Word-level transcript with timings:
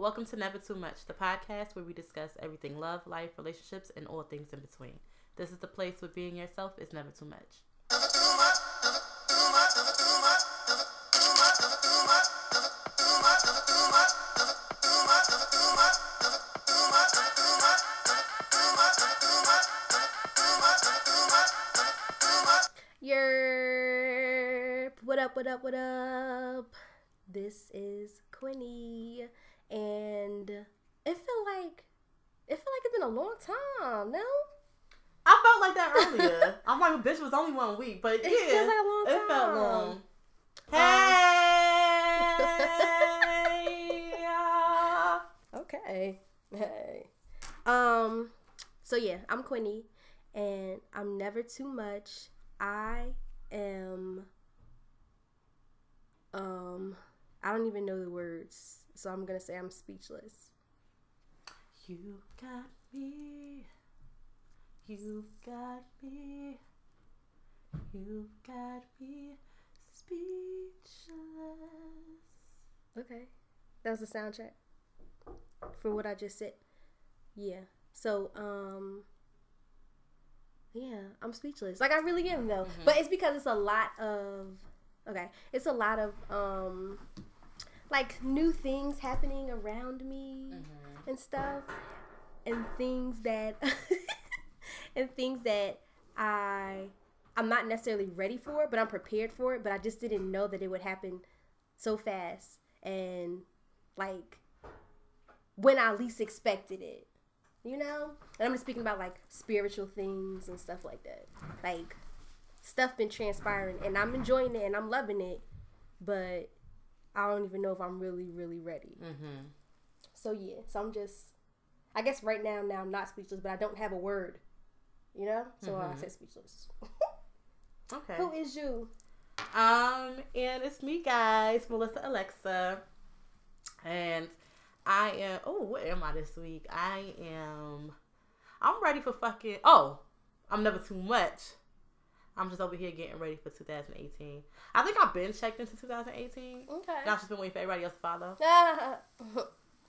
Welcome 0.00 0.24
to 0.24 0.36
Never 0.36 0.56
Too 0.56 0.76
Much, 0.76 1.04
the 1.04 1.12
podcast 1.12 1.76
where 1.76 1.84
we 1.84 1.92
discuss 1.92 2.30
everything 2.40 2.80
love, 2.80 3.06
life, 3.06 3.32
relationships, 3.36 3.92
and 3.94 4.06
all 4.06 4.22
things 4.22 4.50
in 4.50 4.60
between. 4.60 4.98
This 5.36 5.52
is 5.52 5.58
the 5.58 5.66
place 5.66 6.00
where 6.00 6.08
being 6.08 6.36
yourself 6.36 6.72
is 6.78 6.94
never 6.94 7.10
too 7.10 7.26
much. 7.26 7.60
Yerp. 23.04 24.92
What 25.04 25.18
up, 25.18 25.36
what 25.36 25.46
up, 25.46 25.62
what 25.62 25.74
up? 25.74 26.74
This 27.28 27.70
is 27.74 28.22
Quinny, 28.32 29.28
and 29.70 30.50
it 30.50 30.66
felt 31.04 31.46
like 31.46 31.84
it 32.48 32.56
felt 32.56 32.66
like 32.66 32.82
it's 32.84 32.94
been 32.98 33.02
a 33.02 33.08
long 33.08 33.34
time, 33.40 34.10
no? 34.12 34.24
I 35.26 35.40
felt 35.44 35.60
like 35.60 35.74
that 35.76 35.92
earlier. 35.94 36.56
I'm 36.66 36.80
like, 36.80 37.02
bitch, 37.04 37.20
it 37.20 37.22
was 37.22 37.32
only 37.32 37.52
one 37.52 37.78
week, 37.78 38.02
but 38.02 38.14
It 38.24 38.24
yeah, 38.24 38.50
feels 38.50 38.66
like 38.66 38.78
a 38.78 38.82
long 38.88 39.04
it 39.06 39.10
felt 39.28 39.28
time. 39.28 39.54
long. 39.54 40.02
Hey, 40.70 42.26
Okay. 45.54 46.20
Hey. 46.54 47.06
Um, 47.66 48.30
so 48.82 48.96
yeah, 48.96 49.18
I'm 49.28 49.42
Quinny, 49.42 49.84
and 50.34 50.80
I'm 50.94 51.18
never 51.18 51.42
too 51.42 51.66
much. 51.68 52.28
I 52.60 53.06
am 53.52 54.24
um 56.34 56.96
I 57.42 57.52
don't 57.52 57.66
even 57.66 57.84
know 57.86 57.98
the 58.00 58.10
words, 58.10 58.79
so 58.94 59.10
I'm 59.10 59.24
gonna 59.24 59.40
say 59.40 59.56
I'm 59.56 59.70
speechless. 59.70 60.50
you 61.86 62.18
got 62.40 62.66
me. 62.92 63.66
You 64.86 65.24
got 65.44 65.84
me. 66.02 66.58
You 67.92 68.28
got 68.46 68.84
me 69.00 69.36
speechless. 69.94 70.20
Okay. 72.98 73.28
That 73.82 73.90
was 73.90 74.00
the 74.00 74.06
soundtrack 74.06 74.52
for 75.80 75.94
what 75.94 76.06
I 76.06 76.14
just 76.14 76.38
said. 76.38 76.54
Yeah. 77.34 77.60
So, 77.92 78.30
um 78.36 79.02
yeah, 80.72 81.00
I'm 81.20 81.32
speechless. 81.32 81.80
Like 81.80 81.92
I 81.92 81.98
really 81.98 82.28
am 82.28 82.46
though. 82.46 82.66
But 82.84 82.96
it's 82.98 83.08
because 83.08 83.36
it's 83.36 83.46
a 83.46 83.54
lot 83.54 83.90
of 83.98 84.46
okay, 85.08 85.28
it's 85.52 85.66
a 85.66 85.72
lot 85.72 85.98
of 85.98 86.14
um 86.30 86.98
like 87.90 88.22
new 88.22 88.52
things 88.52 88.98
happening 88.98 89.50
around 89.50 90.04
me 90.04 90.50
mm-hmm. 90.52 91.08
and 91.08 91.18
stuff 91.18 91.64
and 92.46 92.64
things 92.78 93.20
that 93.22 93.56
and 94.96 95.14
things 95.16 95.42
that 95.42 95.80
I 96.16 96.86
I'm 97.36 97.48
not 97.48 97.66
necessarily 97.66 98.10
ready 98.14 98.36
for, 98.36 98.66
but 98.68 98.78
I'm 98.78 98.86
prepared 98.86 99.32
for 99.32 99.54
it, 99.54 99.62
but 99.62 99.72
I 99.72 99.78
just 99.78 100.00
didn't 100.00 100.30
know 100.30 100.46
that 100.46 100.62
it 100.62 100.68
would 100.68 100.82
happen 100.82 101.20
so 101.76 101.96
fast 101.96 102.58
and 102.82 103.38
like 103.96 104.38
when 105.56 105.78
I 105.78 105.92
least 105.92 106.20
expected 106.20 106.82
it. 106.82 107.06
You 107.62 107.76
know? 107.76 108.12
And 108.38 108.46
I'm 108.46 108.52
just 108.52 108.64
speaking 108.64 108.80
about 108.80 108.98
like 108.98 109.16
spiritual 109.28 109.86
things 109.86 110.48
and 110.48 110.58
stuff 110.58 110.84
like 110.84 111.02
that. 111.04 111.26
Like 111.62 111.96
stuff 112.62 112.96
been 112.96 113.08
transpiring 113.08 113.76
and 113.84 113.98
I'm 113.98 114.14
enjoying 114.14 114.54
it 114.54 114.64
and 114.64 114.74
I'm 114.74 114.88
loving 114.88 115.20
it, 115.20 115.42
but 116.00 116.50
I 117.14 117.28
don't 117.28 117.44
even 117.44 117.62
know 117.62 117.72
if 117.72 117.80
I'm 117.80 117.98
really, 117.98 118.30
really 118.30 118.60
ready. 118.60 118.96
Mm-hmm. 119.02 119.46
So 120.14 120.32
yeah, 120.32 120.60
so 120.66 120.80
I'm 120.80 120.92
just 120.92 121.32
I 121.94 122.02
guess 122.02 122.22
right 122.22 122.42
now 122.42 122.62
now 122.62 122.80
I'm 122.80 122.90
not 122.90 123.08
speechless, 123.08 123.40
but 123.40 123.50
I 123.50 123.56
don't 123.56 123.76
have 123.76 123.92
a 123.92 123.96
word. 123.96 124.38
You 125.18 125.26
know? 125.26 125.44
So 125.64 125.76
I 125.76 125.94
said 125.96 126.12
speechless. 126.12 126.68
Okay. 127.92 128.14
Who 128.18 128.32
is 128.32 128.54
you? 128.54 128.88
Um, 129.54 130.12
and 130.34 130.62
it's 130.62 130.82
me, 130.82 131.02
guys, 131.02 131.68
Melissa 131.68 132.00
Alexa, 132.04 132.78
and 133.84 134.28
I 134.86 135.10
am. 135.10 135.40
Oh, 135.44 135.62
what 135.62 135.84
am 135.84 136.02
I 136.02 136.12
this 136.12 136.36
week? 136.36 136.66
I 136.70 137.14
am. 137.20 137.92
I'm 138.62 138.82
ready 138.82 139.00
for 139.00 139.12
fucking. 139.12 139.56
Oh, 139.64 139.98
I'm 140.50 140.62
never 140.62 140.78
too 140.78 140.94
much. 140.94 141.40
I'm 142.36 142.48
just 142.48 142.60
over 142.60 142.76
here 142.76 142.90
getting 142.90 143.18
ready 143.18 143.36
for 143.36 143.50
2018. 143.50 144.42
I 144.74 144.82
think 144.82 144.96
I've 145.02 145.12
been 145.12 145.32
checked 145.32 145.60
into 145.60 145.76
2018. 145.76 146.62
Okay. 146.70 146.92
I've 147.00 147.04
just 147.18 147.28
been 147.28 147.38
waiting 147.38 147.52
for 147.52 147.58
everybody 147.58 147.84
else 147.84 147.94
to 147.94 148.00
follow. 148.00 148.36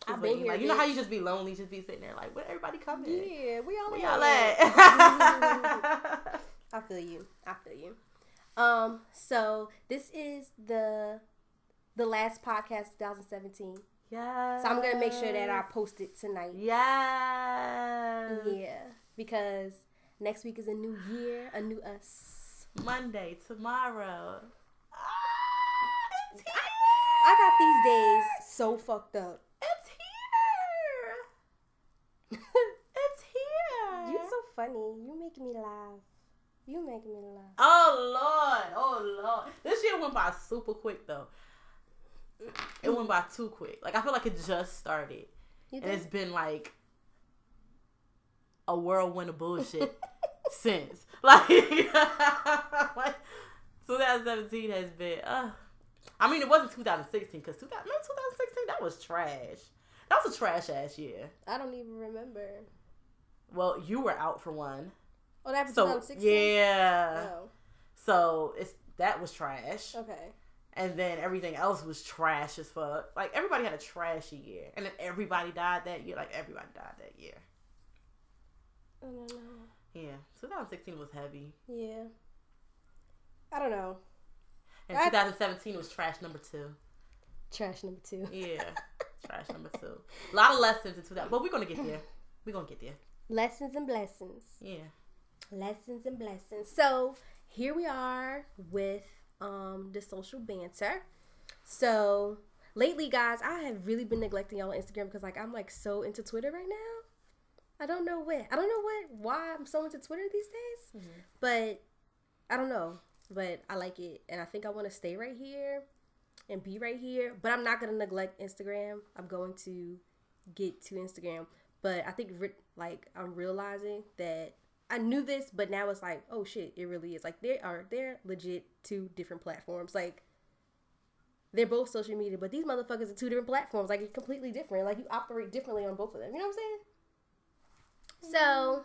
I've 0.08 0.22
been 0.22 0.22
waiting. 0.22 0.38
here. 0.40 0.52
Like, 0.54 0.62
you 0.62 0.68
know 0.68 0.78
how 0.78 0.86
you 0.86 0.96
just 0.96 1.10
be 1.10 1.20
lonely, 1.20 1.56
just 1.56 1.70
be 1.70 1.82
sitting 1.82 2.02
there 2.02 2.16
like, 2.16 2.36
where 2.36 2.46
everybody 2.48 2.80
coming? 2.80 3.12
Yeah, 3.12 3.60
we 3.62 3.78
all 3.78 3.92
Where 3.92 4.00
y'all 4.00 4.24
at? 4.24 4.56
I 6.74 6.80
feel 6.88 7.00
you. 7.00 7.26
I 7.46 7.54
feel 7.64 7.78
you. 7.78 7.96
Um, 8.62 9.02
so 9.14 9.70
this 9.88 10.10
is 10.14 10.48
the 10.68 11.20
the 11.96 12.06
last 12.06 12.44
podcast 12.44 12.98
2017. 12.98 13.78
yeah. 14.10 14.62
So 14.62 14.68
I'm 14.70 14.82
gonna 14.82 15.00
make 15.00 15.14
sure 15.14 15.32
that 15.32 15.50
I 15.50 15.62
post 15.70 16.02
it 16.02 16.20
tonight. 16.20 16.52
Yeah. 16.56 18.38
Yeah. 18.46 18.80
Because 19.18 19.74
next 20.22 20.44
week 20.46 20.60
is 20.60 20.68
a 20.68 20.74
new 20.74 20.96
year, 21.12 21.50
a 21.54 21.62
new 21.62 21.82
us. 21.82 22.68
Monday, 22.86 23.38
tomorrow. 23.48 24.40
Ah, 24.94 26.32
it's 26.34 26.42
here. 26.42 26.54
I 27.26 27.36
got 27.38 27.54
these 27.60 27.82
days 27.92 28.24
so 28.48 28.78
fucked 28.78 29.16
up. 29.18 29.42
It's 29.62 29.90
here. 32.30 32.40
it's 32.96 33.24
here. 33.24 34.12
You're 34.12 34.30
so 34.30 34.42
funny. 34.56 34.74
You 34.74 35.20
make 35.20 35.38
me 35.38 35.54
laugh. 35.60 36.00
You 36.66 36.86
make 36.86 37.06
me 37.06 37.20
laugh. 37.36 37.52
oh 37.58 38.12
Lord, 38.14 38.74
oh 38.78 39.22
Lord. 39.24 39.52
This 39.64 39.84
year 39.84 40.00
went 40.00 40.14
by 40.14 40.32
super 40.48 40.74
quick 40.74 41.06
though. 41.08 41.28
It 42.82 42.96
went 42.96 43.10
by 43.10 43.24
too 43.36 43.50
quick. 43.50 43.80
Like 43.84 43.96
I 43.96 44.02
feel 44.02 44.14
like 44.14 44.26
it 44.28 44.40
just 44.46 44.78
started, 44.80 45.26
and 45.74 45.84
it's 45.84 46.06
been 46.06 46.32
like 46.32 46.72
a 48.74 48.78
whirlwind 48.78 49.30
of 49.30 49.38
bullshit 49.38 49.98
since. 50.52 51.06
Like, 51.24 51.48
like 52.98 53.16
2017 53.88 54.72
has 54.72 54.90
been. 54.92 55.20
Uh, 55.20 55.52
I 56.20 56.32
mean, 56.32 56.42
it 56.42 56.50
wasn't 56.50 56.72
2016 56.72 57.40
because 57.42 57.58
2000, 57.58 57.70
remember 57.78 58.04
2016 58.04 58.64
that 58.68 58.82
was 58.82 59.04
trash. 59.04 59.60
That 60.10 60.20
was 60.26 60.34
a 60.34 60.38
trash 60.38 60.70
ass 60.70 60.98
year. 60.98 61.30
I 61.48 61.60
don't 61.60 61.74
even 61.76 61.96
remember. 61.98 62.48
Well, 63.54 63.84
you 63.86 64.02
were 64.02 64.18
out 64.18 64.42
for 64.42 64.52
one, 64.52 64.92
Oh, 65.46 65.52
that 65.52 65.66
was 65.68 65.76
so 65.76 65.86
2016. 65.86 66.56
yeah. 66.56 67.28
Oh, 67.34 67.50
So 67.96 68.54
it's 68.58 68.74
that 68.98 69.22
was 69.22 69.32
trash, 69.32 69.94
okay. 69.96 70.30
and 70.74 70.98
then 70.98 71.18
everything 71.20 71.56
else 71.56 71.84
was 71.86 72.02
trash 72.04 72.58
as 72.60 72.68
fuck. 72.70 73.12
Like 73.16 73.32
everybody 73.36 73.64
had 73.64 73.74
a 73.74 73.78
trashy 73.78 74.38
year, 74.38 74.66
and 74.76 74.86
then 74.86 74.94
everybody 75.00 75.52
died 75.52 75.84
that 75.86 76.06
year. 76.08 76.16
Like 76.16 76.32
everybody 76.34 76.68
died 76.74 76.96
that 77.00 77.20
year. 77.20 77.36
I 79.02 79.06
don't 79.08 79.30
know. 79.34 79.38
Yeah, 79.94 80.16
2016 80.40 80.98
was 80.98 81.10
heavy, 81.12 81.52
Yeah. 81.68 82.04
I 83.52 83.60
don't 83.60 83.72
know. 83.72 83.98
and 84.88 84.98
I- 84.98 85.06
2017 85.10 85.76
was 85.78 85.90
trash 85.90 86.22
number 86.22 86.38
two. 86.40 86.74
Trash 87.52 87.84
number 87.84 88.00
two. 88.02 88.26
Yeah, 88.32 88.64
trash 89.26 89.50
number 89.50 89.70
two. 89.80 90.00
A 90.32 90.36
lot 90.36 90.54
of 90.54 90.60
lessons 90.60 90.98
in 90.98 91.04
2000, 91.04 91.30
but 91.30 91.42
we're 91.42 91.50
gonna 91.50 91.66
get 91.66 91.84
there. 91.86 92.00
We're 92.46 92.54
gonna 92.54 92.68
get 92.68 92.80
there. 92.80 92.94
Lessons 93.30 93.76
and 93.76 93.86
blessings. 93.86 94.44
Yeah. 94.62 94.88
Lessons 95.52 96.06
and 96.06 96.18
blessings. 96.18 96.70
So 96.74 97.16
here 97.48 97.74
we 97.76 97.86
are 97.86 98.46
with 98.72 99.04
um 99.42 99.90
the 99.92 100.02
social 100.02 100.40
banter. 100.40 101.04
So 101.66 102.38
lately, 102.76 103.10
guys, 103.10 103.40
I 103.44 103.60
have 103.64 103.86
really 103.86 104.06
been 104.06 104.22
neglecting 104.22 104.60
y'all 104.60 104.72
on 104.72 104.78
Instagram 104.78 105.06
because 105.06 105.24
like 105.24 105.38
I'm 105.38 105.52
like 105.52 105.70
so 105.70 106.04
into 106.04 106.24
Twitter 106.24 106.52
right 106.52 106.68
now. 106.70 107.01
I 107.82 107.88
don't 107.88 108.06
know 108.06 108.20
what. 108.20 108.46
I 108.52 108.56
don't 108.56 108.70
know 108.70 108.82
what 108.82 109.06
why 109.34 109.56
I'm 109.58 109.66
so 109.66 109.84
into 109.84 109.98
Twitter 109.98 110.24
these 110.32 110.48
days. 110.48 111.02
Mm-hmm. 111.02 111.20
But 111.40 111.82
I 112.50 112.58
don't 112.58 112.70
know. 112.70 113.00
But 113.32 113.64
I 113.70 113.76
like 113.76 113.98
it 113.98 114.22
and 114.30 114.40
I 114.40 114.46
think 114.46 114.66
I 114.66 114.70
want 114.70 114.88
to 114.88 114.94
stay 114.94 115.16
right 115.16 115.36
here 115.36 115.84
and 116.50 116.64
be 116.64 116.78
right 116.78 117.00
here. 117.00 117.34
But 117.42 117.52
I'm 117.52 117.64
not 117.64 117.80
gonna 117.80 117.94
neglect 117.94 118.40
Instagram. 118.40 119.00
I'm 119.18 119.28
going 119.28 119.54
to 119.66 119.98
get 120.54 120.82
to 120.86 120.96
Instagram. 120.96 121.48
But 121.82 122.06
I 122.08 122.12
think 122.12 122.34
re- 122.38 122.50
like 122.78 123.10
I'm 123.16 123.34
realizing 123.34 124.04
that 124.18 124.54
I 124.92 125.00
knew 125.00 125.24
this, 125.24 125.50
but 125.52 125.72
now 125.72 125.90
it's 125.90 126.04
like, 126.04 126.22
oh 126.30 126.44
shit, 126.44 126.74
it 126.76 126.86
really 126.86 127.16
is. 127.16 127.24
Like 127.24 127.42
they 127.42 127.60
are 127.60 127.86
they're 127.90 128.20
legit 128.26 128.66
two 128.84 129.10
different 129.16 129.42
platforms. 129.42 129.96
Like 129.96 130.22
they're 131.54 131.66
both 131.66 131.90
social 131.90 132.16
media, 132.16 132.38
but 132.38 132.52
these 132.52 132.66
motherfuckers 132.66 133.12
are 133.12 133.16
two 133.16 133.30
different 133.30 133.48
platforms. 133.48 133.90
Like 133.90 134.02
it's 134.02 134.14
completely 134.14 134.52
different. 134.52 134.86
Like 134.86 135.00
you 135.00 135.06
operate 135.10 135.52
differently 135.52 135.86
on 135.86 135.96
both 135.96 136.14
of 136.14 136.22
them. 136.22 136.32
You 136.32 136.40
know 136.40 136.46
what 136.48 136.54
I'm 136.54 136.60
saying? 136.60 136.78
So 138.22 138.84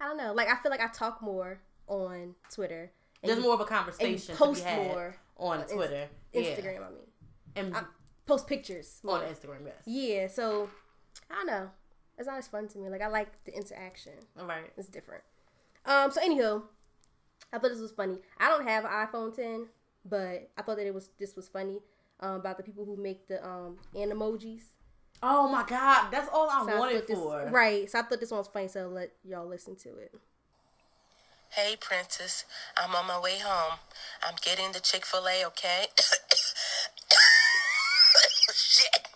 I 0.00 0.06
don't 0.06 0.16
know. 0.16 0.32
Like 0.32 0.48
I 0.48 0.56
feel 0.62 0.70
like 0.70 0.80
I 0.80 0.88
talk 0.88 1.22
more 1.22 1.60
on 1.86 2.34
Twitter. 2.52 2.90
There's 3.22 3.38
you- 3.38 3.44
more 3.44 3.54
of 3.54 3.60
a 3.60 3.64
conversation 3.64 4.36
post 4.36 4.64
more 4.64 5.16
on 5.36 5.60
Inst- 5.62 5.74
Twitter. 5.74 6.08
Instagram. 6.34 6.86
I 6.86 6.90
mean, 6.90 7.06
And 7.56 7.74
I'm- 7.74 7.88
post 8.26 8.46
pictures 8.46 9.00
on 9.06 9.22
Instagram. 9.22 9.64
Yes. 9.66 9.82
Yeah, 9.86 10.26
so 10.28 10.70
I 11.30 11.34
don't 11.34 11.46
know. 11.46 11.70
It's 12.18 12.26
not 12.26 12.38
as 12.38 12.48
fun 12.48 12.68
to 12.68 12.78
me. 12.78 12.88
Like 12.88 13.02
I 13.02 13.06
like 13.08 13.44
the 13.44 13.54
interaction. 13.54 14.12
All 14.38 14.46
right. 14.46 14.72
It's 14.76 14.88
different. 14.88 15.22
Um. 15.84 16.10
So 16.10 16.20
anywho, 16.20 16.62
I 17.52 17.58
thought 17.58 17.70
this 17.70 17.80
was 17.80 17.92
funny. 17.92 18.20
I 18.38 18.48
don't 18.48 18.66
have 18.66 18.84
an 18.84 18.90
iPhone 18.90 19.34
10, 19.34 19.68
but 20.04 20.50
I 20.56 20.62
thought 20.62 20.76
that 20.76 20.86
it 20.86 20.94
was 20.94 21.10
this 21.18 21.34
was 21.36 21.48
funny 21.48 21.80
um, 22.20 22.34
about 22.36 22.56
the 22.56 22.62
people 22.62 22.84
who 22.84 22.96
make 22.96 23.26
the 23.28 23.44
um 23.46 23.78
animojis. 23.94 24.62
Oh 25.22 25.48
my 25.48 25.64
god, 25.66 26.10
that's 26.10 26.28
all 26.32 26.48
I 26.48 26.64
So 26.64 26.72
I 26.72 26.78
wanted 26.78 26.98
thought 26.98 27.06
this, 27.08 27.18
for. 27.18 27.48
Right. 27.50 27.90
So 27.90 27.98
I 27.98 28.02
thought 28.02 28.20
this 28.20 28.30
one 28.30 28.38
was 28.38 28.48
funny. 28.48 28.68
So 28.68 28.84
I 28.84 28.86
let 28.86 29.12
y'all 29.24 29.46
listen 29.46 29.74
to 29.76 29.88
it. 29.96 30.14
Hey, 31.50 31.76
Princess. 31.80 32.44
I'm 32.76 32.94
on 32.94 33.06
my 33.06 33.18
way 33.20 33.38
home. 33.42 33.78
I'm 34.22 34.34
getting 34.42 34.72
the 34.72 34.80
Chick 34.80 35.04
fil 35.06 35.26
A, 35.26 35.44
okay? 35.46 35.86
Shit. 38.54 39.08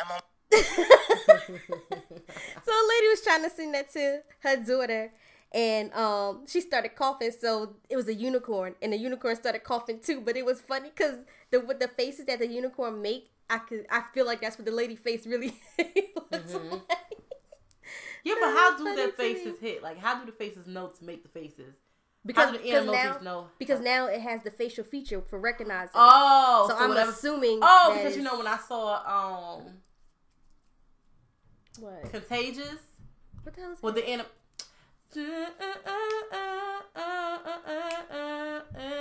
I'm 0.00 0.10
on. 0.12 0.20
So 2.64 2.72
a 2.72 2.84
lady 2.88 3.08
was 3.08 3.22
trying 3.22 3.42
to 3.44 3.50
send 3.50 3.74
that 3.74 3.90
to 3.94 4.20
her 4.40 4.56
daughter, 4.56 5.10
and 5.52 5.92
um, 5.94 6.46
she 6.46 6.60
started 6.60 6.94
coughing. 6.94 7.30
So 7.30 7.76
it 7.88 7.96
was 7.96 8.08
a 8.08 8.14
unicorn, 8.14 8.74
and 8.82 8.92
the 8.92 8.98
unicorn 8.98 9.36
started 9.36 9.64
coughing 9.64 10.00
too. 10.00 10.20
But 10.20 10.36
it 10.36 10.44
was 10.44 10.60
funny 10.60 10.90
because 10.94 11.24
the 11.50 11.60
with 11.60 11.80
the 11.80 11.88
faces 11.88 12.26
that 12.26 12.40
the 12.40 12.46
unicorn 12.46 13.00
make, 13.00 13.30
I 13.50 13.58
could 13.58 13.86
I 13.90 14.02
feel 14.12 14.26
like 14.26 14.40
that's 14.40 14.58
what 14.58 14.66
the 14.66 14.72
lady 14.72 14.96
face 14.96 15.26
really 15.26 15.54
looks 16.30 16.54
like. 16.54 16.82
Yeah, 18.24 18.34
but 18.40 18.50
how 18.50 18.76
do 18.76 18.94
their 18.94 19.08
faces 19.10 19.58
hit? 19.58 19.82
Like, 19.82 19.98
how 19.98 20.18
do 20.18 20.26
the 20.26 20.32
faces 20.32 20.66
know 20.66 20.88
to 20.88 21.04
make 21.04 21.22
the 21.22 21.28
faces? 21.28 21.74
Because, 22.26 22.52
the 22.52 22.58
because 22.58 22.86
now 22.86 23.18
know? 23.22 23.46
because 23.58 23.80
now 23.80 24.06
it 24.06 24.20
has 24.20 24.42
the 24.42 24.50
facial 24.50 24.84
feature 24.84 25.22
for 25.22 25.38
recognizing. 25.38 25.92
Oh, 25.94 26.66
so, 26.68 26.74
so, 26.76 26.82
I'm 26.82 26.90
whatever. 26.90 27.10
assuming. 27.10 27.60
Oh, 27.62 27.94
because 27.96 28.16
you 28.16 28.22
know 28.22 28.36
when 28.36 28.46
I 28.46 28.58
saw 28.58 29.56
um 29.56 29.78
what? 31.78 32.10
Contagious 32.10 32.80
What 33.44 33.54
the 33.54 33.60
hell 33.62 33.72
is 33.72 33.82
with 33.82 33.94
that? 33.94 34.04
the 34.04 34.10
anim. 34.10 34.26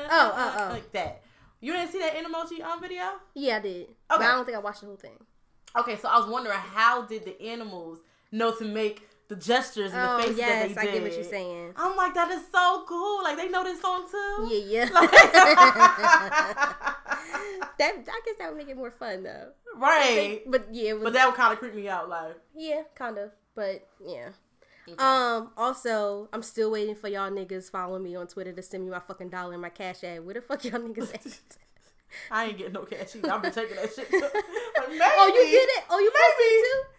Oh, 0.10 0.34
oh, 0.36 0.56
oh. 0.58 0.70
Like 0.74 0.92
that. 0.94 1.22
You 1.60 1.74
didn't 1.74 1.92
see 1.92 2.00
that 2.00 2.14
emoji 2.16 2.64
on 2.64 2.74
um, 2.74 2.82
video? 2.82 3.04
Yeah, 3.34 3.58
I 3.58 3.60
did. 3.60 3.88
But 4.08 4.16
Okay. 4.18 4.26
I 4.26 4.32
don't 4.36 4.46
think 4.46 4.58
I 4.58 4.62
watched 4.62 4.82
the 4.82 4.88
whole 4.88 4.96
thing. 4.96 5.18
Okay, 5.76 5.96
so 5.98 6.08
I 6.08 6.18
was 6.20 6.28
wondering 6.30 6.58
how 6.58 7.04
did 7.04 7.26
the 7.26 7.40
animals 7.42 8.00
know 8.32 8.56
to 8.56 8.66
make 8.66 9.08
the 9.28 9.36
gestures 9.36 9.92
and 9.92 10.02
Oh 10.02 10.18
the 10.18 10.24
faces 10.24 10.38
yes, 10.38 10.74
that 10.74 10.80
I 10.82 10.86
they 10.86 10.92
did? 10.92 10.94
get 10.94 11.04
what 11.04 11.14
you're 11.14 11.24
saying. 11.30 11.74
I'm 11.76 11.96
like, 11.98 12.14
that 12.14 12.32
is 12.32 12.44
so 12.52 12.86
cool. 12.88 13.24
Like 13.24 13.38
they 13.38 13.50
know 13.50 13.64
this 13.64 13.82
song 13.82 14.06
too. 14.10 14.48
Yeah, 14.50 14.86
yeah. 14.86 14.90
that 17.78 17.94
I 18.08 18.22
guess 18.26 18.36
that 18.40 18.50
would 18.50 18.58
make 18.58 18.70
it 18.70 18.78
more 18.78 18.92
fun 18.92 19.24
though. 19.24 19.50
right. 19.76 20.42
But 20.48 20.68
yeah, 20.74 20.92
it 20.92 20.94
was, 20.96 21.04
But 21.04 21.14
that 21.14 21.26
would 21.28 21.36
kind 21.36 21.54
of 21.54 21.60
creep 21.60 21.76
me 21.76 21.90
out. 21.90 22.08
Like, 22.10 22.38
yeah, 22.56 22.84
kind 22.96 23.18
of. 23.18 23.32
But 23.56 23.88
yeah. 24.06 24.30
Um. 24.98 25.52
Also, 25.58 26.30
I'm 26.34 26.44
still 26.44 26.72
waiting 26.72 26.96
for 26.96 27.08
y'all 27.08 27.30
niggas 27.30 27.70
following 27.70 28.04
me 28.04 28.16
on 28.16 28.28
Twitter 28.28 28.54
to 28.54 28.62
send 28.62 28.84
me 28.86 28.92
my 28.92 29.00
fucking 29.00 29.30
dollar 29.30 29.54
and 29.54 29.62
my 29.62 29.70
cash 29.70 30.04
app. 30.04 30.24
Where 30.24 30.36
the 30.36 30.42
fuck 30.42 30.64
y'all 30.66 30.80
niggas 30.80 31.14
at? 31.14 31.26
I 32.32 32.46
ain't 32.46 32.58
getting 32.58 32.74
no 32.74 32.84
cash 32.84 33.16
either. 33.16 33.32
I've 33.32 33.42
been 33.42 33.52
taking 33.52 33.76
that 33.76 33.94
shit. 33.94 34.10
Too. 34.10 34.22
Like, 34.78 34.90
maybe, 34.90 35.02
oh, 35.04 35.28
you 35.28 35.52
did 35.52 35.70
it. 35.70 35.84
Oh, 35.90 36.00
you 36.00 36.12
posted 36.12 36.46
it 36.46 36.64
too. 36.64 36.90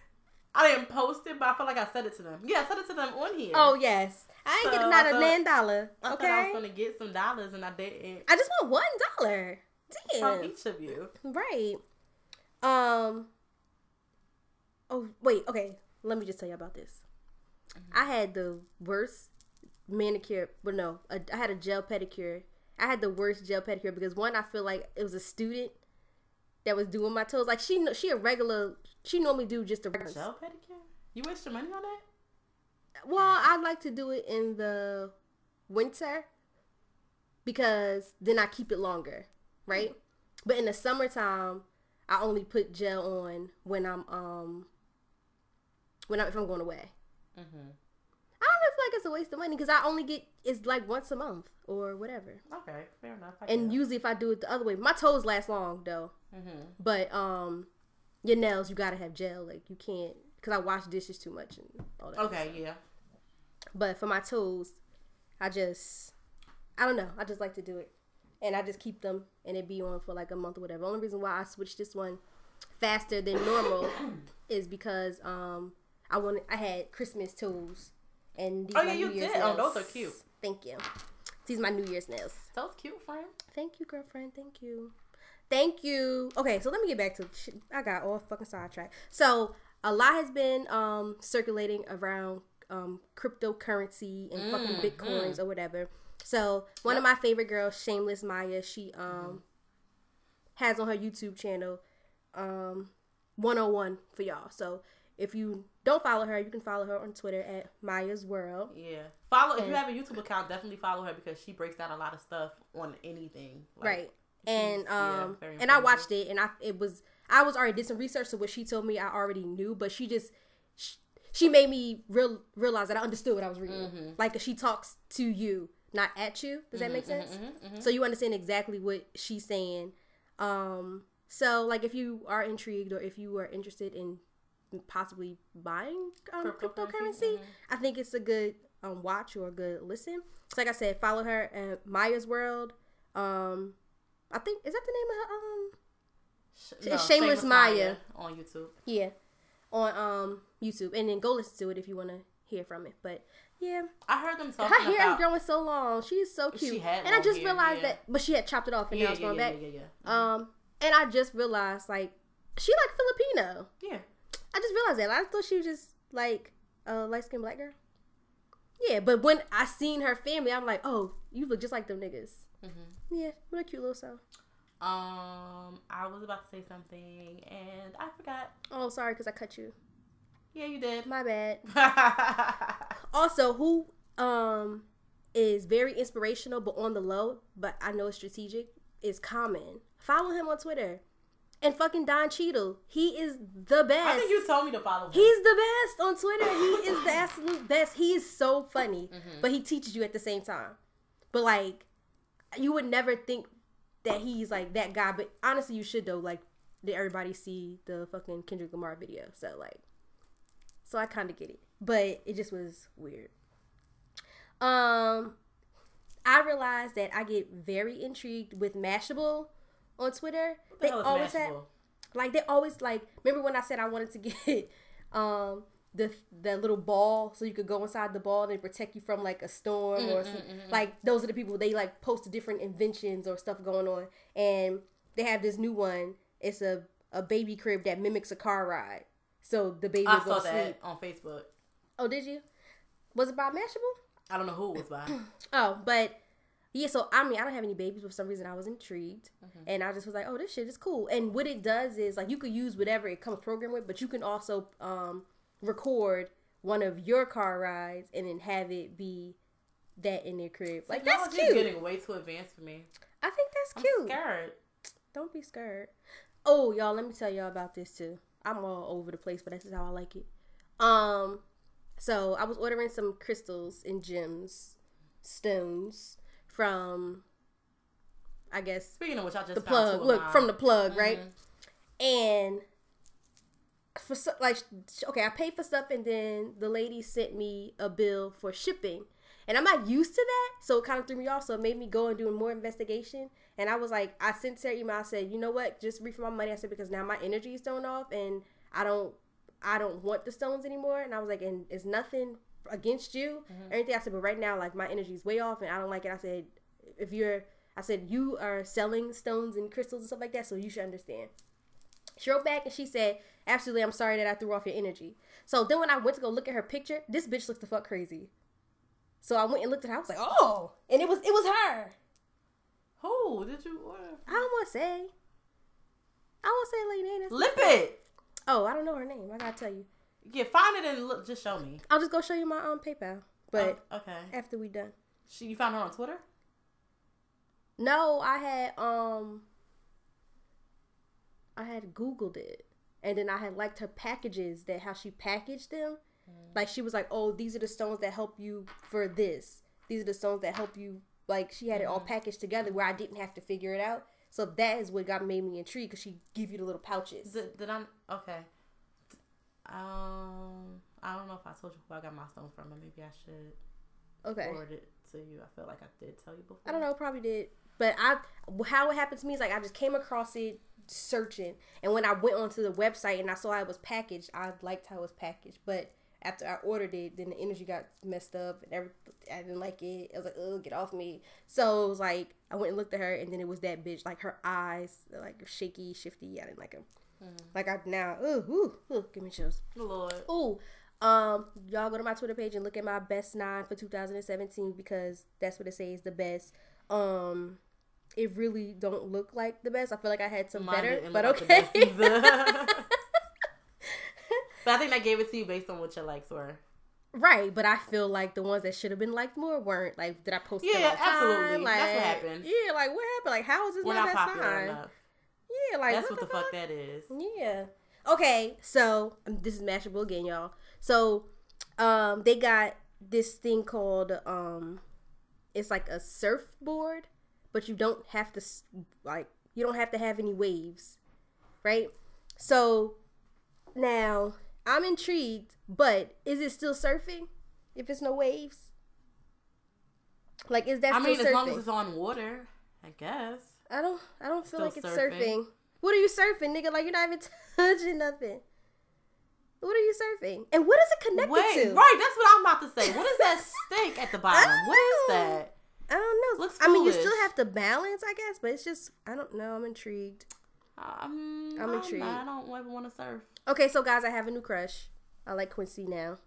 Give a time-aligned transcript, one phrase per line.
[0.54, 2.40] I didn't post it, but I feel like I said it to them.
[2.44, 3.52] Yeah, I said it to them on here.
[3.54, 5.90] Oh yes, I ain't So, getting not I a nan dollar.
[6.02, 8.24] I thought I was gonna get some dollars, and I didn't.
[8.28, 8.82] I just want one
[9.18, 9.60] dollar.
[10.12, 11.08] Damn, From each of you.
[11.22, 11.76] Right.
[12.62, 13.26] Um.
[14.90, 15.44] Oh wait.
[15.48, 15.76] Okay.
[16.02, 17.00] Let me just tell you about this.
[17.92, 19.30] I had the worst
[19.88, 20.50] manicure.
[20.62, 22.42] But no, a, I had a gel pedicure.
[22.78, 25.72] I had the worst gel pedicure because one, I feel like it was a student
[26.64, 27.46] that was doing my toes.
[27.46, 28.76] Like she, she a regular.
[29.04, 30.12] She normally do just a regular.
[30.12, 30.82] Gel pedicure?
[31.14, 32.00] You waste your money on that?
[33.06, 35.10] Well, I like to do it in the
[35.68, 36.24] winter
[37.44, 39.26] because then I keep it longer,
[39.66, 39.94] right?
[40.44, 41.62] But in the summertime,
[42.08, 44.66] I only put gel on when I'm um
[46.06, 46.90] when I if I'm going away.
[47.38, 47.68] Mm-hmm.
[48.40, 50.88] I don't feel like it's a waste of money because I only get it's like
[50.88, 52.34] once a month or whatever.
[52.62, 53.34] Okay, fair enough.
[53.42, 53.74] I And guess.
[53.74, 56.10] usually if I do it the other way, my toes last long though.
[56.34, 56.66] Mhm.
[56.78, 57.66] But um,
[58.22, 59.44] your nails you gotta have gel.
[59.44, 62.20] Like you can't because I wash dishes too much and all that.
[62.20, 62.74] Okay, yeah.
[63.74, 64.72] But for my toes,
[65.40, 66.12] I just
[66.78, 67.10] I don't know.
[67.18, 67.90] I just like to do it.
[68.40, 70.84] And I just keep them and it be on for like a month or whatever.
[70.84, 72.18] Only reason why I switched this one
[72.80, 73.88] faster than normal
[74.48, 75.72] is because um
[76.10, 77.92] I wanted I had Christmas tools
[78.36, 79.42] and these Oh, yeah, you Year's did.
[79.42, 80.14] Oh, those are cute.
[80.42, 80.76] Thank you.
[81.46, 82.34] These are my New Year's nails.
[82.56, 83.26] Was cute, friend.
[83.54, 84.34] Thank you, girlfriend.
[84.34, 84.92] Thank you.
[85.50, 86.30] Thank you.
[86.36, 87.28] Okay, so let me get back to
[87.74, 88.94] I got all fucking sidetracked.
[89.10, 95.88] So a lot has been um circulating around um cryptocurrency and fucking bitcoins or whatever.
[96.22, 99.42] So one of my favorite girls, Shameless Maya, she um
[100.54, 101.80] has on her YouTube channel
[102.34, 102.90] um
[103.36, 104.50] 101 for y'all.
[104.50, 104.82] So
[105.18, 108.70] if you don't follow her, you can follow her on Twitter at Maya's World.
[108.76, 109.02] Yeah.
[109.28, 111.96] Follow if you have a YouTube account, definitely follow her because she breaks down a
[111.96, 113.64] lot of stuff on anything.
[113.76, 114.10] Like, right
[114.46, 117.72] and she's- yeah, um and i watched it and i it was i was already
[117.72, 120.30] did some research so what she told me i already knew but she just
[120.76, 120.94] she,
[121.32, 124.10] she made me real realize that i understood what i was reading Mm-hmm.
[124.16, 128.04] like she talks to you not at you does that make sense mm-hmm, so you
[128.04, 129.90] understand exactly what she's saying
[130.38, 134.18] um so like if you are intrigued or if you are interested in
[134.86, 137.40] possibly buying um, Cryptocurrency, cryptocurrency mhm.
[137.70, 141.00] i think it's a good um watch or a good listen so like i said
[141.00, 142.72] follow her at maya's world
[143.14, 143.74] um
[144.30, 145.70] I think is that the name of her um
[146.54, 147.96] Sh- It's Shameless Maya.
[148.16, 148.68] on YouTube.
[148.84, 149.10] yeah
[149.72, 152.86] on um YouTube and then go listen to it if you want to hear from
[152.86, 152.94] it.
[153.02, 153.24] But
[153.60, 155.12] yeah, I heard them talking her hair about.
[155.12, 156.02] is growing so long.
[156.02, 156.74] She's so cute.
[156.74, 157.88] She had and I just hair, realized yeah.
[157.88, 159.60] that, but she had chopped it off and yeah, now it's yeah, going yeah, back.
[159.60, 160.34] yeah, yeah, yeah.
[160.34, 160.48] Um,
[160.80, 162.12] and I just realized like
[162.58, 163.66] she like Filipino.
[163.82, 163.98] yeah.
[164.68, 165.10] Just realized that.
[165.10, 166.52] I thought she was just like
[166.86, 167.72] a light skinned black girl.
[168.86, 172.00] Yeah, but when I seen her family, I'm like, oh, you look just like them
[172.00, 172.30] niggas.
[172.64, 173.16] Mm-hmm.
[173.20, 174.18] Yeah, what a cute little soul.
[174.80, 178.52] Um, I was about to say something and I forgot.
[178.70, 179.72] Oh, sorry, because I cut you.
[180.54, 181.06] Yeah, you did.
[181.06, 181.58] My bad.
[183.14, 184.82] also who um
[185.34, 188.66] is very inspirational but on the low but i know it's strategic
[189.02, 191.00] is common follow him on twitter
[191.62, 192.78] and fucking Don Cheadle.
[192.86, 194.06] He is the best.
[194.06, 195.12] I think you told me to follow him.
[195.12, 196.50] He's the best on Twitter.
[196.52, 197.94] He is the absolute best.
[197.96, 199.40] He is so funny, Mm-hmm.
[199.42, 200.70] but he teaches you at the same time.
[201.32, 201.86] But like,
[202.56, 203.46] you would never think
[204.04, 205.12] that he's like that guy.
[205.12, 206.18] But honestly, you should though.
[206.18, 206.40] Like,
[206.84, 209.24] did everybody see the fucking Kendrick Lamar video?
[209.34, 209.80] So like,
[210.84, 213.28] so I kind of get it, but it just was weird.
[214.60, 215.34] Um,
[216.26, 219.46] I realized that I get very intrigued with Mashable
[219.98, 220.56] on Twitter.
[220.80, 221.52] The They always have
[222.14, 224.70] like they always like remember when I said I wanted to get
[225.12, 225.62] um
[225.94, 226.10] the
[226.42, 229.42] the little ball so you could go inside the ball and protect you from like
[229.42, 233.26] a storm Mm, or some, like those are the people they like post different inventions
[233.26, 234.06] or stuff going on.
[234.36, 234.80] And
[235.16, 236.14] they have this new one.
[236.40, 239.04] It's a a baby crib that mimics a car ride.
[239.42, 240.76] So the baby I saw to sleep.
[240.82, 241.42] on Facebook.
[241.98, 242.40] oh did you?
[243.14, 243.94] Was it by Mashable?
[244.30, 245.06] I don't know who it was by.
[245.54, 246.12] Oh, but
[246.72, 248.66] yeah, so I mean, I don't have any babies, but for some reason I was
[248.66, 249.64] intrigued, Mm-hmm.
[249.66, 252.16] and I just was like, "Oh, this shit is cool." And what it does is
[252.16, 255.22] like you could use whatever it comes programmed with, but you can also um,
[255.62, 256.28] record
[256.62, 259.36] one of your car rides and then have it be
[260.02, 260.84] that in their crib.
[260.88, 261.54] Like that's cute.
[261.54, 262.84] getting way too advanced for me.
[263.22, 264.08] I think that's I'm cute.
[264.08, 264.52] scared.
[265.14, 265.88] Don't be scared.
[266.46, 268.18] Oh, y'all, let me tell y'all about this too.
[268.44, 270.26] I'm all over the place, but this is how I like it.
[270.78, 271.40] Um,
[271.98, 274.76] so I was ordering some crystals and gems,
[275.22, 276.16] stones
[276.58, 277.22] from,
[278.52, 280.02] I guess Speaking of which, I just the plug.
[280.02, 281.20] Look from the plug, right?
[281.20, 282.04] Mm-hmm.
[282.04, 282.60] And
[283.96, 284.56] for like,
[285.08, 289.04] okay, I paid for stuff, and then the lady sent me a bill for shipping.
[289.46, 291.44] And I'm not used to that, so it kind of threw me off.
[291.44, 293.30] So it made me go and do more investigation.
[293.56, 294.96] And I was like, I sent her email.
[294.96, 295.80] I said, you know what?
[295.80, 296.50] Just refund my money.
[296.50, 299.14] I said because now my energy is thrown off, and I don't,
[299.62, 301.02] I don't want the stones anymore.
[301.02, 302.36] And I was like, and it's nothing
[302.70, 303.70] against you mm-hmm.
[303.70, 303.94] or anything.
[303.94, 306.04] I said, but right now, like my energy is way off, and I don't like
[306.04, 306.12] it.
[306.12, 306.44] I said,
[306.96, 307.44] if you're,
[307.76, 310.84] I said you are selling stones and crystals and stuff like that, so you should
[310.84, 311.28] understand.
[312.16, 315.16] She wrote back and she said, Absolutely, I'm sorry that I threw off your energy.
[315.46, 317.66] So then when I went to go look at her picture, this bitch looks the
[317.66, 318.28] fuck crazy.
[319.20, 319.96] So I went and looked at her.
[319.96, 321.92] I was like, oh, and it was it was her.
[322.98, 324.18] Who did you order?
[324.26, 325.06] I don't want to say.
[326.44, 327.28] I won't say lady name.
[327.30, 328.00] Lip it.
[328.46, 329.30] Oh, I don't know her name.
[329.32, 329.84] I gotta tell you.
[330.32, 331.26] Yeah, find it and look.
[331.26, 331.80] Just show me.
[331.90, 333.22] I'll just go show you my um PayPal.
[333.50, 334.16] But Oh, okay.
[334.32, 334.92] after we done.
[335.26, 336.18] She, you found her on Twitter?
[337.78, 339.42] No, I had um
[341.56, 342.64] I had Googled it.
[343.02, 345.98] And then I had liked her packages that how she packaged them.
[346.54, 349.62] Like she was like, Oh, these are the stones that help you for this.
[349.88, 352.86] These are the stones that help you like she had it all packaged together where
[352.86, 354.04] I didn't have to figure it out.
[354.30, 357.32] So that is what got made me intrigued because she give you the little pouches.
[357.32, 357.82] Did, did I?
[358.10, 358.38] Okay.
[359.68, 362.78] Um, I don't know if I told you who I got my stone from, but
[362.80, 363.52] maybe I should
[364.30, 364.44] Okay.
[364.44, 365.40] forward it to you.
[365.42, 366.58] I feel like I did tell you before.
[366.66, 367.48] I don't know, probably did.
[367.78, 368.16] But I
[368.66, 372.04] how it happened to me is like I just came across it searching and when
[372.04, 374.96] I went onto the website and I saw how it was packaged, I liked how
[374.96, 375.58] it was packaged.
[375.64, 378.90] But after I ordered it, then the energy got messed up and every
[379.32, 380.10] I didn't like it.
[380.12, 381.22] I was like, oh, get off me.
[381.46, 383.84] So it was like I went and looked at her and then it was that
[383.84, 386.40] bitch, like her eyes, like shaky, shifty.
[386.40, 386.84] I didn't like them.
[387.54, 389.60] Like I've now, ooh, ooh, ooh, give me chills.
[389.74, 390.14] Lord.
[390.30, 390.58] Ooh,
[391.00, 394.72] um, y'all go to my Twitter page and look at my best nine for 2017
[394.72, 396.52] because that's what it says the best.
[396.90, 397.58] Um,
[398.16, 399.92] it really don't look like the best.
[399.92, 401.92] I feel like I had some Mine better, but look like the okay.
[404.64, 406.58] but I think I gave it to you based on what your likes were.
[407.12, 409.96] right, but I feel like the ones that should have been liked more weren't.
[409.96, 410.64] Like, did I post?
[410.64, 411.64] Yeah, absolutely.
[411.64, 412.44] Like, That's what happened.
[412.44, 413.30] Yeah, like what happened?
[413.30, 414.90] Like, how is this We're my not best popular enough.
[415.70, 417.04] Yeah, like That's what, what the fuck that is.
[417.36, 417.64] Yeah.
[418.08, 420.52] Okay, so um, this is Mashable again, y'all.
[420.80, 421.26] So,
[421.78, 424.80] um, they got this thing called um,
[425.54, 427.08] it's like a surfboard,
[427.52, 428.40] but you don't have to
[429.04, 430.98] like you don't have to have any waves,
[431.62, 431.88] right?
[432.36, 432.94] So
[433.74, 434.34] now
[434.66, 437.28] I'm intrigued, but is it still surfing
[437.74, 438.70] if it's no waves?
[440.48, 441.26] Like, is that I mean, surfing?
[441.26, 442.46] as long as it's on water,
[442.84, 443.40] I guess.
[443.70, 445.20] I don't I don't feel Still like it's surfing.
[445.20, 445.46] surfing.
[445.80, 446.72] What are you surfing, nigga?
[446.72, 447.20] Like you're not even
[447.56, 448.40] touching nothing.
[449.60, 450.44] What are you surfing?
[450.52, 451.74] And what is it connected Wait, to?
[451.74, 451.96] right?
[451.98, 452.92] That's what I'm about to say.
[452.96, 454.50] What is that stake at the bottom?
[454.66, 455.54] What is that?
[455.90, 456.44] I don't know.
[456.44, 459.34] Looks I mean, you still have to balance, I guess, but it's just I don't
[459.36, 459.54] know.
[459.54, 460.26] I'm intrigued.
[460.76, 462.04] Um, I'm I'm intrigued.
[462.04, 463.22] I don't ever want to surf.
[463.48, 464.88] Okay, so guys, I have a new crush.
[465.26, 466.18] I like Quincy now.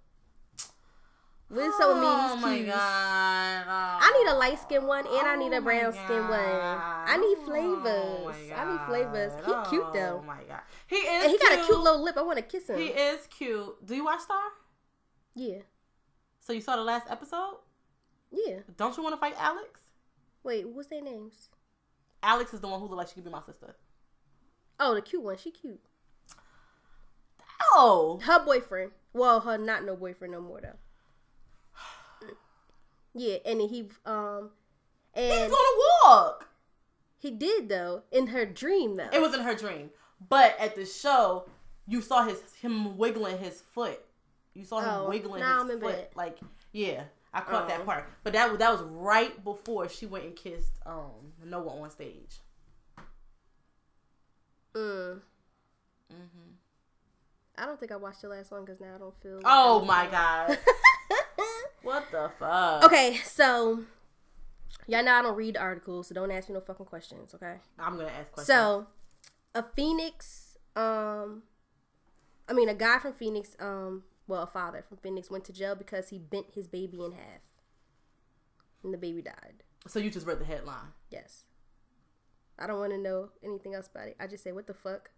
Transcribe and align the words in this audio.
So 1.54 1.94
with 1.94 2.02
me 2.02 2.08
and 2.08 2.32
Oh 2.32 2.36
my 2.42 2.56
cues? 2.58 2.68
god! 2.68 3.66
Oh. 3.68 4.00
I 4.02 4.24
need 4.24 4.32
a 4.32 4.36
light 4.36 4.60
skin 4.60 4.86
one 4.88 5.06
and 5.06 5.28
I 5.28 5.36
need 5.36 5.54
Oh 5.54 5.58
a 5.58 5.62
brown 5.62 5.92
skin 5.92 6.28
one. 6.28 6.32
I 6.40 7.18
need 7.18 7.38
Oh 7.42 7.46
flavors. 7.46 8.52
I 8.56 8.66
need 8.72 8.80
oh 8.82 8.86
flavors. 8.88 9.34
He 9.46 9.70
cute 9.70 9.94
though. 9.94 10.22
Oh 10.24 10.26
my 10.26 10.44
god, 10.48 10.62
he 10.88 10.96
is. 10.96 11.24
And 11.24 11.32
he 11.32 11.38
got 11.38 11.60
a 11.60 11.66
cute 11.66 11.80
little 11.80 12.02
lip. 12.04 12.16
I 12.18 12.22
want 12.22 12.38
to 12.38 12.44
kiss 12.44 12.70
him. 12.70 12.80
He 12.80 12.88
is 12.88 13.28
cute. 13.28 13.86
Do 13.86 13.96
you 13.96 14.06
watch 14.06 14.22
Star? 14.22 14.42
Yeah. 15.36 15.60
So 16.40 16.54
you 16.54 16.62
saw 16.62 16.76
the 16.78 16.84
last 16.84 17.08
episode? 17.10 17.58
Yeah. 18.32 18.60
Don't 18.78 18.96
you 18.96 19.04
want 19.04 19.14
to 19.14 19.20
fight 19.20 19.36
Alex? 19.38 19.82
Wait, 20.44 20.68
what's 20.70 20.88
their 20.88 21.02
names? 21.02 21.50
Alex 22.24 22.54
is 22.54 22.62
the 22.62 22.68
one 22.68 22.80
who 22.80 22.86
looks 22.88 22.98
like 22.98 23.08
she 23.10 23.16
could 23.16 23.26
be 23.26 23.30
my 23.30 23.42
sister. 23.42 23.76
Oh, 24.80 24.96
the 24.96 25.02
cute 25.02 25.22
one. 25.22 25.38
She 25.38 25.52
cute. 25.52 25.82
Oh, 27.74 28.20
Her 28.24 28.44
boyfriend. 28.44 28.92
Well, 29.14 29.42
her 29.42 29.58
not 29.58 29.84
no 29.86 29.96
boyfriend 29.96 30.34
no 30.34 30.42
more 30.42 30.62
though. 30.62 30.78
Yeah, 33.14 33.38
and 33.46 33.60
then 33.60 33.70
he 33.70 33.90
um 34.06 34.52
he's 35.14 35.30
gonna 35.30 35.78
walk. 36.06 36.50
he 37.18 37.32
did 37.32 37.70
though 37.70 38.04
in 38.12 38.28
her 38.28 38.46
dream 38.46 38.96
though. 38.98 39.10
It 39.12 39.22
was 39.22 39.34
in 39.34 39.42
her 39.42 39.56
dream, 39.56 39.90
but 40.30 40.56
at 40.60 40.76
the 40.76 40.86
show, 40.86 41.50
you 41.88 42.02
saw 42.02 42.24
his 42.24 42.42
him 42.62 42.98
wiggling 42.98 43.38
his 43.38 43.62
foot. 43.62 44.00
You 44.54 44.64
saw 44.66 44.80
him 44.80 44.90
Oh, 44.90 45.10
wiggling 45.10 45.44
his 45.44 45.80
foot. 45.80 46.10
Like, 46.16 46.38
yeah, 46.72 47.04
I 47.34 47.42
caught 47.42 47.66
Oh. 47.66 47.68
that 47.68 47.86
part. 47.86 48.08
But 48.24 48.34
that 48.34 48.50
was 48.50 48.60
that 48.60 48.72
was 48.72 48.82
right 48.84 49.44
before 49.44 49.88
she 49.90 50.06
went 50.06 50.26
and 50.26 50.36
kissed 50.36 50.80
um 50.86 51.34
Noah 51.44 51.82
on 51.82 51.90
stage. 51.90 52.40
Mm. 54.74 55.20
Mm-hmm. 56.12 56.52
I 57.58 57.66
don't 57.66 57.80
think 57.80 57.92
I 57.92 57.98
watched 57.98 58.22
the 58.22 58.30
last 58.30 58.52
one 58.52 58.64
because 58.66 58.80
now 58.80 58.96
I 58.96 58.98
don't 58.98 59.14
feel. 59.22 59.36
like 59.36 59.44
Oh 59.46 59.84
my 59.86 60.08
god. 60.08 60.58
what 61.84 62.10
the 62.12 62.32
fuck? 62.40 62.84
okay, 62.84 63.18
so 63.24 63.84
y'all 64.88 65.04
know 65.04 65.14
I 65.14 65.22
don't 65.22 65.36
read 65.36 65.58
articles, 65.58 66.08
so 66.08 66.16
don't 66.16 66.32
ask 66.32 66.50
me 66.50 66.56
no 66.56 66.62
fucking 66.62 66.86
questions. 66.86 67.34
Okay. 67.34 67.56
I'm 67.80 67.98
gonna 67.98 68.10
ask 68.10 68.32
questions. 68.32 68.48
So, 68.48 68.88
a 69.54 69.64
Phoenix, 69.76 70.58
um, 70.76 71.44
I 72.48 72.54
mean, 72.54 72.70
a 72.70 72.74
guy 72.76 73.00
from 73.00 73.14
Phoenix, 73.14 73.56
um, 73.60 74.04
well, 74.28 74.44
a 74.44 74.48
father 74.48 74.84
from 74.88 74.98
Phoenix 74.98 75.30
went 75.30 75.46
to 75.46 75.54
jail 75.54 75.76
because 75.76 76.10
he 76.10 76.18
bent 76.18 76.48
his 76.54 76.68
baby 76.68 77.04
in 77.04 77.12
half, 77.14 77.42
and 78.84 78.94
the 78.94 78.98
baby 78.98 79.22
died. 79.22 79.64
so 79.88 80.00
you 80.00 80.10
just 80.10 80.28
read 80.28 80.40
the 80.40 80.46
headline. 80.46 80.94
Yes. 81.10 81.46
I 82.60 82.68
don't 82.68 82.80
want 82.80 82.92
to 82.92 82.98
know 83.00 83.30
anything 83.44 83.74
else 83.74 83.88
about 83.88 84.08
it. 84.08 84.18
I 84.20 84.28
just 84.28 84.44
say, 84.44 84.52
what 84.52 84.68
the 84.68 84.74
fuck 84.74 85.10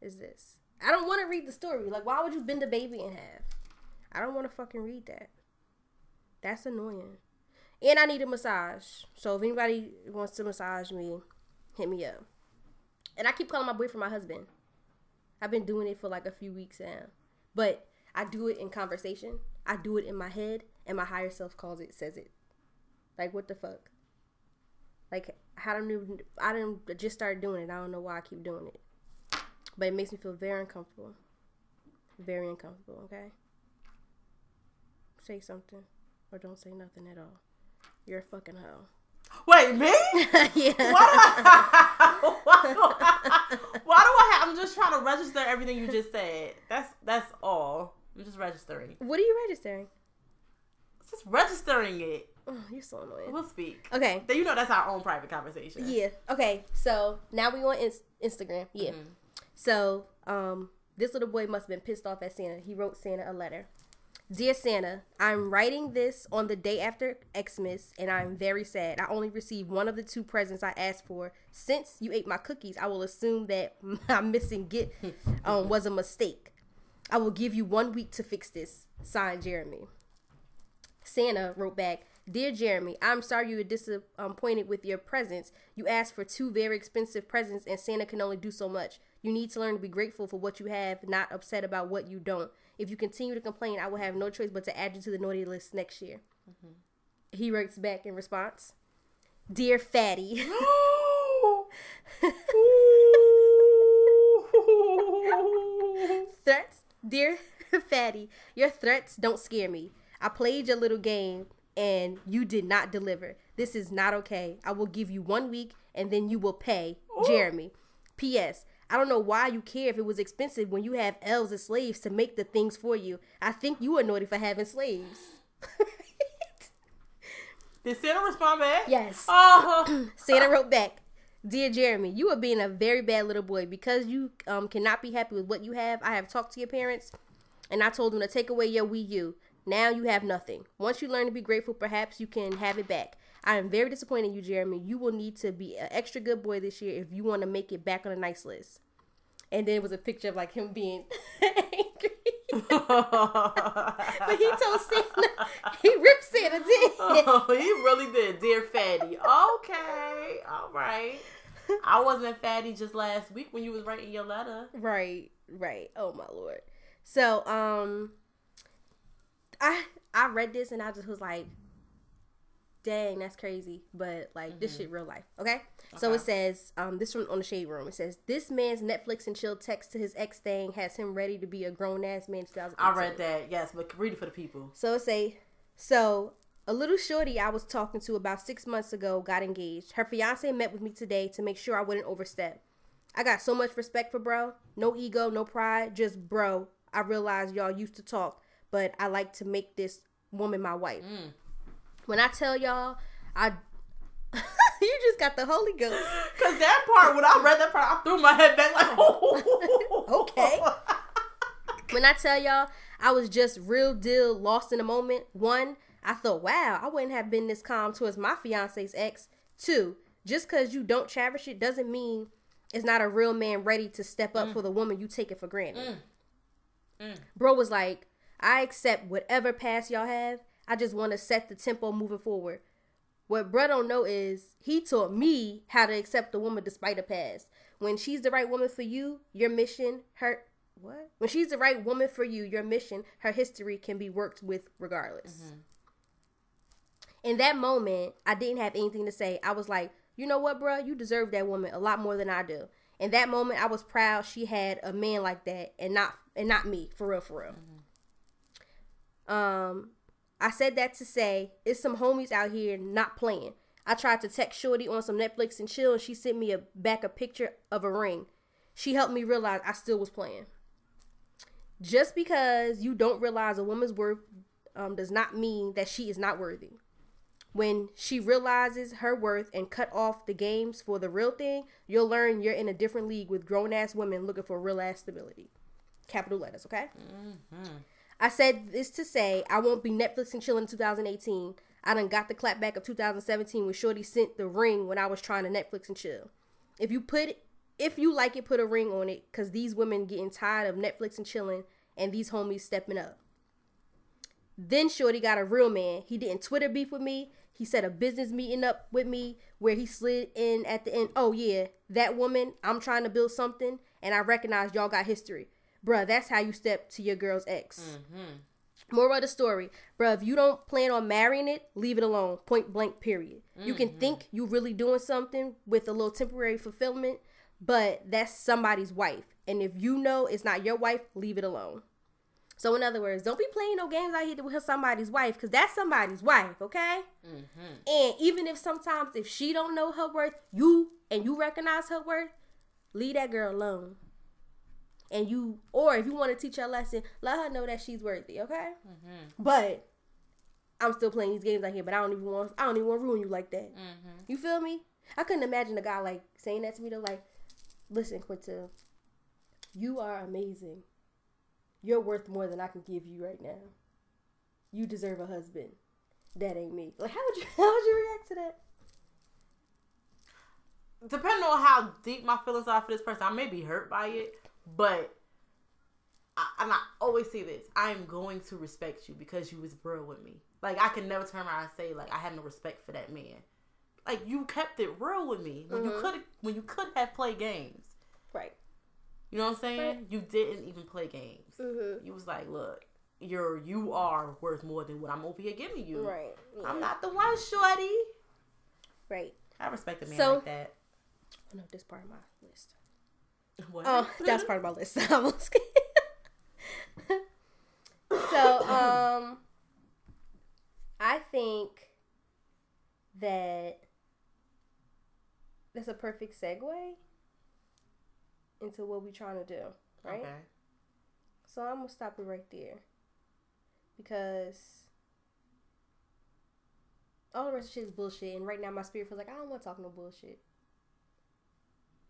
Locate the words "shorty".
186.96-187.38, 264.60-264.86, 293.72-294.02, 304.88-305.20, 397.38-397.90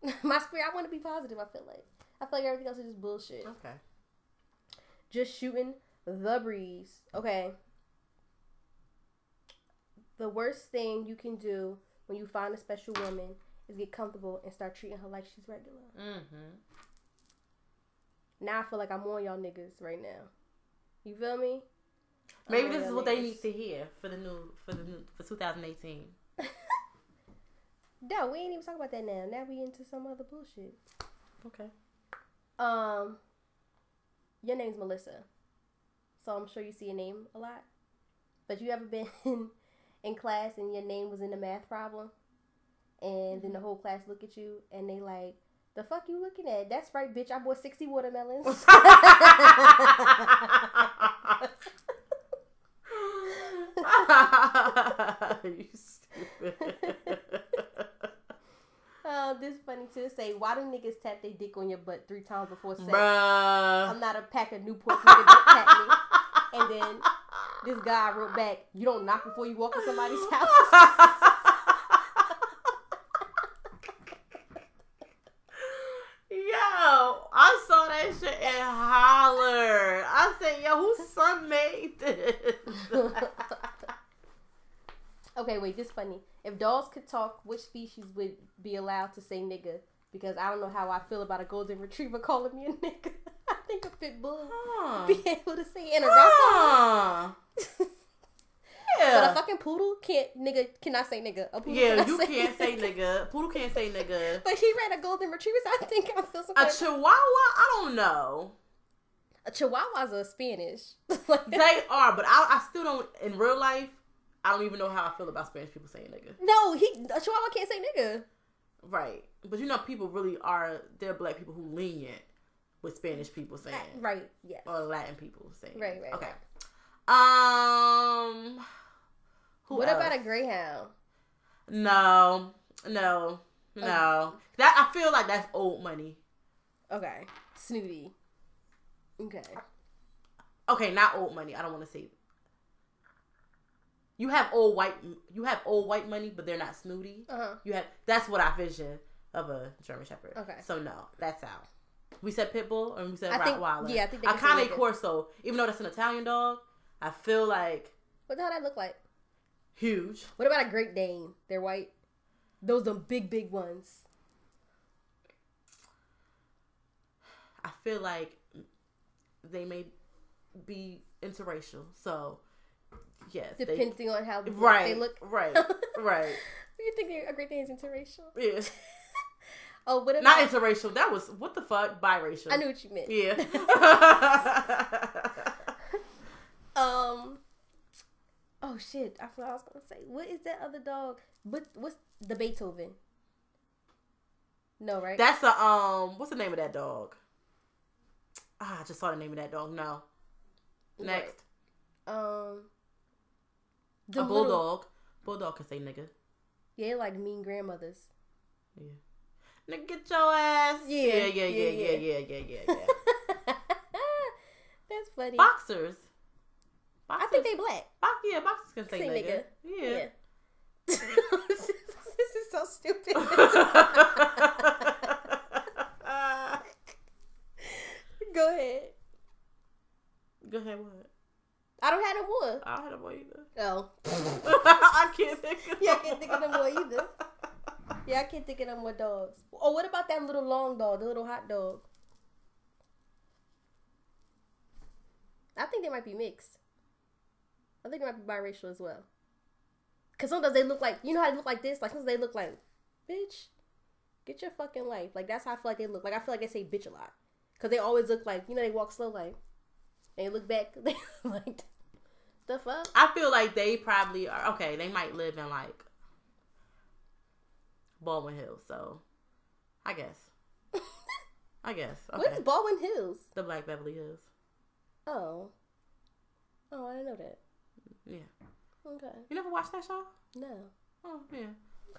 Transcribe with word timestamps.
my 0.23 0.39
spirit, 0.39 0.65
I 0.71 0.75
want 0.75 0.85
to 0.85 0.91
be 0.91 0.99
positive. 0.99 1.37
I 1.37 1.45
feel 1.45 1.63
like 1.67 1.85
I 2.21 2.25
feel 2.25 2.39
like 2.39 2.45
everything 2.45 2.67
else 2.67 2.77
is 2.77 2.85
just 2.85 3.01
bullshit. 3.01 3.45
Okay. 3.45 3.73
Just 5.09 5.37
shooting 5.37 5.73
the 6.05 6.39
breeze. 6.43 7.01
Okay. 7.15 7.51
The 10.17 10.29
worst 10.29 10.71
thing 10.71 11.05
you 11.07 11.15
can 11.15 11.37
do 11.37 11.77
when 12.07 12.17
you 12.17 12.27
find 12.27 12.53
a 12.53 12.57
special 12.57 12.93
woman 13.05 13.35
is 13.69 13.77
get 13.77 13.91
comfortable 13.91 14.41
and 14.43 14.53
start 14.53 14.75
treating 14.75 14.97
her 14.97 15.07
like 15.07 15.25
she's 15.25 15.47
regular. 15.47 15.79
Mm-hmm. 15.97 16.55
Now 18.41 18.59
I 18.59 18.63
feel 18.63 18.79
like 18.79 18.91
I'm 18.91 19.03
on 19.03 19.23
y'all 19.23 19.37
niggas 19.37 19.81
right 19.81 20.01
now. 20.01 20.27
You 21.03 21.15
feel 21.15 21.37
me? 21.37 21.61
Maybe 22.49 22.69
this 22.69 22.87
is 22.87 22.93
what 22.93 23.05
they 23.05 23.21
need 23.21 23.41
to 23.41 23.51
hear 23.51 23.87
for 24.01 24.09
the 24.09 24.17
new 24.17 24.51
for 24.65 24.73
the 24.73 24.83
new 24.83 25.03
for 25.15 25.23
2018. 25.23 26.03
No, 28.01 28.27
we 28.27 28.39
ain't 28.39 28.53
even 28.53 28.63
talking 28.63 28.79
about 28.79 28.91
that 28.91 29.05
now. 29.05 29.25
Now 29.29 29.45
we 29.47 29.61
into 29.61 29.83
some 29.89 30.07
other 30.07 30.23
bullshit. 30.23 30.73
Okay. 31.45 31.69
Um, 32.57 33.17
your 34.41 34.55
name's 34.55 34.77
Melissa, 34.77 35.23
so 36.23 36.33
I'm 36.33 36.47
sure 36.47 36.63
you 36.63 36.71
see 36.71 36.85
your 36.85 36.95
name 36.95 37.27
a 37.35 37.39
lot. 37.39 37.63
But 38.47 38.61
you 38.61 38.71
ever 38.71 38.85
been 38.85 39.07
in, 39.25 39.47
in 40.03 40.15
class 40.15 40.57
and 40.57 40.73
your 40.73 40.83
name 40.83 41.09
was 41.09 41.21
in 41.21 41.31
the 41.31 41.37
math 41.37 41.67
problem, 41.67 42.09
and 43.01 43.41
then 43.41 43.53
the 43.53 43.59
whole 43.59 43.75
class 43.75 44.01
look 44.07 44.23
at 44.23 44.37
you 44.37 44.61
and 44.71 44.89
they 44.89 45.01
like, 45.01 45.35
"The 45.75 45.83
fuck 45.83 46.03
you 46.07 46.21
looking 46.21 46.47
at? 46.47 46.69
That's 46.69 46.93
right, 46.93 47.13
bitch. 47.13 47.31
I 47.31 47.39
bought 47.39 47.61
sixty 47.61 47.85
watermelons." 47.85 48.65
you 55.43 55.67
stupid. 55.73 57.19
Oh, 59.29 59.37
this 59.39 59.55
funny 59.65 59.85
too. 59.93 60.09
Say, 60.15 60.33
why 60.33 60.55
do 60.55 60.61
niggas 60.61 61.01
tap 61.01 61.21
their 61.21 61.31
dick 61.31 61.57
on 61.57 61.69
your 61.69 61.79
butt 61.79 62.05
three 62.07 62.21
times 62.21 62.49
before 62.49 62.75
sex? 62.75 62.89
Bruh. 62.89 63.89
I'm 63.89 63.99
not 63.99 64.15
a 64.15 64.21
pack 64.21 64.51
of 64.51 64.61
Newports. 64.61 65.01
Nigga, 65.01 65.25
don't 65.25 65.45
tap 65.47 65.87
me. 65.87 65.95
And 66.51 66.71
then 66.71 66.95
this 67.63 67.77
guy 67.85 68.11
wrote 68.17 68.35
back, 68.35 68.65
"You 68.73 68.83
don't 68.83 69.05
knock 69.05 69.23
before 69.23 69.45
you 69.45 69.55
walk 69.55 69.75
in 69.75 69.85
somebody's 69.85 70.17
house." 70.31 70.49
Yo, 76.31 77.27
I 77.33 77.65
saw 77.67 77.87
that 77.87 78.11
shit 78.19 78.39
and 78.41 78.63
hollered. 78.63 80.05
I 80.07 80.33
said, 80.39 80.63
yo, 80.63 80.77
whose 80.77 81.09
son 81.09 81.49
made 81.49 81.99
this? 81.99 82.55
okay, 85.37 85.57
wait, 85.59 85.77
this 85.77 85.91
funny. 85.91 86.19
Dolls 86.59 86.87
could 86.93 87.07
talk, 87.07 87.41
which 87.43 87.61
species 87.61 88.05
would 88.15 88.33
be 88.61 88.75
allowed 88.75 89.13
to 89.13 89.21
say 89.21 89.39
nigga? 89.39 89.79
Because 90.11 90.37
I 90.37 90.49
don't 90.49 90.59
know 90.61 90.69
how 90.69 90.89
I 90.89 90.99
feel 91.07 91.21
about 91.21 91.41
a 91.41 91.45
golden 91.45 91.79
retriever 91.79 92.19
calling 92.19 92.59
me 92.59 92.65
a 92.67 92.71
nigga. 92.71 93.11
I 93.49 93.55
think 93.67 93.85
a 93.85 93.89
pit 93.89 94.21
bull 94.21 94.47
Huh. 94.51 95.05
be 95.07 95.21
able 95.27 95.55
to 95.55 95.65
say 95.65 95.95
in 95.95 96.03
a 96.03 96.07
Huh. 96.09 97.31
Yeah. 97.57 97.75
But 99.21 99.31
a 99.31 99.33
fucking 99.35 99.57
poodle 99.57 99.95
can't 100.01 100.29
nigga 100.37 100.67
cannot 100.81 101.07
say 101.07 101.21
nigga. 101.21 101.47
A 101.53 101.61
poodle 101.61 101.75
Yeah, 101.75 102.05
you 102.05 102.17
can't 102.17 102.57
say 102.57 102.75
nigga. 102.75 103.29
Poodle 103.29 103.49
can't 103.49 103.73
say 103.73 103.89
nigga. 103.91 104.41
But 104.43 104.57
he 104.57 104.73
ran 104.77 104.97
a 104.97 105.01
golden 105.01 105.29
retriever, 105.29 105.57
so 105.63 105.69
I 105.81 105.85
think 105.85 106.09
I 106.17 106.21
feel 106.23 106.43
some 106.43 106.55
A 106.57 106.65
chihuahua, 106.71 107.05
I 107.63 107.79
don't 107.81 107.95
know. 107.95 108.51
a 109.45 109.51
chihuahuas 109.51 110.11
are 110.11 110.23
Spanish. 110.23 110.81
like, 111.27 111.45
They 111.51 111.81
are, 111.89 112.15
but 112.15 112.25
I, 112.27 112.57
I 112.57 112.61
still 112.69 112.83
don't. 112.83 113.07
In 113.23 113.37
real 113.37 113.59
life, 113.59 113.89
I 114.43 114.51
don't 114.51 114.65
even 114.65 114.79
know 114.79 114.89
how 114.89 115.05
I 115.05 115.11
feel 115.17 115.29
about 115.29 115.47
Spanish 115.47 115.71
people 115.71 115.89
saying 115.89 116.07
nigga. 116.07 116.33
no, 116.41 116.73
he 116.73 116.87
a 117.13 117.19
chihuahua 117.19 117.49
can't 117.53 117.69
say 117.69 117.79
nigga. 117.79 118.23
Right, 118.81 119.25
but 119.45 119.59
you 119.59 119.65
know, 119.65 119.77
people 119.79 120.07
really 120.07 120.37
are. 120.41 120.81
There 120.99 121.11
are 121.11 121.13
black 121.13 121.37
people 121.37 121.53
who 121.53 121.63
lenient 121.75 122.21
with 122.81 122.95
Spanish 122.95 123.31
people 123.31 123.57
saying, 123.57 123.75
Right. 123.99 124.29
Yes. 124.47 124.61
or 124.65 124.79
Latin 124.79 125.15
people 125.15 125.51
saying. 125.61 125.77
Right, 125.77 126.01
right, 126.01 126.13
Okay. 126.13 126.29
Um. 127.07 128.59
Who 129.63 129.75
what 129.75 129.89
about 129.89 130.11
a 130.11 130.15
else? 130.15 130.23
greyhound? 130.23 130.87
No, 131.69 132.51
no, 132.87 133.41
no. 133.75 134.33
That 134.57 134.87
I 134.89 134.93
feel 134.97 135.11
like 135.11 135.27
that's 135.27 135.47
old 135.53 135.83
money. 135.83 136.17
Okay. 136.91 137.25
Snooty. 137.55 138.13
Okay. 139.19 139.41
Okay, 140.69 140.93
not 140.93 141.15
old 141.17 141.35
money. 141.35 141.55
I 141.55 141.61
don't 141.61 141.73
want 141.73 141.85
to 141.85 141.91
say. 141.91 142.09
You 144.19 144.29
have 144.29 144.49
old 144.53 144.75
white. 144.75 144.93
You 145.33 145.45
have 145.45 145.61
old 145.65 145.87
white 145.87 146.07
money, 146.07 146.29
but 146.35 146.45
they're 146.45 146.57
not 146.57 146.75
snooty. 146.75 147.25
Uh 147.29 147.37
huh. 147.37 147.53
You 147.63 147.73
have. 147.73 147.85
That's 148.05 148.27
what 148.29 148.41
I 148.41 148.55
vision 148.55 148.99
of 149.33 149.49
a 149.49 149.71
German 149.81 150.05
Shepherd. 150.05 150.33
Okay. 150.37 150.57
So 150.63 150.77
no, 150.79 151.07
that's 151.17 151.41
out. 151.43 151.65
We 152.21 152.31
said 152.31 152.51
Pitbull 152.51 152.99
and 152.99 153.11
we 153.11 153.15
said 153.17 153.31
I 153.31 153.43
think- 153.45 153.57
Rottweiler. 153.57 153.93
yeah, 153.95 154.03
I 154.03 154.07
think 154.07 154.21
they 154.23 154.29
a 154.29 154.33
Cane 154.33 154.67
Corso. 154.69 155.27
Even 155.43 155.57
though 155.57 155.65
that's 155.65 155.79
an 155.79 155.85
Italian 155.85 156.25
dog, 156.25 156.57
I 157.01 157.11
feel 157.11 157.47
like 157.47 157.93
What 158.27 158.35
the 158.35 158.41
hell 158.43 158.51
that 158.51 158.61
look 158.61 158.75
like? 158.77 158.95
huge. 159.75 160.25
What 160.35 160.45
about 160.45 160.65
a 160.65 160.69
Great 160.69 160.93
Dane? 160.93 161.29
They're 161.47 161.61
white. 161.61 161.89
Those 162.61 162.85
are 162.89 162.93
big, 162.93 163.29
big 163.29 163.49
ones. 163.51 163.99
I 167.63 167.69
feel 167.85 168.01
like 168.01 168.33
they 169.49 169.63
may 169.63 169.85
be 170.65 171.03
interracial. 171.21 171.83
So 171.93 172.39
yes, 173.31 173.55
they, 173.57 173.65
Depending 173.65 174.09
on 174.09 174.23
how 174.25 174.41
right, 174.43 174.93
they 174.93 174.99
look. 174.99 175.17
right, 175.21 175.55
right. 175.97 176.33
You 176.79 176.93
think 176.95 177.09
they're- 177.09 177.27
a 177.29 177.33
Great 177.33 177.49
Dane 177.49 177.63
is 177.63 177.69
interracial? 177.69 178.25
Yeah. 178.37 178.61
Oh, 179.87 180.03
what 180.03 180.15
about? 180.15 180.23
Not 180.23 180.47
interracial. 180.49 180.93
That 180.93 181.11
was 181.11 181.29
what 181.39 181.55
the 181.55 181.63
fuck 181.63 181.99
biracial. 181.99 182.51
I 182.51 182.57
knew 182.57 182.67
what 182.67 182.83
you 182.83 182.93
meant. 182.93 183.09
Yeah. 183.09 183.43
Um. 186.75 187.39
Oh 188.61 188.77
shit! 188.77 189.17
I 189.21 189.27
forgot 189.27 189.37
what 189.37 189.47
I 189.49 189.53
was 189.53 189.61
gonna 189.73 189.85
say. 189.89 189.97
What 190.07 190.27
is 190.29 190.41
that 190.43 190.59
other 190.63 190.79
dog? 190.79 191.17
What 191.43 191.63
what's 191.73 191.95
the 192.21 192.35
Beethoven? 192.35 192.91
No, 194.79 195.01
right? 195.01 195.17
That's 195.17 195.43
a 195.43 195.49
um. 195.61 196.17
What's 196.19 196.29
the 196.29 196.37
name 196.37 196.51
of 196.51 196.57
that 196.57 196.71
dog? 196.73 197.15
Ah, 198.61 198.79
I 198.81 198.83
just 198.85 198.99
saw 198.99 199.11
the 199.11 199.17
name 199.17 199.31
of 199.31 199.37
that 199.37 199.51
dog. 199.51 199.73
No. 199.75 200.03
Next, 200.99 201.41
um. 202.07 202.61
The 204.09 204.21
a 204.21 204.23
bulldog. 204.23 204.79
Little... 204.79 204.85
Bulldog 205.23 205.55
can 205.57 205.67
say 205.67 205.79
nigga. 205.79 206.07
Yeah, 206.75 206.95
like 206.95 207.17
mean 207.17 207.43
grandmothers. 207.43 207.97
Yeah. 208.75 208.87
Nigga, 209.69 209.87
get 209.87 210.09
your 210.09 210.33
ass. 210.33 210.79
Yeah, 210.87 211.03
yeah, 211.03 211.25
yeah, 211.25 211.45
yeah, 211.45 211.69
yeah, 211.69 211.69
yeah, 211.69 212.17
yeah, 212.17 212.17
yeah. 212.17 212.59
yeah, 212.67 212.75
yeah. 213.47 213.53
That's 214.89 215.09
funny. 215.15 215.37
Boxers. 215.37 215.95
Boxers. 217.07 217.27
I 217.27 217.27
think 217.29 217.43
they 217.43 217.55
black. 217.55 217.85
Box, 218.01 218.13
yeah, 218.25 218.39
boxers 218.39 218.73
can 218.73 218.89
say, 218.89 218.99
say 218.99 219.07
nigga. 219.09 219.13
nigga. 219.13 219.43
Yeah. 219.63 219.89
yeah. 219.89 220.07
this 222.17 222.31
is 222.35 222.51
so 222.51 222.65
stupid. 222.65 223.13
Go 228.33 228.55
ahead. 228.55 228.81
Go 230.49 230.57
ahead. 230.57 230.79
What? 230.79 231.09
I 231.81 231.91
don't 231.91 232.05
have 232.05 232.15
no 232.17 232.27
more. 232.27 232.61
I 232.65 232.75
don't 232.75 232.83
have 232.85 232.93
a 232.93 232.97
boy 232.97 233.17
either. 233.21 233.39
Oh. 233.59 233.89
I 234.05 235.13
can't 235.15 235.39
think. 235.39 235.59
Of 235.71 235.77
Yeah, 235.81 235.93
I 235.93 235.95
can't 236.03 236.19
think 236.19 236.31
of 236.31 236.41
no 236.41 236.49
more 236.49 236.69
either. 236.69 237.07
Yeah, 238.05 238.19
I 238.19 238.23
can't 238.23 238.45
think 238.45 238.59
of 238.59 238.67
no 238.67 238.77
more 238.77 238.93
dogs. 238.93 239.43
Oh, 239.53 239.71
what 239.71 239.87
about 239.87 240.07
that 240.09 240.23
little 240.23 240.43
long 240.43 240.77
dog, 240.77 240.99
the 240.99 241.05
little 241.05 241.25
hot 241.25 241.47
dog? 241.47 241.81
I 245.57 245.65
think 245.65 245.83
they 245.83 245.89
might 245.89 246.05
be 246.05 246.13
mixed. 246.13 246.57
I 247.85 247.89
think 247.89 248.01
they 248.01 248.07
might 248.07 248.25
be 248.25 248.31
biracial 248.31 248.71
as 248.71 248.79
well. 248.79 249.03
Cause 250.17 250.29
sometimes 250.29 250.53
they 250.53 250.63
look 250.63 250.81
like 250.81 250.99
you 251.03 251.13
know 251.13 251.21
how 251.21 251.29
they 251.29 251.37
look 251.37 251.45
like 251.45 251.61
this. 251.61 251.81
Like 251.81 251.91
sometimes 251.91 252.07
they 252.07 252.17
look 252.17 252.35
like, 252.35 252.57
bitch, 253.09 253.47
get 254.25 254.41
your 254.41 254.51
fucking 254.51 254.85
life. 254.85 255.11
Like 255.15 255.27
that's 255.27 255.45
how 255.45 255.51
I 255.51 255.55
feel 255.55 255.61
like 255.65 255.77
they 255.77 255.87
look. 255.87 256.03
Like 256.03 256.13
I 256.13 256.19
feel 256.19 256.33
like 256.33 256.41
they 256.41 256.47
say 256.47 256.65
bitch 256.65 256.87
a 256.87 256.89
lot. 256.89 257.13
Cause 257.59 257.69
they 257.69 257.77
always 257.77 258.09
look 258.09 258.25
like 258.25 258.43
you 258.47 258.55
know 258.55 258.61
they 258.61 258.71
walk 258.71 258.91
slow 258.91 259.09
like, 259.09 259.35
and 260.17 260.27
they 260.27 260.29
look 260.29 260.47
back 260.47 260.75
like, 261.23 261.61
the 262.49 262.59
fuck. 262.59 262.87
I 262.95 263.07
feel 263.13 263.31
like 263.31 263.55
they 263.55 263.77
probably 263.77 264.27
are 264.27 264.47
okay. 264.53 264.75
They 264.75 264.89
might 264.89 265.15
live 265.15 265.37
in 265.37 265.49
like 265.49 265.85
Baldwin 268.01 268.35
Hills, 268.35 268.61
so 268.67 269.01
I 269.85 269.93
guess. 269.93 270.29
I 271.63 271.73
guess. 271.73 271.99
Okay. 272.11 272.23
What's 272.23 272.39
Baldwin 272.41 272.79
Hills? 272.79 273.17
the 273.35 273.43
Black 273.43 273.65
Beverly 273.65 273.93
Hills. 273.93 274.19
Oh. 275.07 275.49
Oh, 276.71 276.87
I 276.87 276.97
didn't 276.97 277.05
know 277.05 277.15
that. 277.15 277.37
Yeah. 278.05 278.91
Okay. 278.95 279.17
You 279.29 279.35
never 279.35 279.49
watched 279.49 279.71
that 279.71 279.85
show? 279.85 280.03
No. 280.35 280.47
Oh 281.05 281.21
yeah. 281.31 281.47